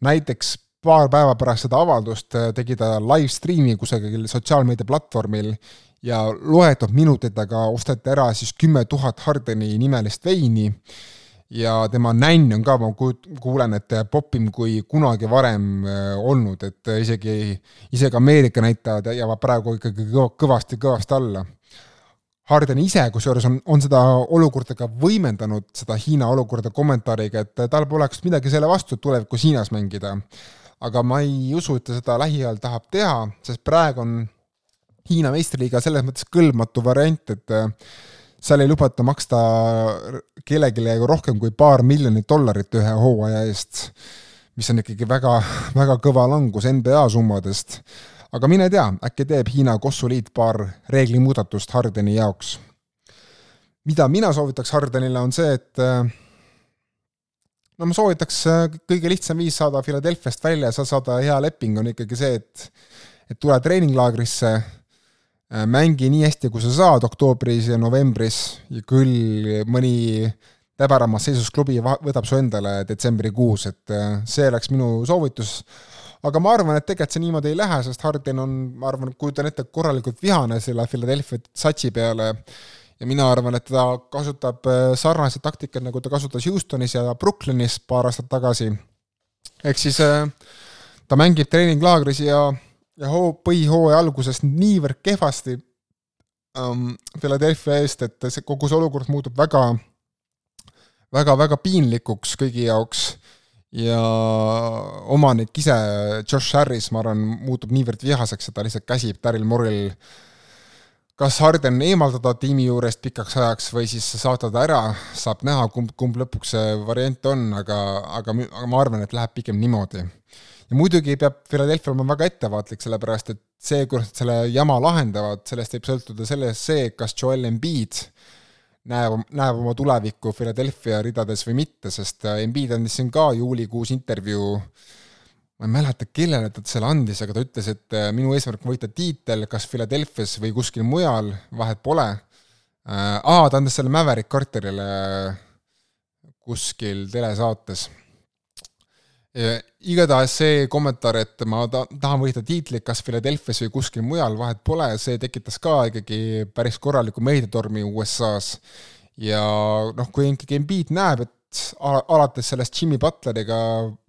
näiteks 0.00 0.56
paar 0.82 1.08
päeva 1.12 1.34
pärast 1.36 1.66
seda 1.66 1.80
avaldust 1.82 2.34
äh, 2.34 2.50
tegi 2.56 2.76
ta 2.76 2.98
live 3.00 3.28
stream'i 3.28 3.76
kusagil 3.76 4.26
sotsiaalmeedia 4.28 4.86
platvormil 4.88 5.52
ja 6.02 6.22
loetud 6.30 6.94
minutitega 6.96 7.66
osteti 7.74 8.10
ära 8.10 8.30
siis 8.32 8.54
kümme 8.56 8.84
tuhat 8.88 9.20
Hardeni 9.20 9.74
nimelist 9.78 10.24
veini 10.24 10.70
ja 11.50 11.74
tema 11.92 12.12
nänn 12.16 12.54
on 12.54 12.64
ka, 12.64 12.78
ma 12.78 12.92
kuulen, 12.94 13.74
et 13.74 13.92
popim 14.10 14.48
kui 14.54 14.80
kunagi 14.88 15.28
varem 15.30 15.84
äh, 15.84 16.16
olnud, 16.16 16.62
et 16.62 16.92
isegi, 17.00 17.56
isegi 17.92 18.16
Ameerika 18.16 18.62
näitajad 18.64 19.10
jäävad 19.16 19.42
praegu 19.42 19.74
ikkagi 19.76 20.06
kõvasti-kõvasti 20.14 21.16
alla. 21.18 21.44
Harden 22.50 22.80
ise, 22.82 23.04
kusjuures 23.14 23.44
on, 23.46 23.60
on 23.70 23.82
seda 23.82 24.00
olukorda 24.34 24.74
ka 24.74 24.88
võimendanud, 25.00 25.68
seda 25.76 25.94
Hiina 26.00 26.26
olukorda 26.32 26.72
kommentaariga, 26.74 27.44
et 27.44 27.64
tal 27.70 27.86
poleks 27.90 28.24
midagi 28.24 28.50
selle 28.50 28.66
vastu, 28.70 28.96
et 28.96 29.04
tulevikus 29.04 29.44
Hiinas 29.46 29.70
mängida. 29.74 30.16
aga 30.80 31.02
ma 31.04 31.20
ei 31.20 31.52
usu, 31.54 31.76
et 31.76 31.84
ta 31.84 31.94
seda 31.94 32.16
lähiajal 32.22 32.56
tahab 32.58 32.86
teha, 32.90 33.28
sest 33.44 33.62
praegu 33.64 34.00
on 34.02 34.14
Hiina 35.10 35.30
meistriliiga 35.34 35.80
selles 35.82 36.02
mõttes 36.06 36.26
kõlbmatu 36.32 36.82
variant, 36.84 37.32
et 37.34 37.54
äh, 37.54 37.68
seal 38.40 38.64
ei 38.64 38.68
lubata 38.70 39.04
maksta 39.06 39.38
kellelegi 40.46 41.06
rohkem 41.06 41.38
kui 41.38 41.52
paar 41.52 41.84
miljonit 41.86 42.28
dollarit 42.28 42.74
ühe 42.80 42.94
hooaja 43.02 43.44
eest, 43.48 43.90
mis 44.56 44.70
on 44.72 44.82
ikkagi 44.82 45.08
väga, 45.08 45.36
väga 45.76 45.98
kõva 46.02 46.26
langus 46.30 46.66
NBA 46.68 47.04
summadest. 47.12 47.80
Aga 48.32 48.48
mine 48.48 48.70
tea, 48.70 48.86
äkki 49.06 49.26
teeb 49.28 49.48
Hiina 49.54 49.78
kossuliit 49.78 50.32
paar 50.34 50.62
reeglimuudatust 50.88 51.70
Hardeni 51.74 52.14
jaoks. 52.14 52.58
mida 53.84 54.08
mina 54.08 54.32
soovitaks 54.32 54.70
Hardenile, 54.70 55.18
on 55.20 55.32
see, 55.32 55.54
et 55.54 55.78
no 57.78 57.86
ma 57.86 57.94
soovitaks 57.96 58.42
äh, 58.46 58.66
kõige 58.88 59.08
lihtsam 59.08 59.38
viis 59.38 59.56
saada 59.56 59.82
Philadelphiast 59.82 60.44
välja, 60.44 60.72
sa 60.72 60.84
saada 60.84 61.18
hea 61.22 61.40
leping, 61.40 61.78
on 61.78 61.86
ikkagi 61.94 62.16
see, 62.16 62.34
et 62.42 62.72
et 63.30 63.38
tule 63.38 63.54
treeninglaagrisse 63.62 64.56
Äh, 65.50 65.64
mängi 65.66 66.06
nii 66.12 66.22
hästi, 66.22 66.46
kui 66.46 66.62
sa 66.62 66.70
saad 66.70 67.02
oktoobris 67.02 67.72
ja 67.72 67.76
novembris 67.80 68.36
ja 68.70 68.84
küll 68.86 69.64
mõni 69.66 70.28
täbaramas 70.78 71.24
seisus 71.26 71.48
klubi 71.50 71.80
võtab 71.82 72.28
su 72.28 72.38
endale 72.38 72.84
detsembrikuus, 72.86 73.64
et 73.66 73.90
äh, 73.90 74.20
see 74.30 74.46
oleks 74.46 74.70
minu 74.70 75.00
soovitus. 75.08 75.56
Aga 76.26 76.42
ma 76.42 76.52
arvan, 76.56 76.76
et 76.76 76.86
tegelikult 76.86 77.16
see 77.16 77.24
niimoodi 77.24 77.52
ei 77.52 77.58
lähe, 77.58 77.80
sest 77.86 78.02
Harden 78.04 78.42
on, 78.42 78.58
ma 78.80 78.90
arvan, 78.90 79.14
kujutan 79.18 79.48
ette, 79.48 79.64
korralikult 79.72 80.20
vihane 80.22 80.60
selle 80.60 80.86
Philadelphia 80.90 81.42
satsi 81.56 81.90
peale 81.94 82.30
ja 83.00 83.08
mina 83.08 83.30
arvan, 83.32 83.56
et 83.56 83.68
ta 83.68 83.86
kasutab 84.12 84.66
äh, 84.68 84.86
sarnaseid 85.00 85.44
taktikaid, 85.44 85.84
nagu 85.86 86.00
ta 86.00 86.12
kasutas 86.12 86.46
Houstonis 86.46 86.96
ja 86.98 87.14
Brooklynis 87.14 87.80
paar 87.88 88.10
aastat 88.10 88.28
tagasi. 88.28 88.72
ehk 89.64 89.78
siis 89.78 90.00
ta 91.08 91.16
mängib 91.16 91.48
treeninglaagris 91.50 92.20
ja 92.24 92.50
ja 93.00 93.10
hoo, 93.10 93.32
põhihooaja 93.46 94.00
alguses 94.02 94.42
niivõrd 94.44 95.00
kehvasti 95.04 95.56
um, 96.58 96.90
Philadelphia 97.20 97.80
eest, 97.80 98.04
et 98.06 98.28
see, 98.28 98.44
kogu 98.46 98.68
see 98.68 98.78
olukord 98.78 99.10
muutub 99.12 99.36
väga, 99.38 99.62
väga, 101.14 101.36
väga 101.40 101.60
piinlikuks 101.62 102.36
kõigi 102.40 102.66
jaoks 102.68 103.06
ja 103.72 104.00
omanik 105.14 105.54
ise, 105.62 105.76
Josh 106.24 106.56
Harris, 106.56 106.90
ma 106.90 107.04
arvan, 107.04 107.22
muutub 107.46 107.70
niivõrd 107.74 108.02
vihaseks, 108.02 108.50
et 108.50 108.56
ta 108.56 108.66
lihtsalt 108.66 108.88
käsib 108.88 109.20
Daryl 109.22 109.46
Morril 109.46 109.92
kas 111.20 111.36
Harden 111.44 111.76
eemaldada 111.84 112.32
tiimi 112.40 112.64
juurest 112.64 113.02
pikaks 113.04 113.36
ajaks 113.36 113.66
või 113.76 113.88
siis 113.90 114.06
saata 114.22 114.48
ta 114.52 114.62
ära, 114.64 114.78
saab 115.16 115.44
näha, 115.44 115.66
kumb, 115.74 115.92
kumb 115.98 116.16
lõpuks 116.16 116.54
see 116.54 116.78
variant 116.86 117.28
on, 117.28 117.50
aga, 117.58 117.76
aga, 118.20 118.34
aga 118.48 118.68
ma 118.70 118.80
arvan, 118.80 119.04
et 119.04 119.12
läheb 119.16 119.34
pigem 119.36 119.60
niimoodi. 119.60 120.06
Ja 120.70 120.78
muidugi 120.78 121.18
peab 121.20 121.42
Philadelphia 121.50 121.92
olema 121.92 122.14
väga 122.14 122.30
ettevaatlik, 122.30 122.80
sellepärast 122.80 123.34
et 123.34 123.40
see, 123.60 123.84
kuidas 123.90 124.08
nad 124.08 124.22
selle 124.22 124.36
jama 124.54 124.78
lahendavad, 124.80 125.44
sellest 125.50 125.76
võib 125.76 125.90
sõltuda 125.90 126.28
sellest 126.30 126.70
see, 126.70 126.88
kas 126.96 127.12
Joel 127.18 127.44
Embiid 127.50 128.00
näeb, 128.88 129.18
näeb 129.36 129.60
oma 129.60 129.74
tulevikku 129.76 130.32
Philadelphia 130.36 131.02
ridades 131.04 131.44
või 131.46 131.60
mitte, 131.62 131.92
sest 131.92 132.24
äh, 132.28 132.40
Embiid 132.46 132.72
andis 132.76 132.96
siin 132.98 133.10
ka 133.12 133.30
juulikuus 133.36 133.92
intervjuu, 133.94 134.54
ma 135.60 135.68
ei 135.68 135.74
mäleta, 135.74 136.08
kellele 136.08 136.50
ta 136.54 136.64
selle 136.64 136.88
andis, 136.88 137.20
aga 137.24 137.36
ta 137.36 137.44
ütles, 137.44 137.70
et 137.74 137.98
äh, 137.98 138.08
minu 138.16 138.34
eesmärk 138.36 138.64
on 138.64 138.72
võita 138.72 138.88
tiitel 138.88 139.46
kas 139.50 139.68
Philadelphia's 139.70 140.38
või 140.40 140.54
kuskil 140.56 140.86
mujal, 140.86 141.32
vahet 141.56 141.82
pole. 141.84 142.08
Äh, 142.88 143.16
aa, 143.20 143.48
ta 143.50 143.60
andis 143.60 143.76
selle 143.76 143.92
Maverick 143.92 144.30
Carterile 144.32 144.90
kuskil 146.40 147.04
telesaates 147.12 147.90
igatahes 149.34 150.32
see 150.40 150.62
kommentaar, 150.70 151.20
et 151.22 151.44
ma 151.46 151.62
ta-, 151.70 151.86
tahan 152.02 152.22
võita 152.22 152.42
tiitlit 152.46 152.84
kas 152.86 153.02
Philadelphia's 153.06 153.62
või 153.62 153.74
kuskil 153.76 154.02
mujal, 154.02 154.34
vahet 154.38 154.62
pole, 154.66 154.88
see 154.98 155.20
tekitas 155.22 155.60
ka 155.62 155.84
ikkagi 155.90 156.48
päris 156.54 156.80
korraliku 156.82 157.22
meediatormi 157.22 157.84
USA-s. 157.86 158.58
ja 159.20 159.42
noh, 159.94 160.10
kui 160.10 160.26
ikkagi 160.32 160.58
Embiid 160.58 160.90
näeb, 160.96 161.26
et 161.28 161.62
alates 162.08 162.50
sellest 162.50 162.74
Jimmy 162.80 162.98
Butleriga 162.98 163.60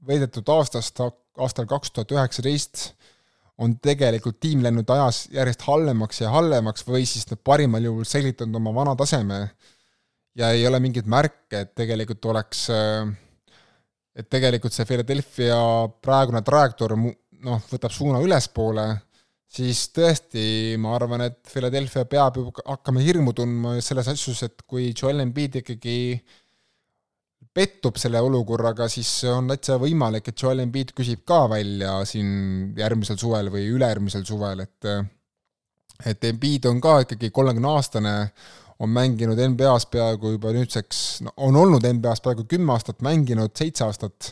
veedetud 0.08 0.50
aastast, 0.50 1.00
aastal 1.38 1.70
kaks 1.70 1.94
tuhat 1.94 2.12
üheksateist, 2.18 2.92
on 3.62 3.76
tegelikult 3.78 4.40
tiim 4.42 4.64
läinud 4.66 4.90
ajas 4.90 5.28
järjest 5.34 5.68
halvemaks 5.68 6.24
ja 6.24 6.32
halvemaks 6.34 6.86
või 6.88 7.06
siis 7.06 7.28
nad 7.30 7.42
parimal 7.46 7.84
juhul 7.86 8.08
säilitanud 8.10 8.58
oma 8.58 8.74
vana 8.74 8.96
taseme 8.98 9.42
ja 10.38 10.50
ei 10.50 10.66
ole 10.66 10.80
mingeid 10.82 11.06
märke, 11.06 11.60
et 11.60 11.76
tegelikult 11.78 12.26
oleks 12.32 12.64
äh, 12.74 13.12
et 14.16 14.28
tegelikult 14.30 14.76
see 14.76 14.88
Philadelphia 14.90 15.58
praegune 16.04 16.42
trajektoor 16.44 16.98
noh, 16.98 17.64
võtab 17.72 17.94
suuna 17.96 18.20
ülespoole, 18.24 18.86
siis 19.52 19.88
tõesti, 19.96 20.44
ma 20.82 20.96
arvan, 20.96 21.26
et 21.28 21.40
Philadelphia 21.52 22.06
peab 22.10 22.38
ju 22.40 22.52
hakkama 22.60 23.04
hirmu 23.04 23.34
tundma 23.36 23.78
selles 23.84 24.12
asjus, 24.12 24.44
et 24.48 24.64
kui 24.68 24.92
Joel 24.92 25.24
Embiid 25.26 25.62
ikkagi 25.62 25.98
pettub 27.52 27.98
selle 28.00 28.22
olukorraga, 28.24 28.88
siis 28.92 29.10
on 29.28 29.50
täitsa 29.52 29.76
võimalik, 29.82 30.30
et 30.30 30.44
Joel 30.44 30.64
Embiid 30.64 30.94
küsib 30.96 31.26
ka 31.28 31.44
välja 31.52 31.98
siin 32.08 32.72
järgmisel 32.80 33.20
suvel 33.20 33.52
või 33.52 33.68
ülejärgmisel 33.74 34.24
suvel, 34.28 34.64
et 34.68 34.94
et 36.08 36.24
Embiid 36.26 36.66
on 36.66 36.80
ka 36.82 37.02
ikkagi 37.04 37.30
kolmekümne 37.30 37.70
aastane, 37.76 38.14
on 38.82 38.90
mänginud 38.90 39.40
NBA-s 39.54 39.88
peaaegu 39.94 40.36
juba 40.36 40.56
nüüdseks, 40.56 41.22
no 41.26 41.36
on 41.46 41.58
olnud 41.60 41.86
NBA-s 41.86 42.24
peaaegu 42.26 42.48
kümme 42.50 42.74
aastat, 42.74 43.02
mänginud 43.06 43.54
seitse 43.58 43.86
aastat, 43.86 44.32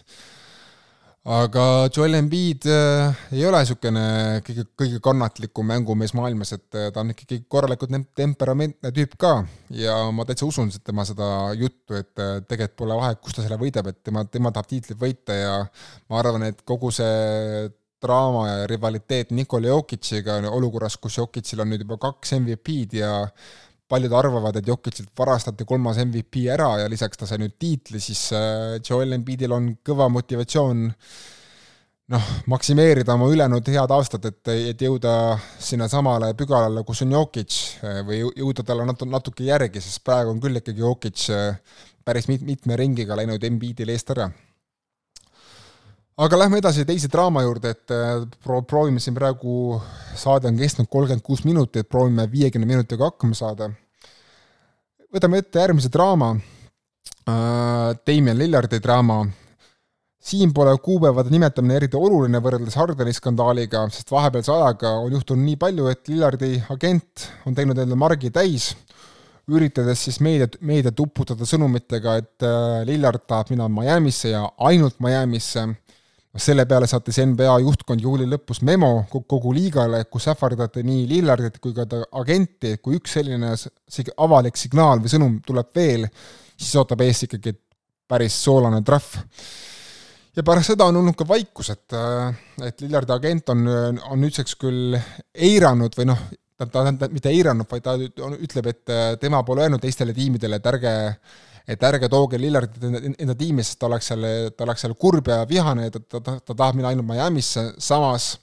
aga 1.29 1.63
Joel 1.93 2.17
Embiid 2.17 2.65
äh, 2.71 3.19
ei 3.35 3.43
ole 3.45 3.59
niisugune 3.61 4.03
kõige, 4.47 4.65
kõige 4.79 5.01
kannatlikum 5.05 5.67
mängumees 5.69 6.15
maailmas, 6.17 6.55
et 6.55 6.79
äh, 6.79 6.87
ta 6.95 7.03
on 7.03 7.13
ikkagi 7.13 7.43
korralikult 7.51 7.93
temperamentne 8.17 8.93
tüüp 8.95 9.13
ka. 9.21 9.35
ja 9.75 9.99
ma 10.15 10.25
täitsa 10.25 10.47
usun 10.49 10.71
tema 10.79 11.05
seda 11.05 11.51
juttu, 11.59 11.99
et 11.99 12.23
äh, 12.23 12.39
tegelikult 12.47 12.79
pole 12.81 12.97
vahet, 13.03 13.21
kus 13.21 13.37
ta 13.37 13.45
selle 13.45 13.59
võidab, 13.61 13.91
et 13.91 14.01
tema, 14.01 14.25
tema 14.25 14.53
tahab 14.55 14.71
tiitlit 14.71 14.97
võita 15.01 15.37
ja 15.37 15.53
ma 16.09 16.23
arvan, 16.23 16.49
et 16.49 16.65
kogu 16.65 16.89
see 16.95 17.69
draama 17.99 18.45
ja 18.47 18.67
rivaliteet 18.71 19.33
Nikola 19.35 19.73
Jokic'iga 19.73 20.39
olukorras, 20.49 20.95
kus 20.97 21.19
Jokicil 21.19 21.59
on 21.59 21.73
nüüd 21.73 21.83
juba 21.83 21.99
kaks 21.99 22.37
MVP-d 22.39 23.01
ja 23.01 23.11
paljud 23.89 24.13
arvavad, 24.13 24.59
et 24.59 24.67
Jokicilt 24.69 25.11
varastati 25.17 25.65
kolmas 25.65 25.97
MVP 26.03 26.45
ära 26.53 26.69
ja 26.83 26.89
lisaks 26.91 27.19
ta 27.19 27.27
sai 27.29 27.41
nüüd 27.41 27.57
tiitli, 27.59 28.01
siis 28.03 28.29
äh, 28.37 28.77
Joel 28.85 29.17
Embiidil 29.17 29.53
on 29.55 29.71
kõva 29.85 30.09
motivatsioon 30.13 30.83
noh, 32.13 32.27
maksimeerida 32.49 33.15
oma 33.17 33.29
ülejäänud 33.33 33.71
head 33.73 33.93
aastat, 33.95 34.29
et, 34.29 34.53
et 34.73 34.83
jõuda 34.85 35.13
sinnasamale 35.61 36.33
pügalale, 36.37 36.83
kus 36.87 37.03
on 37.05 37.17
Jokic 37.17 37.57
äh, 37.83 38.01
või 38.07 38.21
jõuda 38.23 38.65
talle 38.65 38.85
natu-, 38.89 39.09
natuke 39.09 39.47
järgi, 39.47 39.81
sest 39.83 40.03
praegu 40.05 40.35
on 40.35 40.43
küll 40.43 40.61
ikkagi 40.61 40.85
Jokic 40.85 41.25
äh, 41.33 41.81
päris 42.05 42.29
mit-, 42.31 42.45
mitme 42.45 42.77
ringiga 42.79 43.17
läinud 43.17 43.43
Embiidil 43.49 43.93
eest 43.95 44.13
ära 44.15 44.29
aga 46.19 46.39
lähme 46.39 46.59
edasi 46.59 46.83
teise 46.87 47.07
draama 47.11 47.45
juurde, 47.45 47.71
et 47.75 47.91
pro-, 48.43 48.61
proovime 48.67 48.99
siin 48.99 49.15
praegu, 49.15 49.79
saade 50.19 50.49
on 50.49 50.57
kestnud 50.59 50.89
kolmkümmend 50.91 51.23
kuus 51.23 51.45
minutit, 51.47 51.87
proovime 51.87 52.25
viiekümne 52.31 52.67
minutiga 52.67 53.07
hakkama 53.07 53.37
saada. 53.37 53.69
võtame 55.09 55.39
ette 55.39 55.61
järgmise 55.63 55.91
draama, 55.93 56.33
Damien 58.07 58.37
Lillardi 58.37 58.81
draama, 58.83 59.21
siin 60.19 60.51
pole 60.53 60.73
kuupäevade 60.83 61.31
nimetamine 61.31 61.77
eriti 61.79 61.97
oluline 61.97 62.41
võrreldes 62.43 62.75
Hardeni 62.75 63.13
skandaaliga, 63.15 63.85
sest 63.93 64.11
vahepealse 64.11 64.51
ajaga 64.51 64.97
on 64.99 65.15
juhtunud 65.15 65.45
nii 65.45 65.57
palju, 65.61 65.87
et 65.87 66.11
Lillardi 66.11 66.55
agent 66.75 67.29
on 67.47 67.55
teinud 67.55 67.77
endale 67.77 67.99
margi 67.99 68.33
täis, 68.33 68.73
üritades 69.49 70.03
siis 70.03 70.19
meediat, 70.21 70.59
meediat 70.61 70.99
uputada 70.99 71.47
sõnumitega, 71.47 72.17
et 72.19 72.49
Lillard 72.89 73.23
tahab 73.25 73.53
minna 73.53 73.69
Miami'sse 73.71 74.35
ja 74.35 74.43
ainult 74.67 74.99
Miami'sse 75.01 75.69
selle 76.37 76.65
peale 76.69 76.87
saatis 76.87 77.17
NBA 77.25 77.55
juhtkond 77.63 78.03
juuli 78.03 78.27
lõpus 78.29 78.61
memo 78.67 78.91
kogu 79.09 79.53
liigale, 79.55 80.03
kus 80.11 80.27
ähvardati 80.29 80.83
nii 80.85 81.07
Lillardit 81.09 81.57
kui 81.61 81.73
ka 81.73 81.87
ta 81.89 82.03
agenti, 82.21 82.75
et 82.75 82.83
kui 82.85 82.99
üks 82.99 83.17
selline 83.17 83.55
avalik 84.17 84.59
signaal 84.59 85.01
või 85.01 85.13
sõnum 85.13 85.39
tuleb 85.45 85.73
veel, 85.75 86.05
siis 86.53 86.75
ootab 86.77 87.01
ees 87.01 87.25
ikkagi 87.25 87.55
päris 88.09 88.37
soolane 88.43 88.83
trahv. 88.85 89.09
ja 90.35 90.45
pärast 90.45 90.71
seda 90.71 90.85
on 90.89 91.01
olnud 91.01 91.17
ka 91.17 91.27
vaikus, 91.27 91.71
et, 91.73 91.97
et 92.65 92.85
Lillardi 92.85 93.15
agent 93.15 93.49
on, 93.55 93.65
on 94.11 94.21
nüüdseks 94.21 94.55
küll 94.61 94.97
eiranud 95.33 95.97
või 95.97 96.11
noh, 96.11 96.23
ta, 96.57 96.69
ta, 96.69 96.85
ta 96.93 97.09
mitte 97.09 97.33
eiranud, 97.33 97.65
vaid 97.71 97.85
ta 97.85 97.97
ütleb, 97.97 98.69
et 98.69 98.95
tema 99.21 99.41
pole 99.47 99.65
öelnud 99.65 99.81
teistele 99.81 100.13
tiimidele, 100.13 100.61
et 100.61 100.73
ärge 100.73 100.93
et 101.69 101.83
ärge 101.85 102.09
tooge 102.09 102.39
Lillardit 102.41 102.83
enda, 102.87 103.01
enda 103.13 103.35
tiimi, 103.37 103.63
sest 103.65 103.79
ta 103.81 103.89
oleks 103.89 104.09
seal, 104.11 104.25
ta 104.57 104.65
oleks 104.65 104.85
seal 104.85 104.95
kurb 104.99 105.29
ja 105.29 105.43
vihane 105.49 105.87
ja 105.87 105.93
ta, 105.93 106.01
ta, 106.01 106.21
ta, 106.25 106.37
ta 106.41 106.55
tahab 106.55 106.79
minna 106.79 106.93
ainult 106.93 107.07
Miami'sse, 107.09 107.65
samas 107.83 108.33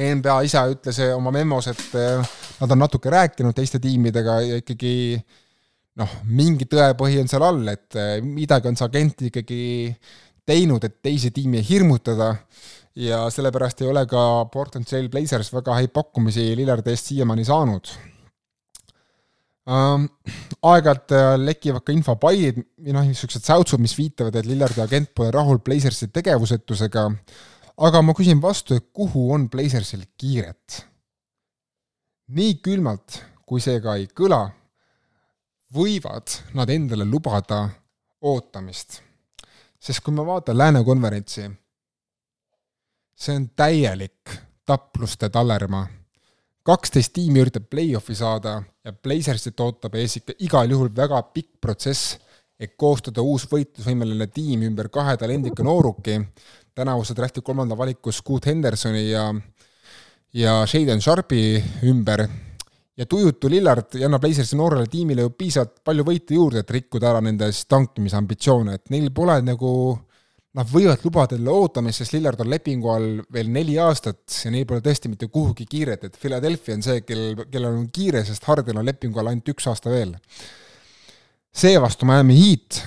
NBA 0.00 0.36
ise 0.46 0.62
ütles 0.72 1.00
oma 1.16 1.32
memos, 1.34 1.66
et 1.68 1.94
eh, 1.98 2.32
nad 2.62 2.72
on 2.72 2.80
natuke 2.80 3.10
rääkinud 3.12 3.56
teiste 3.56 3.80
tiimidega 3.82 4.36
ja 4.46 4.60
ikkagi 4.62 4.94
noh, 6.00 6.12
mingi 6.30 6.68
tõepõhi 6.70 7.20
on 7.20 7.30
seal 7.30 7.44
all, 7.44 7.64
et 7.72 7.98
eh, 7.98 8.18
midagi 8.24 8.70
on 8.70 8.78
see 8.78 8.86
agent 8.88 9.26
ikkagi 9.28 9.62
teinud, 10.48 10.84
et 10.86 11.00
teisi 11.02 11.32
tiimi 11.34 11.62
hirmutada. 11.66 12.34
Ja 13.00 13.22
sellepärast 13.30 13.84
ei 13.84 13.88
ole 13.88 14.02
ka 14.10 14.22
Portland 14.50 14.88
Trail 14.88 15.06
Blazers 15.12 15.52
väga 15.54 15.76
häid 15.76 15.92
pakkumisi 15.94 16.48
Lillardi 16.58 16.90
eest 16.90 17.12
siiamaani 17.12 17.44
saanud 17.46 17.92
ähm,. 19.68 20.06
aeg-ajalt 20.60 21.12
äh, 21.16 21.34
lekivad 21.40 21.84
ka 21.84 21.92
infopailid 21.92 22.60
või 22.60 22.94
noh, 22.96 23.06
niisugused 23.08 23.44
säutsud, 23.46 23.80
mis 23.80 23.96
viitavad, 23.96 24.36
et 24.36 24.48
Lillardi 24.48 24.82
agent 24.84 25.12
pole 25.16 25.30
rahul 25.32 25.60
Blazersi 25.64 26.10
tegevusetusega, 26.12 27.06
aga 27.80 28.02
ma 28.04 28.14
küsin 28.16 28.42
vastu, 28.42 28.76
et 28.76 28.90
kuhu 28.92 29.30
on 29.34 29.48
Blazersil 29.50 30.04
kiiret? 30.20 30.86
nii 32.30 32.60
külmalt, 32.62 33.16
kui 33.42 33.58
see 33.58 33.80
ka 33.82 33.96
ei 33.98 34.04
kõla, 34.06 34.44
võivad 35.74 36.30
nad 36.54 36.70
endale 36.70 37.04
lubada 37.04 37.64
ootamist. 38.22 39.00
sest 39.80 40.04
kui 40.04 40.14
ma 40.14 40.22
vaatan 40.26 40.58
Lääne 40.58 40.84
konverentsi, 40.84 41.48
see 43.16 43.36
on 43.36 43.48
täielik 43.56 44.36
tapluste 44.66 45.28
tallermaa 45.28 45.99
kaksteist 46.70 47.14
tiimi 47.16 47.42
üritab 47.42 47.66
play-off'i 47.70 48.14
saada 48.14 48.60
ja 48.84 48.92
Blazersit 48.94 49.58
ootab 49.60 49.96
ees 49.98 50.20
ikka 50.20 50.36
igal 50.46 50.70
juhul 50.70 50.90
väga 50.94 51.18
pikk 51.34 51.56
protsess, 51.62 52.16
et 52.60 52.76
koostada 52.78 53.24
uus 53.24 53.46
võitlusvõimeline 53.50 54.28
tiim 54.30 54.62
ümber 54.68 54.90
kahe 54.92 55.16
talendika 55.18 55.64
nooruki, 55.66 56.18
tänavuse 56.76 57.16
drafti 57.16 57.42
kolmanda 57.42 57.78
valiku 57.78 58.12
Scoot 58.12 58.46
Hendersoni 58.46 59.08
ja 59.08 59.30
ja 60.36 60.60
Shaden 60.66 61.00
Sharpi 61.02 61.58
ümber. 61.90 62.22
Ja 62.96 63.06
tujutu 63.06 63.48
Lillard 63.50 63.96
ei 63.96 64.04
anna 64.06 64.20
Blazersi 64.22 64.58
noorele 64.58 64.86
tiimile 64.90 65.24
ju 65.24 65.32
piisavalt 65.34 65.80
palju 65.84 66.04
võite 66.06 66.36
juurde, 66.36 66.62
et 66.62 66.70
rikkuda 66.70 67.10
ära 67.10 67.22
nende 67.24 67.48
siis 67.50 67.66
tankimise 67.66 68.18
ambitsioone, 68.18 68.76
et 68.76 68.92
neil 68.92 69.08
pole 69.16 69.40
nagu 69.42 69.72
nad 70.58 70.66
võivad 70.66 71.04
lubada 71.06 71.36
endale 71.36 71.54
ootamist, 71.54 72.02
sest 72.02 72.16
Lillard 72.16 72.40
on 72.42 72.50
lepingu 72.50 72.90
all 72.90 73.20
veel 73.32 73.50
neli 73.54 73.76
aastat 73.78 74.34
ja 74.44 74.50
neil 74.50 74.66
pole 74.66 74.82
tõesti 74.82 75.10
mitte 75.10 75.28
kuhugi 75.30 75.66
kiiret, 75.70 76.08
et 76.08 76.16
Philadelphia 76.18 76.74
on 76.74 76.82
see, 76.82 77.04
kel, 77.06 77.44
kellel 77.44 77.76
on 77.76 77.84
kiire, 77.94 78.24
sest 78.26 78.48
Harden 78.50 78.80
on 78.80 78.88
lepingu 78.88 79.22
all 79.22 79.30
ainult 79.30 79.52
üks 79.54 79.68
aasta 79.70 79.92
veel. 79.92 80.16
seevastu 81.54 82.06
Miami 82.06 82.34
Heat, 82.40 82.80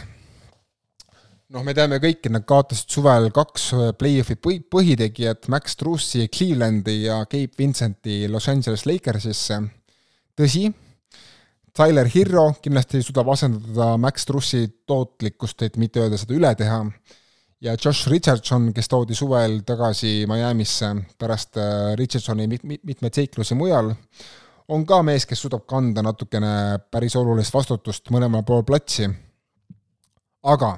noh, 1.56 1.64
me 1.64 1.76
teame 1.78 2.02
kõik, 2.04 2.20
et 2.26 2.36
nad 2.36 2.44
kaotasid 2.48 2.92
suvel 2.98 3.30
kaks 3.36 3.70
play-off'i 4.00 4.36
põhitegijat, 4.44 5.48
Max 5.54 5.80
Trussi 5.80 6.28
Clevelandi 6.28 7.00
ja 7.06 7.22
Gabe 7.24 7.56
Vincenti 7.60 8.26
Los 8.28 8.50
Angeles 8.52 8.84
Lakersisse, 8.90 9.62
tõsi, 10.36 10.68
Tyler 11.74 12.12
Hirro 12.12 12.50
kindlasti 12.62 13.00
suudab 13.02 13.32
asendada 13.34 13.96
Max 13.98 14.28
Trussi 14.28 14.68
tootlikkust, 14.86 15.64
et 15.64 15.80
mitte 15.80 16.04
öelda 16.04 16.20
seda 16.20 16.36
üle 16.36 16.52
teha 16.60 16.84
ja 17.64 17.76
Josh 17.86 18.08
Richardson, 18.12 18.72
kes 18.76 18.90
toodi 18.92 19.16
suvel 19.16 19.62
tagasi 19.66 20.26
Miami'sse 20.28 20.92
pärast 21.20 21.58
äh, 21.58 21.94
Richardsoni 22.00 22.48
mit-, 22.48 22.64
mit-, 22.68 22.84
mitmeid 22.84 23.16
seiklusi 23.16 23.56
mujal, 23.56 23.94
on 24.74 24.86
ka 24.88 25.00
mees, 25.06 25.26
kes 25.28 25.44
suudab 25.46 25.64
kanda 25.70 26.04
natukene 26.04 26.80
päris 26.92 27.16
olulist 27.20 27.54
vastutust 27.56 28.12
mõlemal 28.12 28.44
pool 28.48 28.66
platsi. 28.68 29.08
aga 30.44 30.76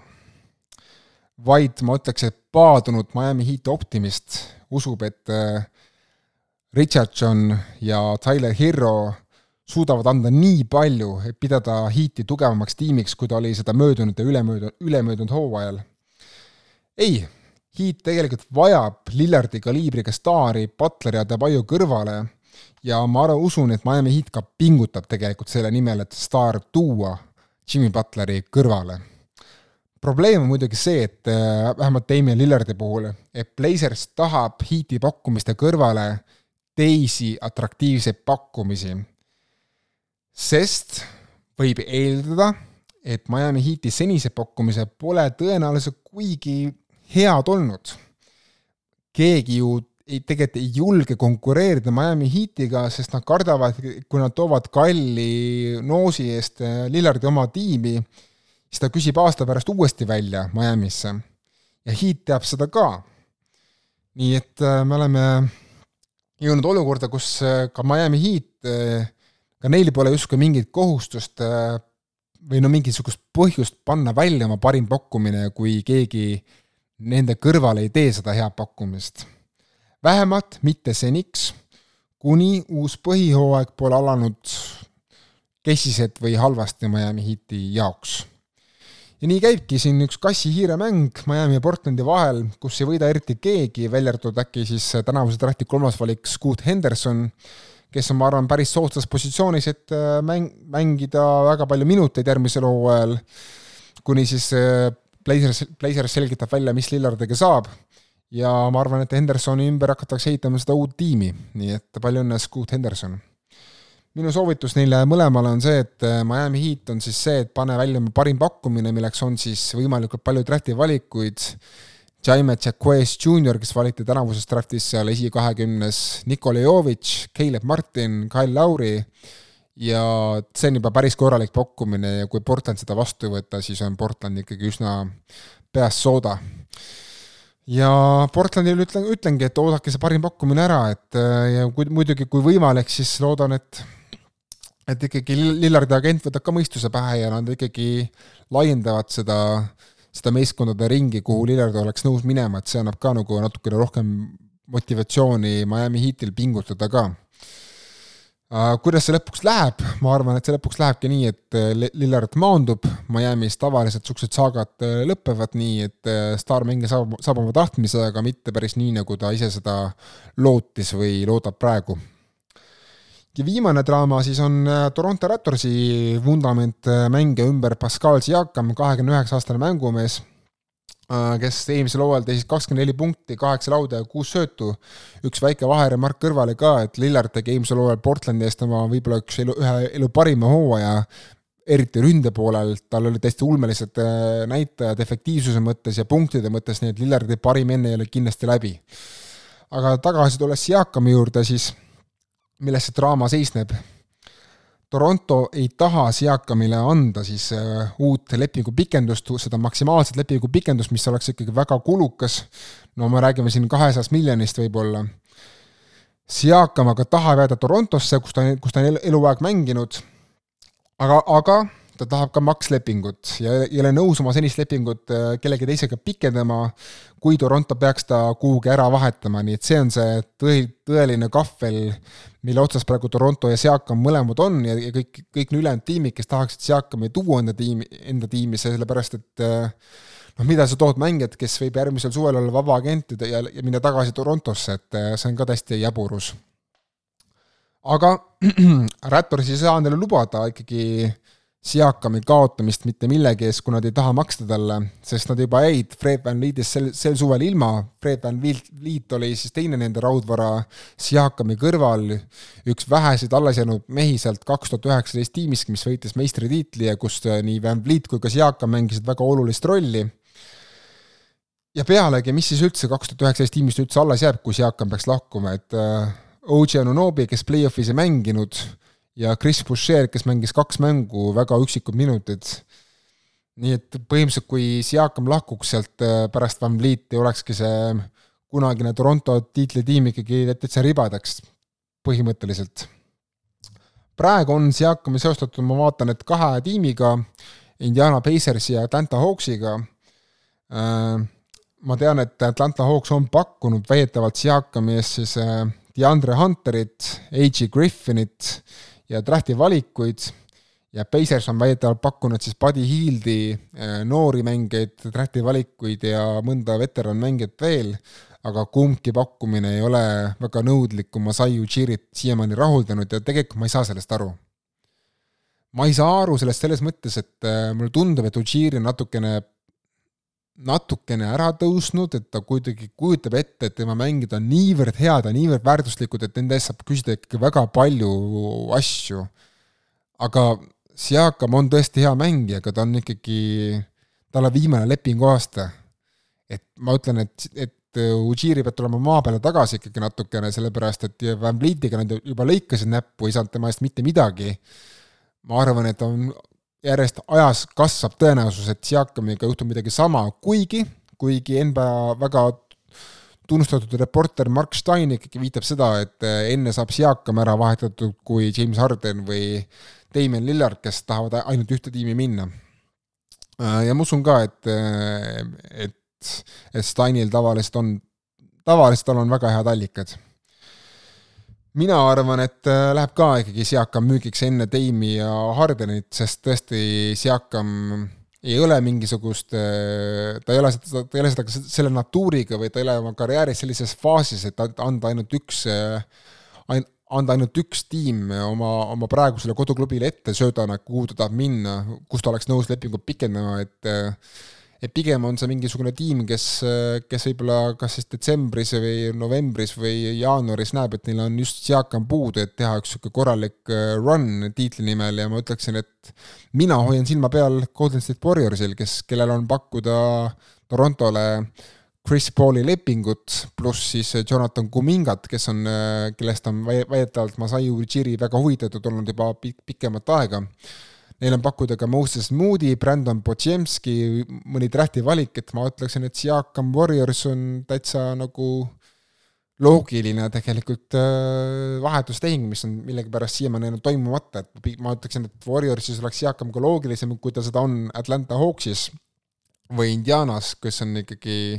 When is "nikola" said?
126.25-126.63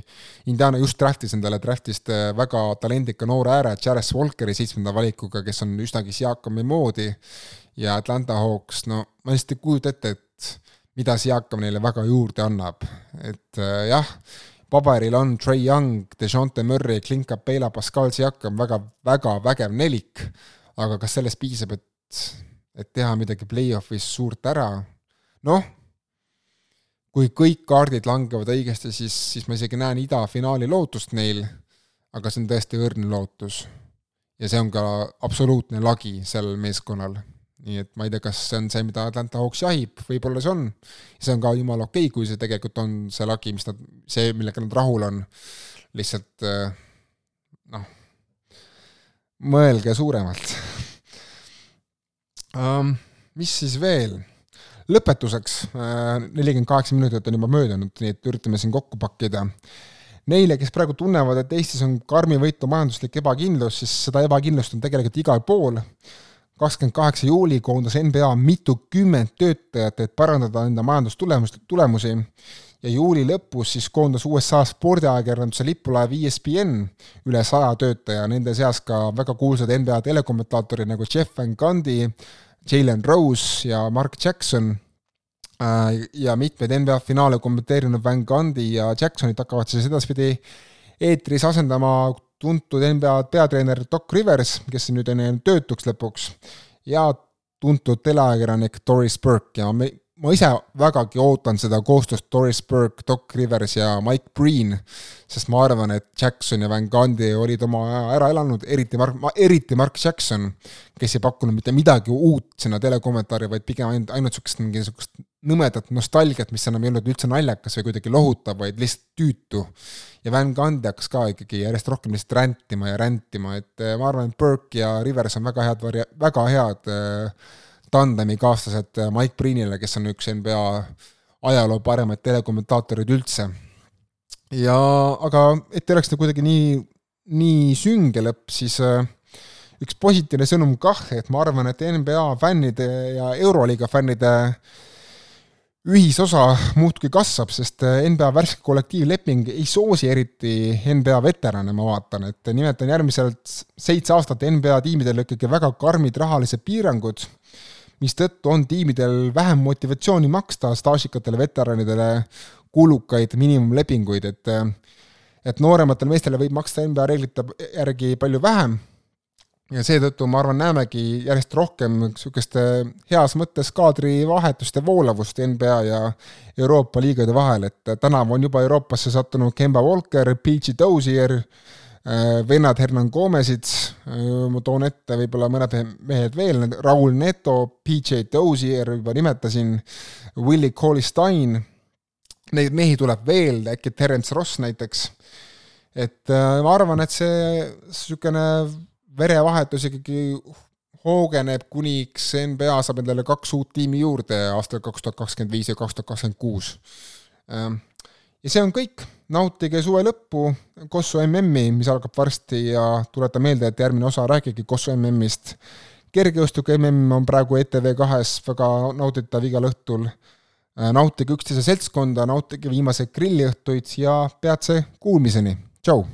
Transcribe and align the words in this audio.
Indiana 0.52 0.78
just 0.78 0.98
draftis 1.00 1.32
endale 1.34 1.59
draftist 1.62 2.12
äh, 2.12 2.28
väga 2.36 2.68
talendika 2.82 3.26
noore 3.26 3.57
ääre, 3.57 3.74
Jarres 3.82 4.12
Walkeri 4.14 4.54
seitsmenda 4.54 4.92
valikuga, 4.94 5.42
kes 5.46 5.64
on 5.64 5.72
üsnagi 5.80 6.12
Siakami 6.14 6.68
moodi 6.68 7.09
ja 7.80 7.96
Atlanta 7.96 8.36
Hawks, 8.44 8.84
no 8.92 9.02
ma 9.27 9.35
lihtsalt 9.35 9.57
ei 9.57 9.62
kujuta 9.62 9.93
ette, 9.93 10.14
et 10.14 10.51
mida 10.97 11.16
Siakam 11.20 11.64
neile 11.64 11.83
väga 11.83 12.07
juurde 12.07 12.45
annab, 12.47 12.87
et 13.20 13.61
äh, 13.61 13.89
jah, 13.91 14.12
paberil 14.70 15.14
on 15.18 15.37
Trey 15.43 15.66
Young, 15.66 16.07
DeJounte 16.18 16.64
Murray, 16.66 17.03
Clint 17.05 17.27
Capela, 17.29 17.70
Pascal 17.74 18.14
Siakam 18.14 18.59
väga, 18.59 18.81
väga 19.05 19.39
vägev 19.45 19.74
nelik, 19.77 20.22
aga 20.79 21.01
kas 21.03 21.18
sellest 21.18 21.41
piisab, 21.43 21.74
et, 21.77 22.22
et 22.79 22.93
teha 22.95 23.14
midagi 23.18 23.49
play-off'is 23.49 24.07
suurt 24.16 24.47
ära? 24.53 24.70
noh 25.47 25.72
kui 27.16 27.31
kõik 27.33 27.62
kaardid 27.64 28.05
langevad 28.05 28.51
õigesti, 28.53 28.91
siis, 28.93 29.14
siis 29.33 29.47
ma 29.49 29.57
isegi 29.57 29.79
näen 29.81 30.03
idafinaali 30.03 30.66
lootust 30.68 31.14
neil, 31.16 31.41
aga 32.12 32.29
see 32.29 32.43
on 32.43 32.49
tõesti 32.51 32.77
õrn 32.77 33.09
lootus. 33.09 33.62
ja 34.37 34.51
see 34.53 34.61
on 34.61 34.68
ka 34.68 34.83
absoluutne 35.24 35.81
lagi 35.81 36.20
sellel 36.29 36.59
meeskonnal. 36.61 37.16
Nii 37.67 37.83
et 37.83 37.91
ma 37.99 38.07
ei 38.07 38.12
tea, 38.14 38.23
kas 38.23 38.41
see 38.51 38.61
on 38.61 38.69
see, 38.71 38.85
mida 38.87 39.09
Atlanta 39.11 39.41
Hawks 39.43 39.64
jahib, 39.64 40.03
võib-olla 40.07 40.43
see 40.43 40.53
on. 40.53 40.69
see 41.19 41.35
on 41.35 41.43
ka 41.43 41.53
jumala 41.59 41.89
okei 41.89 42.07
okay,, 42.07 42.14
kui 42.14 42.29
see 42.29 42.41
tegelikult 42.41 42.79
on 42.83 42.95
see 43.14 43.27
lagi, 43.27 43.55
mis 43.57 43.67
nad, 43.67 43.81
see, 44.11 44.31
millega 44.39 44.62
nad 44.62 44.79
rahul 44.79 45.09
on. 45.09 45.21
lihtsalt 45.97 46.47
eh, 46.47 46.71
noh, 47.75 47.91
mõelge 49.51 49.95
suuremalt 49.97 50.55
um,. 52.62 52.97
mis 53.37 53.53
siis 53.64 53.77
veel? 53.83 54.19
lõpetuseks, 54.93 55.55
äh, 55.75 56.17
nelikümmend 56.31 56.69
kaheksa 56.71 56.95
minutit 56.95 57.27
on 57.27 57.37
juba 57.39 57.51
möödunud, 57.51 57.91
nii 58.01 58.12
et 58.14 58.29
üritame 58.31 58.59
siin 58.61 58.71
kokku 58.75 58.99
pakkida. 59.03 59.43
Neile, 60.31 60.57
kes 60.59 60.73
praegu 60.75 60.95
tunnevad, 60.99 61.41
et 61.43 61.53
Eestis 61.55 61.83
on 61.87 61.97
karmivõitu 62.07 62.69
majanduslik 62.71 63.19
ebakindlus, 63.21 63.81
siis 63.83 63.93
seda 64.07 64.25
ebakindlust 64.27 64.75
on 64.75 64.83
tegelikult 64.83 65.19
igal 65.23 65.43
pool. 65.47 65.79
Kakskümmend 66.59 66.94
kaheksa 66.96 67.26
juuli 67.26 67.61
koondas 67.61 67.96
NBA 68.00 68.28
mitukümmend 68.36 69.34
töötajat, 69.38 70.00
et 70.00 70.16
parandada 70.16 70.64
enda 70.66 70.82
majandustulemust, 70.82 71.59
tulemusi. 71.68 72.16
Ja 72.82 72.90
juuli 72.92 73.24
lõpus 73.26 73.72
siis 73.74 73.88
koondas 73.90 74.26
USA 74.28 74.61
spordiajakirjanduse 74.64 75.64
lipulaev 75.66 76.12
ESPN 76.12 76.74
üle 77.26 77.42
saja 77.44 77.72
töötaja, 77.80 78.26
nende 78.30 78.54
seas 78.54 78.82
ka 78.84 79.09
väga 79.16 79.34
kuulsad 79.34 79.72
NBA 79.72 80.00
telekommentaatorid 80.04 80.88
nagu 80.88 81.09
Jeff 81.09 81.32
Van 81.38 81.57
Gundy, 81.59 82.11
Jalen 82.70 83.04
Rose 83.04 83.68
ja 83.68 83.86
Mark 83.90 84.20
Jackson. 84.24 84.74
Äh, 85.57 86.04
ja 86.12 86.36
mitmeid 86.36 86.74
NBA 86.78 87.00
finaale 87.00 87.38
kommenteerinud 87.40 88.04
Van 88.04 88.24
Gundy 88.28 88.68
ja 88.74 88.90
Jacksonit 89.00 89.38
hakkavad 89.40 89.72
siis 89.72 89.86
edaspidi 89.88 90.34
eetris 91.00 91.44
asendama 91.48 92.12
tuntud 92.41 92.82
NBA 92.84 93.14
peatreener 93.32 93.84
Doc 93.91 94.12
Rivers, 94.12 94.61
kes 94.70 94.91
nüüd 94.93 95.09
on 95.12 95.22
jäänud 95.24 95.45
töötuks 95.47 95.89
lõpuks, 95.89 96.30
ja 96.87 97.09
tuntud 97.61 98.03
teleajakirjanik 98.05 98.82
Doris 98.87 99.16
Burke 99.22 99.62
ja 99.62 99.72
me 99.72 99.91
ma 100.22 100.32
ise 100.32 100.49
vägagi 100.80 101.20
ootan 101.20 101.59
seda 101.61 101.78
koostööst 101.84 102.26
Doris 102.32 102.62
Burke, 102.64 103.05
Doc 103.09 103.34
Rivers 103.37 103.76
ja 103.76 103.97
Mike 104.05 104.32
Breen, 104.37 104.72
sest 105.28 105.51
ma 105.53 105.61
arvan, 105.66 105.93
et 105.97 106.07
Jackson 106.20 106.64
ja 106.64 106.70
Van 106.72 106.89
Gundy 106.93 107.32
olid 107.37 107.62
oma 107.66 107.82
aja 107.91 108.03
ära 108.16 108.30
elanud, 108.32 108.64
eriti 108.64 109.01
Mark, 109.01 109.18
eriti 109.37 109.76
Mark 109.76 110.01
Jackson, 110.01 110.49
kes 110.97 111.18
ei 111.18 111.24
pakkunud 111.24 111.57
mitte 111.57 111.74
midagi 111.76 112.14
uut 112.14 112.49
sinna 112.61 112.80
telekommentaari, 112.80 113.51
vaid 113.53 113.66
pigem 113.68 113.93
ainult, 113.93 114.14
ainult 114.16 114.32
niisugust 114.32 114.62
mingisugust 114.64 115.12
nõmedat 115.47 115.93
nostalgiat, 115.95 116.51
mis 116.55 116.64
enam 116.70 116.84
ei 116.84 116.91
olnud 116.91 117.12
üldse 117.12 117.28
naljakas 117.30 117.76
või 117.78 117.91
kuidagi 117.91 118.11
lohutav, 118.11 118.57
vaid 118.62 118.80
lihtsalt 118.80 119.05
tüütu. 119.20 119.66
Ja 120.27 120.33
Van 120.35 120.51
Gundy 120.55 120.91
hakkas 120.91 121.09
ka 121.11 121.27
ikkagi 121.31 121.62
järjest 121.62 121.89
rohkem 121.93 122.14
lihtsalt 122.14 122.35
rändima 122.41 122.91
ja 122.91 122.99
rändima, 123.01 123.55
et 123.61 123.85
eh, 123.85 123.95
ma 123.99 124.11
arvan, 124.11 124.33
et 124.33 124.39
Burke 124.39 124.81
ja 124.81 124.97
Rivers 125.07 125.39
on 125.39 125.47
väga 125.47 125.68
head 125.68 125.85
varia-, 125.87 126.09
väga 126.20 126.47
head 126.51 126.91
äh, 126.91 127.53
tandemikaaslased 127.95 129.05
Mike 129.14 129.39
Breenile, 129.39 129.79
kes 129.79 130.01
on 130.01 130.11
üks 130.11 130.27
NBA 130.35 130.64
ajaloo 131.47 131.79
paremaid 131.87 132.24
telekommentaatoreid 132.27 133.12
üldse. 133.14 133.47
ja 134.51 134.79
aga 135.29 135.45
et 135.70 135.87
ei 135.87 135.95
oleks 135.95 136.11
ta 136.11 136.18
kuidagi 136.18 136.43
nii, 136.43 136.74
nii 137.39 137.77
sünge 137.79 138.24
lõpp, 138.27 138.49
siis 138.51 138.81
äh, 138.83 139.07
üks 139.83 139.95
positiivne 140.03 140.49
sõnum 140.49 140.74
kah, 140.81 141.05
et 141.14 141.31
ma 141.31 141.45
arvan, 141.45 141.70
et 141.70 141.87
NBA 141.87 142.27
fännide 142.43 142.91
ja 143.20 143.31
Euroliiga 143.39 143.87
fännide 143.91 144.33
ühisosa 145.87 146.49
muudkui 146.78 147.11
kasvab, 147.14 147.53
sest 147.55 147.84
äh, 147.87 148.03
NBA 148.11 148.32
värske 148.34 148.64
kollektiivleping 148.66 149.51
ei 149.55 149.66
soosi 149.70 150.11
eriti 150.11 150.55
NBA 150.74 151.20
veterane, 151.22 151.74
ma 151.76 151.91
vaatan, 151.93 152.30
et 152.32 152.51
nimelt 152.53 152.82
on 152.82 152.91
järgmiselt 152.91 153.55
seitse 153.78 154.14
aastat 154.16 154.43
NBA 154.51 154.80
tiimidel 154.82 155.22
ikkagi 155.22 155.51
väga 155.51 155.70
karmid 155.78 156.18
rahalised 156.22 156.64
piirangud 156.66 157.22
mistõttu 158.03 158.51
on 158.53 158.66
tiimidel 158.68 159.30
vähem 159.34 159.62
motivatsiooni 159.64 160.28
maksta 160.28 160.74
staažikatele 160.76 161.39
veteranidele 161.39 162.09
kulukaid 162.72 163.39
miinimumlepinguid, 163.41 164.24
et 164.24 164.53
et 165.47 165.61
noorematele 165.62 166.11
meestele 166.11 166.39
võib 166.41 166.57
maksta 166.59 166.82
NBA 166.82 167.07
reeglite 167.07 167.45
järgi 167.76 168.16
palju 168.18 168.43
vähem 168.43 168.78
ja 169.75 169.83
seetõttu 169.87 170.27
ma 170.31 170.41
arvan, 170.43 170.61
näemegi 170.62 171.03
järjest 171.27 171.55
rohkem 171.59 171.97
niisugust 172.05 172.55
heas 173.11 173.35
mõttes 173.39 173.73
kaadrivahetust 173.75 174.79
ja 174.79 174.85
voolavust 174.87 175.41
NBA 175.43 175.79
ja 175.89 176.01
Euroopa 176.59 177.03
liigade 177.03 177.35
vahel, 177.35 177.67
et 177.69 177.97
tänavu 178.01 178.37
on 178.37 178.47
juba 178.47 178.62
Euroopasse 178.62 179.11
sattunud 179.11 179.55
Kemba 179.57 179.83
Walker, 179.83 180.35
PG 180.39 180.77
Dozier, 180.79 181.35
äh, 181.37 182.41
vennad 182.49 182.79
Hernan 182.79 183.11
Gomezid, 183.12 183.67
äh, 184.07 184.23
ma 184.53 184.62
toon 184.64 184.87
ette 184.87 185.19
võib-olla 185.19 185.51
mõned 185.53 185.77
mehed 186.07 186.39
veel, 186.39 186.69
Raul 186.87 187.19
Neto, 187.19 187.59
PJ 187.83 188.29
Dozier 188.33 188.95
juba 188.95 189.14
nimetasin, 189.19 189.77
Willie 190.39 190.73
Cauley-Stein, 190.77 191.59
neid 192.55 192.75
mehi 192.77 192.95
tuleb 192.97 193.27
veel, 193.27 193.64
äkki 193.75 193.91
Terence 193.91 194.35
Ross 194.35 194.61
näiteks, 194.62 195.09
et 195.97 196.31
äh, 196.31 196.59
ma 196.62 196.77
arvan, 196.79 197.03
et 197.03 197.11
see 197.11 197.64
niisugune 197.67 198.47
verevahetus 199.19 199.89
ikkagi 199.89 200.37
hoogeneb, 201.07 201.67
kuniks 201.71 202.33
NBA 202.51 202.79
saab 202.85 203.03
endale 203.03 203.25
kaks 203.27 203.53
uut 203.57 203.71
tiimi 203.77 204.01
juurde 204.03 204.39
aastal 204.57 204.83
kaks 204.85 205.05
tuhat 205.05 205.19
kakskümmend 205.19 205.55
viis 205.55 205.71
ja 205.71 205.77
kaks 205.79 205.95
tuhat 205.95 206.09
kakskümmend 206.11 206.39
kuus. 206.41 206.73
Ähm, 207.53 207.79
ja 208.43 208.53
see 208.53 208.64
on 208.64 208.75
kõik, 208.75 209.05
nautige 209.33 209.83
suve 209.85 210.03
lõppu 210.07 210.49
Kossu 210.93 211.23
MM-i, 211.25 211.71
mis 211.75 211.91
algab 211.91 212.14
varsti 212.17 212.69
ja 212.73 212.87
tuletan 213.12 213.45
meelde, 213.47 213.71
et 213.71 213.81
järgmine 213.81 214.09
osa 214.11 214.27
räägibki 214.27 214.67
Kossu 214.67 214.95
MM-ist. 214.97 215.57
kergejõustiku 216.17 216.73
MM 216.79 217.12
on 217.12 217.27
praegu 217.29 217.59
ETV 217.61 217.93
kahes 217.97 218.39
väga 218.47 218.69
nauditav 218.97 219.45
igal 219.45 219.69
õhtul. 219.69 220.07
Äh, 220.77 220.93
nautige 220.93 221.33
üksteise 221.37 221.62
seltskonda, 221.64 222.27
nautige 222.27 222.71
viimaseid 222.73 223.14
grilliõhtuid 223.14 223.99
ja 224.03 224.21
peatse 224.41 224.83
kuulmiseni, 225.01 225.57
tšau! 225.83 226.05